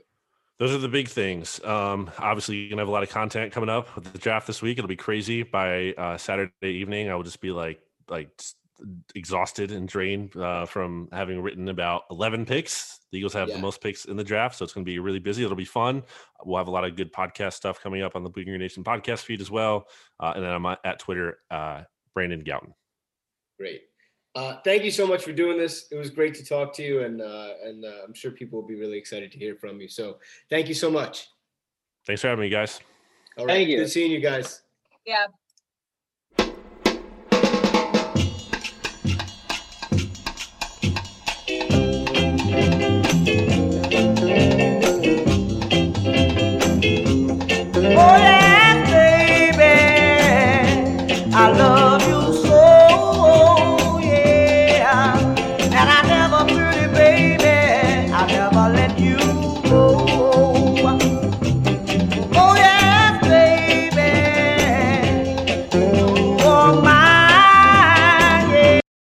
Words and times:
Those 0.59 0.75
are 0.75 0.79
the 0.79 0.89
big 0.89 1.09
things. 1.09 1.63
Um, 1.65 2.11
obviously, 2.19 2.57
you're 2.57 2.71
gonna 2.71 2.83
have 2.83 2.89
a 2.89 2.93
lot 2.93 3.03
of 3.03 3.09
content 3.09 3.53
coming 3.53 3.71
up 3.71 3.95
with 3.95 4.13
the 4.13 4.19
draft 4.19 4.47
this 4.47 4.61
week. 4.61 4.79
It'll 4.79 4.89
be 4.89 4.97
crazy. 4.97 5.43
By 5.43 5.95
uh, 5.97 6.19
Saturday 6.19 6.53
evening, 6.63 7.11
I 7.11 7.15
will 7.15 7.23
just 7.23 7.41
be 7.41 7.51
like, 7.51 7.81
like 8.09 8.29
exhausted 9.14 9.70
and 9.72 9.89
drained 9.89 10.37
uh, 10.37 10.66
from 10.66 11.09
having 11.12 11.41
written 11.41 11.68
about 11.68 12.03
11 12.11 12.47
picks. 12.47 13.01
The 13.12 13.18
Eagles 13.18 13.33
have 13.35 13.49
Yeah. 13.49 13.57
the 13.57 13.61
most 13.61 13.81
picks 13.81 14.05
in 14.05 14.16
the 14.16 14.24
draft, 14.24 14.57
so 14.57 14.64
it's 14.64 14.72
gonna 14.72 14.85
be 14.85 14.99
really 14.99 15.18
busy. 15.18 15.45
It'll 15.45 15.57
be 15.57 15.64
fun. 15.64 16.03
We'll 16.45 16.59
have 16.59 16.68
a 16.68 16.70
lot 16.70 16.85
of 16.85 16.97
good 16.97 17.12
podcast 17.12 17.55
stuff 17.55 17.81
coming 17.81 18.03
up 18.03 18.16
on 18.16 18.22
the 18.24 18.31
Bleeding 18.31 18.53
Green 18.53 18.61
Nation 18.61 18.85
podcast 18.85 19.24
feed 19.24 19.41
as 19.41 19.51
well. 19.51 19.87
Uh, 20.18 20.33
and 20.35 20.45
then 20.45 20.53
I'm 20.53 20.66
at 20.66 20.99
Twitter, 20.99 21.39
uh, 21.51 21.83
Brandon 22.14 22.43
Gowton. 22.43 22.72
Great. 23.59 23.83
Uh, 24.35 24.59
thank 24.64 24.85
you 24.85 24.91
so 24.93 25.07
much 25.07 25.24
for 25.24 25.33
doing 25.33 25.59
this. 25.59 25.87
It 25.91 25.97
was 25.97 26.09
great 26.11 26.35
to 26.37 26.45
talk 26.45 26.72
to 26.74 26.83
you, 26.85 27.03
and 27.03 27.20
uh, 27.20 27.55
and 27.64 27.85
uh, 27.85 28.05
I'm 28.07 28.14
sure 28.14 28.31
people 28.31 28.61
will 28.61 28.68
be 28.68 28.76
really 28.76 28.97
excited 28.97 29.33
to 29.33 29.39
hear 29.39 29.57
from 29.57 29.81
you. 29.81 29.89
So 29.89 30.18
thank 30.49 30.68
you 30.68 30.74
so 30.74 30.91
much. 30.91 31.26
Thanks 32.07 32.22
for 32.22 32.28
having 32.28 32.43
me, 32.43 32.49
guys. 32.49 32.81
All 33.37 33.47
right. 33.47 33.55
Thank 33.55 33.68
you. 33.68 33.78
Good 33.78 33.91
seeing 33.91 34.11
you 34.12 34.20
guys. 34.20 34.62
Yeah. 35.05 35.26